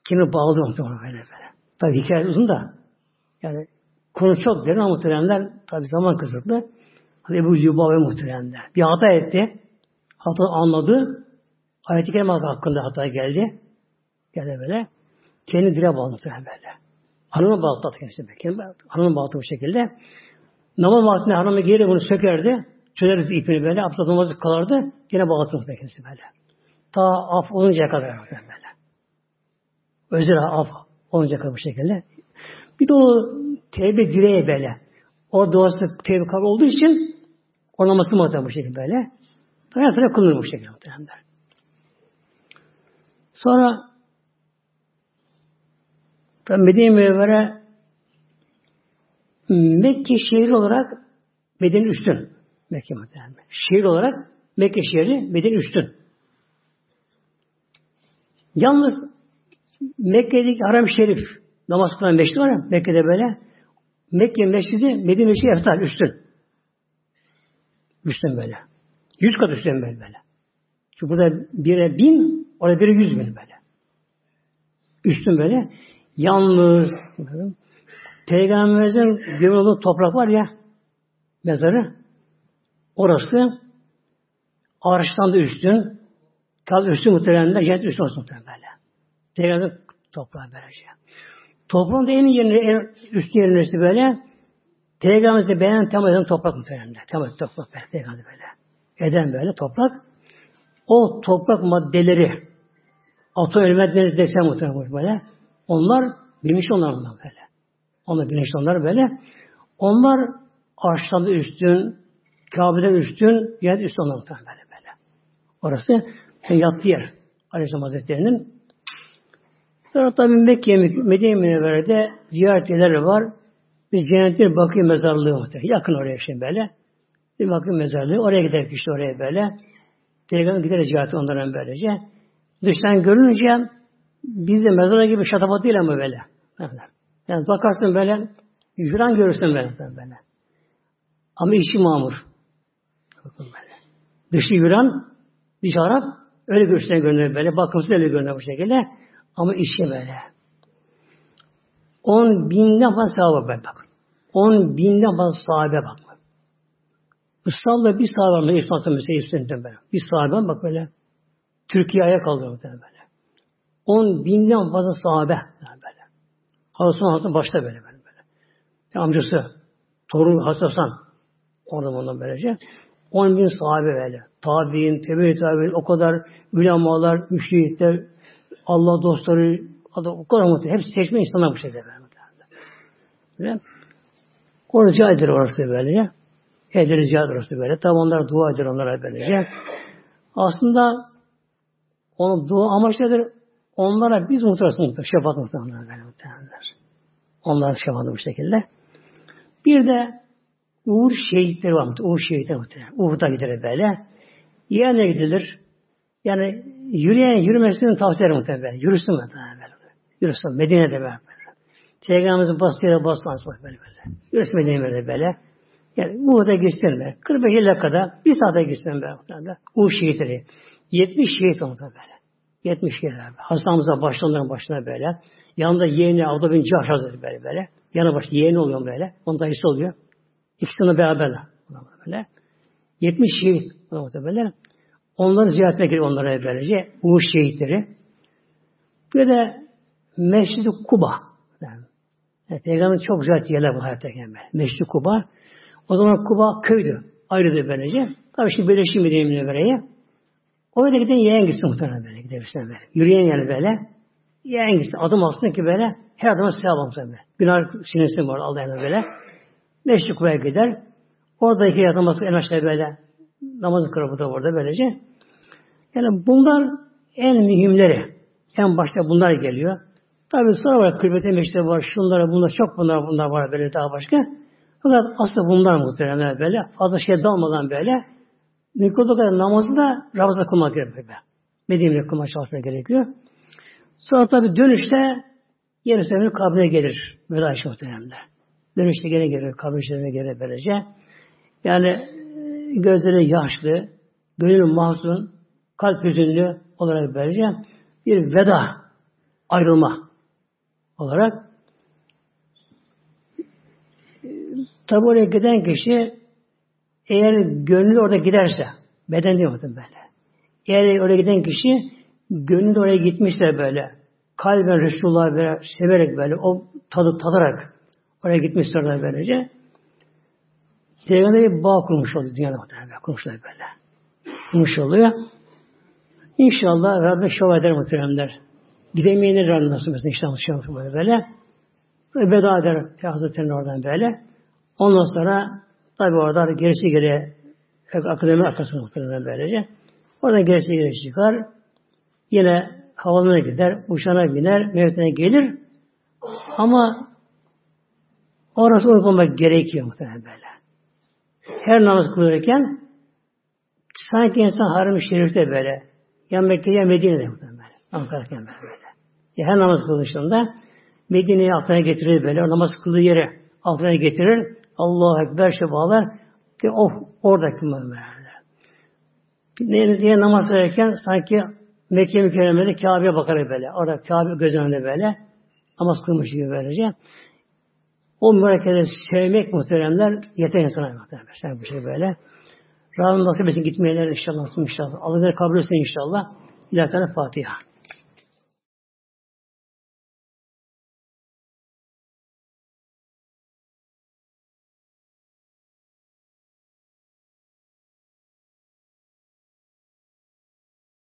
[0.08, 1.48] Kimi bağladı muhtemelen böyle böyle.
[1.78, 2.74] Tabi hikaye uzun da.
[3.42, 3.66] Yani
[4.14, 6.66] konu çok derin ama muhteremler tabi zaman kısıtlı.
[7.30, 8.60] Ebu Lübaba muhteremler.
[8.76, 9.60] Bir hata etti.
[10.18, 11.24] Hata anladı.
[11.86, 13.60] Ayet-i Kerime hakkında hata geldi.
[14.34, 14.86] Geldi böyle.
[15.46, 16.68] Kendi direğe bağladı muhterem böyle.
[17.30, 18.22] Hanımı bağlattı kendisi.
[18.88, 19.90] Hanımı bağlattı bu şekilde.
[20.78, 22.66] Namaz vaktinde hanımı geri bunu sökerdi.
[22.94, 23.82] Çözerdi ipini böyle.
[23.82, 24.80] Abdest namazı kalardı.
[25.12, 26.22] Yine bağlattı muhterem kendisi böyle.
[26.92, 27.02] Ta
[27.38, 28.63] af oluncaya kadar böyle.
[30.14, 30.68] Özel af
[31.38, 32.02] kadar bu şekilde.
[32.80, 33.34] Bir de o
[33.72, 34.80] tevbe direğe böyle.
[35.30, 37.16] O duası tevbe kabul olduğu için
[37.78, 39.10] o namazı bu şekilde böyle.
[39.74, 41.06] Her tarafı kılınır bu şekilde muhtemelen.
[43.34, 43.90] Sonra
[46.44, 47.64] tabi Medine Münevvere
[49.48, 50.86] Mekke şehri olarak
[51.60, 52.30] Medine üstün.
[52.70, 53.34] Mekke muhtemelen.
[53.48, 54.14] Şehir olarak
[54.56, 55.96] Mekke şehri Medine üstün.
[58.54, 59.13] Yalnız
[59.98, 61.18] Mekke'deki Haram Şerif
[61.68, 63.38] namaz kılan meşri var ya Mekke'de böyle.
[64.12, 66.12] Mekke meşridi Medine meşridi eftal üstün.
[68.04, 68.58] Üstün böyle.
[69.20, 70.16] Yüz kat üstün böyle böyle.
[70.96, 73.54] Çünkü burada bire bin, orada bire yüz bin böyle.
[75.04, 75.70] Üstün böyle.
[76.16, 76.88] Yalnız
[78.28, 80.50] Peygamberimizin gömülü olduğu toprak var ya
[81.44, 81.94] mezarı
[82.96, 83.60] orası
[84.82, 86.00] arştan da üstün
[86.64, 88.73] kal üstün muhtemelen cennet üstün olsun muhtemelen böyle.
[89.36, 89.72] Peygamber
[90.12, 90.86] toprağı böylece.
[91.68, 94.18] Toprağın da en yerine, en üst yerine böyle
[95.00, 96.94] Peygamberimizi beğenen temel eden toprak muhtemelen.
[97.08, 97.84] Temel toprak böyle.
[97.92, 98.44] Peygamber böyle.
[99.08, 99.90] Eden böyle toprak.
[100.86, 102.48] O toprak maddeleri
[103.36, 105.22] atom elementleri desen muhtemelen böyle.
[105.68, 106.04] Onlar
[106.44, 107.40] bilinç onlar böyle.
[108.06, 109.18] Onlar bilinç onlar böyle.
[109.78, 110.30] Onlar
[110.76, 111.96] arştan üstün,
[112.56, 114.90] Kabe'den üstün, yer üstün onlar böyle böyle.
[115.62, 115.92] Orası
[116.50, 117.12] yattığı yer.
[117.50, 118.53] Aleyhisselam Hazretleri'nin
[119.94, 123.24] Sonra tabi Mekke, Medine Münevvere'de ziyaret yerleri var.
[123.92, 125.74] Bir cennetin bakıyor mezarlığı muhtemelen.
[125.74, 126.70] Yakın oraya şimdi böyle.
[127.40, 128.22] Bir bakıyor mezarlığı.
[128.22, 129.50] Oraya gider işte oraya böyle.
[130.30, 131.86] Peygamber gider ziyaret onların böylece.
[132.64, 133.70] Dıştan görünce
[134.24, 136.18] biz de mezara gibi şatafat değil ama böyle.
[137.28, 138.28] Yani bakarsın böyle
[138.76, 139.68] yıran görürsün böyle.
[139.80, 140.14] böyle.
[141.36, 142.12] Ama işi mamur.
[143.24, 143.74] Bakın böyle.
[144.32, 145.06] Dışı yıran,
[145.62, 146.04] dışı Arap
[146.48, 147.56] öyle görüşten görünüyor böyle.
[147.56, 148.82] Bakımsız öyle görünüyor bu şekilde.
[149.36, 150.16] Ama işi böyle.
[152.02, 153.64] On binden fazla sahabe bak.
[153.64, 153.86] bak.
[154.32, 156.18] On binden fazla sahabe bak.
[157.46, 158.52] Israrla bir sahabe var.
[158.52, 159.76] İslam'sa mesela üstünden böyle.
[159.92, 160.88] Bir sahabe bak böyle.
[161.68, 163.04] Türkiye ayağa kaldırıyor böyle.
[163.86, 166.02] On binden fazla sahabe böyle.
[166.72, 167.84] Hasan Hasan başta böyle böyle.
[167.84, 168.20] böyle.
[168.94, 169.50] Yani amcası,
[170.12, 170.90] torun Hasan
[171.66, 172.58] orada bundan böylece.
[173.10, 174.22] On bin sahabe böyle.
[174.42, 178.06] Tabi'in, tebe tabi'in, o kadar ulemalar, müşrihitler,
[178.66, 179.60] Allah dostları,
[179.96, 180.78] o kadar muhtemelen.
[180.78, 181.82] Hepsi seçme insanlar bu şekilde.
[183.38, 183.60] Böyle.
[184.68, 186.10] Orada eder orası böylece.
[186.74, 187.78] Rica eder orası böyle.
[187.78, 189.46] Tabi onlar dua eder onlara böylece.
[190.36, 191.10] Aslında
[192.18, 193.32] onun dua amaçlıdır.
[193.76, 195.04] Onlara biz muhtarız muhtar.
[195.04, 196.76] Şefaat muhtarlar böyle muhtemelenler.
[197.44, 198.64] Onlar şefaatı bu şekilde.
[199.66, 200.24] Bir de
[200.86, 201.98] Uğur şehitleri var.
[202.00, 202.92] Uğur şehitleri muhtemelen.
[202.96, 204.06] Uğur'da gider böyle.
[204.68, 205.58] Yerine gidilir.
[206.24, 206.64] Yani
[206.98, 208.74] yürüyen yürümesini tavsiye ederim muhtemelen.
[208.74, 209.70] Yürüsün muhtemelen.
[210.20, 210.56] Yürüsün.
[210.56, 211.18] Medine'de böyle.
[212.06, 214.16] Peygamberimizin bastığı yere basmaz böyle böyle.
[214.32, 215.36] Yürüsün Medine'de böyle böyle.
[215.96, 217.16] Yani Uhud'a gitsin be.
[217.24, 219.06] 45 dakikada bir saate gitsin be.
[219.76, 220.44] Bu şehitleri.
[220.90, 222.14] 70 şehit oldu böyle.
[222.64, 223.16] 70 kere.
[223.36, 225.06] Hastamıza başlarından başına böyle.
[225.56, 227.68] Yanında yeğeni Abdullah bin Cahş Hazretleri böyle böyle.
[227.94, 229.14] Yanı başta yeğeni oluyor böyle.
[229.26, 229.92] Onun dayısı oluyor.
[230.60, 231.42] İkisini beraberler.
[232.06, 232.26] Böyle.
[233.00, 233.62] 70 şehit
[233.92, 234.52] böyle.
[235.16, 236.88] Onları ziyaretine geliyor onlara böylece.
[237.02, 237.86] Uğur şehitleri.
[239.14, 239.56] Bir de
[240.16, 241.14] Mescid-i Kuba.
[241.60, 244.38] Yani, Peygamber çok güzel yerler bu hayatta gelme.
[244.52, 245.24] Mescid-i Kuba.
[245.88, 247.04] O zaman Kuba köydü.
[247.30, 248.08] Ayrıdı böylece.
[248.36, 249.82] Tabii şimdi birleşim Medine Münevvere'ye.
[250.74, 252.78] Orada giden yeğen gitsin muhtemelen böyle gidebilirsin böyle.
[252.94, 253.78] Yürüyen yani böyle.
[254.44, 254.96] Yeğen gitsin.
[254.98, 255.96] Adım alsın ki böyle.
[256.16, 257.20] Her adıma sevap alsın böyle.
[257.38, 257.56] Günah
[257.92, 259.04] sinirsin var Allah'ına böyle.
[259.84, 260.82] Meşri Kuba'ya gider.
[261.40, 262.98] Orada iki yatılması en aşağı böyle.
[263.60, 264.84] Namazı kırıp da orada böylece.
[265.94, 266.70] Yani bunlar
[267.16, 268.14] en mühimleri.
[268.58, 269.80] En başta bunlar geliyor.
[270.32, 271.84] Tabi sonra var kırbete meşri var.
[271.94, 274.16] Şunlara bunlar çok bunlar bunlar var böyle daha başka.
[274.82, 276.58] Fakat aslında bunlar muhtemelen böyle.
[276.78, 278.04] Fazla şey dalmadan böyle.
[278.74, 281.06] Mümkün kadar namazı da Ramazan kılmak gerekiyor.
[281.68, 283.06] Medine'de kılmak çalışmak gerekiyor.
[283.98, 284.96] Sonra tabi dönüşte
[285.84, 287.18] yeni sefer kabrine gelir.
[287.30, 288.18] Böyle Ayşe muhteremler.
[288.78, 289.52] Dönüşte gene gelir.
[289.52, 290.72] Kabrin gelir böylece.
[291.64, 292.08] Yani
[292.82, 293.88] gözleri yaşlı,
[294.38, 295.30] gönül mahzun,
[295.76, 297.42] kalp hüzünlü olarak böylece
[298.06, 298.70] bir veda,
[299.48, 299.98] ayrılma
[300.98, 301.32] olarak
[304.86, 306.14] tabi oraya giden kişi
[307.08, 308.64] eğer gönlü orada giderse,
[309.08, 310.04] beden değil böyle.
[310.66, 311.68] Eğer oraya giden kişi
[312.30, 313.90] gönlü oraya gitmişse böyle,
[314.36, 317.74] kalben Resulullah'ı severek böyle, o tadı tadarak
[318.24, 319.50] oraya gitmişse orada böylece,
[321.08, 323.00] Peygamber'e bir bağ kurmuş oluyor dünyada muhtemelen.
[323.02, 323.64] Kurmuşlar böyle.
[324.50, 325.10] Kurmuş oluyor.
[326.38, 328.38] İnşallah Rabbim şova eder muhteremler.
[328.94, 331.26] Gidemeyenler Rabbim nasıl mesela inşallah şova böyle böyle.
[332.16, 334.20] Veda eder Hazretleri'nin oradan böyle.
[334.78, 335.62] Ondan sonra
[335.98, 337.34] tabi orada gerisi geriye
[338.04, 339.68] akademi arkasına muhtemelen böylece.
[340.22, 341.46] Oradan gerisi geriye çıkar.
[342.30, 345.58] Yine havalarına gider, uçağına biner, mevtine gelir.
[346.56, 347.08] Ama
[348.56, 350.43] orası unutmamak gerekiyor muhtemelen böyle.
[351.64, 352.78] Her namaz kılırken
[354.10, 355.82] sanki insan haram-ı şerifte böyle.
[356.30, 357.70] Ya Mekke'de ya Medine'de muhtemelen.
[357.92, 358.84] Namaz kılarken böyle.
[359.36, 360.54] Ya her namaz kılışında
[361.10, 362.42] Medine'yi altına getirir böyle.
[362.42, 364.56] O namaz kıldığı yere altına getirir.
[364.76, 366.04] Allahu Ekber şey bağlar.
[366.60, 366.90] Ki oh
[367.22, 368.14] oradaki müminler.
[369.60, 371.40] Ne diye namaz kılarken sanki
[371.90, 373.72] Mekke mükerremede Kabe'ye bakar böyle.
[373.72, 375.16] Orada Kabe göz önünde böyle.
[375.80, 376.92] Namaz kılmış gibi böylece.
[378.24, 381.34] O mübarekleri sevmek muhteremler yeter insana muhteremler.
[381.42, 382.16] Sen bu şey böyle.
[382.98, 384.58] Rabbim nasip etsin gitmeyenler inşallah.
[384.58, 384.98] inşallah.
[385.00, 386.22] Allah'ın kabul etsin inşallah.
[386.72, 387.52] İlahi Fatiha.